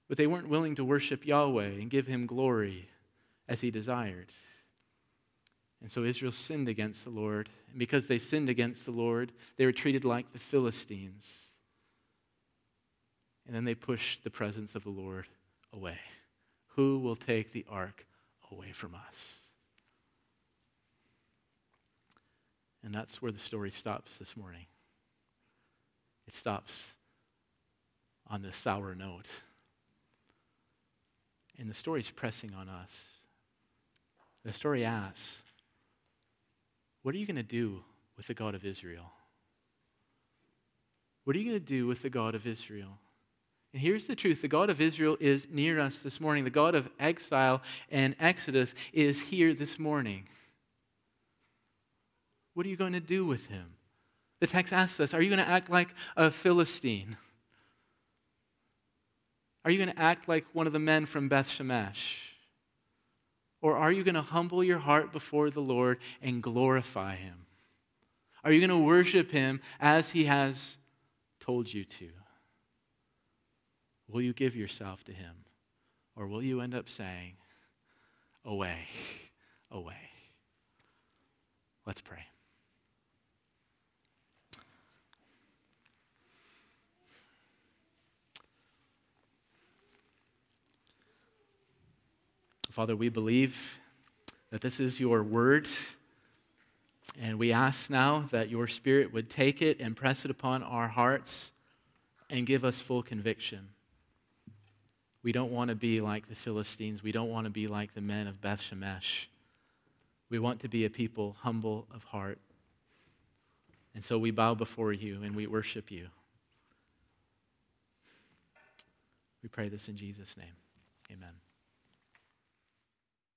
but 0.09 0.17
they 0.17 0.27
weren't 0.27 0.49
willing 0.49 0.75
to 0.75 0.83
worship 0.83 1.25
Yahweh 1.25 1.67
and 1.67 1.89
give 1.89 2.07
him 2.07 2.25
glory 2.25 2.89
as 3.47 3.61
he 3.61 3.71
desired. 3.71 4.31
And 5.81 5.89
so 5.89 6.03
Israel 6.03 6.33
sinned 6.33 6.67
against 6.67 7.05
the 7.05 7.09
Lord. 7.09 7.47
And 7.69 7.79
because 7.79 8.07
they 8.07 8.19
sinned 8.19 8.49
against 8.49 8.83
the 8.83 8.91
Lord, 8.91 9.31
they 9.55 9.65
were 9.65 9.71
treated 9.71 10.03
like 10.03 10.33
the 10.33 10.39
Philistines 10.39 11.49
and 13.49 13.55
then 13.55 13.65
they 13.65 13.73
pushed 13.73 14.23
the 14.23 14.29
presence 14.29 14.75
of 14.75 14.83
the 14.83 14.91
Lord 14.91 15.25
away. 15.73 15.97
Who 16.75 16.99
will 16.99 17.15
take 17.15 17.51
the 17.51 17.65
ark 17.67 18.05
away 18.51 18.71
from 18.71 18.93
us? 18.93 19.37
And 22.83 22.93
that's 22.93 23.23
where 23.23 23.31
the 23.31 23.39
story 23.39 23.71
stops 23.71 24.19
this 24.19 24.37
morning. 24.37 24.67
It 26.27 26.35
stops 26.35 26.91
on 28.27 28.43
this 28.43 28.55
sour 28.55 28.93
note. 28.93 29.25
And 31.59 31.69
the 31.69 31.73
story 31.73 31.99
is 31.99 32.09
pressing 32.09 32.53
on 32.55 32.69
us. 32.69 33.19
The 34.45 34.53
story 34.53 34.85
asks, 34.85 35.43
What 37.03 37.13
are 37.13 37.17
you 37.17 37.25
going 37.25 37.35
to 37.35 37.43
do 37.43 37.83
with 38.15 38.27
the 38.27 38.33
God 38.33 38.55
of 38.55 38.65
Israel? 38.65 39.11
What 41.25 41.35
are 41.35 41.39
you 41.39 41.49
going 41.49 41.59
to 41.59 41.65
do 41.65 41.85
with 41.85 42.01
the 42.01 42.09
God 42.09 42.33
of 42.33 42.47
Israel? 42.47 42.97
And 43.73 43.81
here's 43.81 44.07
the 44.07 44.15
truth 44.15 44.41
the 44.41 44.47
God 44.47 44.69
of 44.69 44.81
Israel 44.81 45.17
is 45.19 45.47
near 45.51 45.79
us 45.79 45.99
this 45.99 46.19
morning. 46.19 46.45
The 46.45 46.49
God 46.49 46.75
of 46.75 46.89
exile 46.99 47.61
and 47.91 48.15
exodus 48.19 48.73
is 48.93 49.21
here 49.21 49.53
this 49.53 49.77
morning. 49.77 50.27
What 52.53 52.65
are 52.65 52.69
you 52.69 52.77
going 52.77 52.93
to 52.93 52.99
do 52.99 53.25
with 53.25 53.47
him? 53.47 53.73
The 54.39 54.47
text 54.47 54.71
asks 54.71 54.99
us 54.99 55.13
Are 55.13 55.21
you 55.21 55.29
going 55.29 55.45
to 55.45 55.51
act 55.51 55.69
like 55.69 55.89
a 56.15 56.31
Philistine? 56.31 57.17
Are 59.63 59.71
you 59.71 59.77
going 59.77 59.93
to 59.93 60.01
act 60.01 60.27
like 60.27 60.45
one 60.53 60.67
of 60.67 60.73
the 60.73 60.79
men 60.79 61.05
from 61.05 61.27
Beth 61.27 61.49
Shemesh? 61.49 62.19
Or 63.61 63.75
are 63.75 63.91
you 63.91 64.03
going 64.03 64.15
to 64.15 64.21
humble 64.21 64.63
your 64.63 64.77
heart 64.77 65.11
before 65.11 65.49
the 65.49 65.61
Lord 65.61 65.99
and 66.21 66.41
glorify 66.41 67.15
him? 67.15 67.45
Are 68.43 68.53
you 68.53 68.65
going 68.65 68.69
to 68.69 68.85
worship 68.85 69.31
him 69.31 69.59
as 69.79 70.11
he 70.11 70.25
has 70.25 70.77
told 71.41 71.73
you 71.73 71.83
to? 71.83 72.09
Will 74.09 74.21
you 74.21 74.33
give 74.33 74.55
yourself 74.55 75.03
to 75.05 75.13
Him? 75.13 75.45
Or 76.15 76.27
will 76.27 76.43
you 76.43 76.61
end 76.61 76.73
up 76.73 76.89
saying, 76.89 77.33
Away, 78.43 78.87
away? 79.71 80.09
Let's 81.85 82.01
pray. 82.01 82.25
Father, 92.79 92.95
we 92.95 93.09
believe 93.09 93.77
that 94.51 94.61
this 94.61 94.79
is 94.79 95.01
your 95.01 95.21
word. 95.21 95.67
And 97.21 97.37
we 97.37 97.51
ask 97.51 97.89
now 97.89 98.29
that 98.31 98.47
your 98.47 98.69
Spirit 98.69 99.11
would 99.11 99.29
take 99.29 99.61
it 99.61 99.81
and 99.81 99.97
press 99.97 100.23
it 100.23 100.31
upon 100.31 100.63
our 100.63 100.87
hearts 100.87 101.51
and 102.29 102.45
give 102.45 102.63
us 102.63 102.79
full 102.79 103.03
conviction. 103.03 103.67
We 105.23 105.33
don't 105.33 105.51
want 105.51 105.71
to 105.71 105.75
be 105.75 105.99
like 105.99 106.29
the 106.29 106.37
Philistines. 106.37 107.03
We 107.03 107.11
don't 107.11 107.29
want 107.29 107.47
to 107.47 107.49
be 107.49 107.67
like 107.67 107.95
the 107.95 108.01
men 108.01 108.27
of 108.27 108.39
Beth 108.39 108.61
Shemesh. 108.61 109.25
We 110.29 110.39
want 110.39 110.61
to 110.61 110.69
be 110.69 110.85
a 110.85 110.89
people 110.89 111.35
humble 111.41 111.85
of 111.93 112.05
heart. 112.05 112.39
And 113.93 114.05
so 114.05 114.17
we 114.17 114.31
bow 114.31 114.55
before 114.55 114.93
you 114.93 115.21
and 115.21 115.35
we 115.35 115.47
worship 115.47 115.91
you. 115.91 116.07
We 119.43 119.49
pray 119.49 119.67
this 119.67 119.89
in 119.89 119.97
Jesus' 119.97 120.37
name. 120.37 120.55
Amen. 121.11 121.33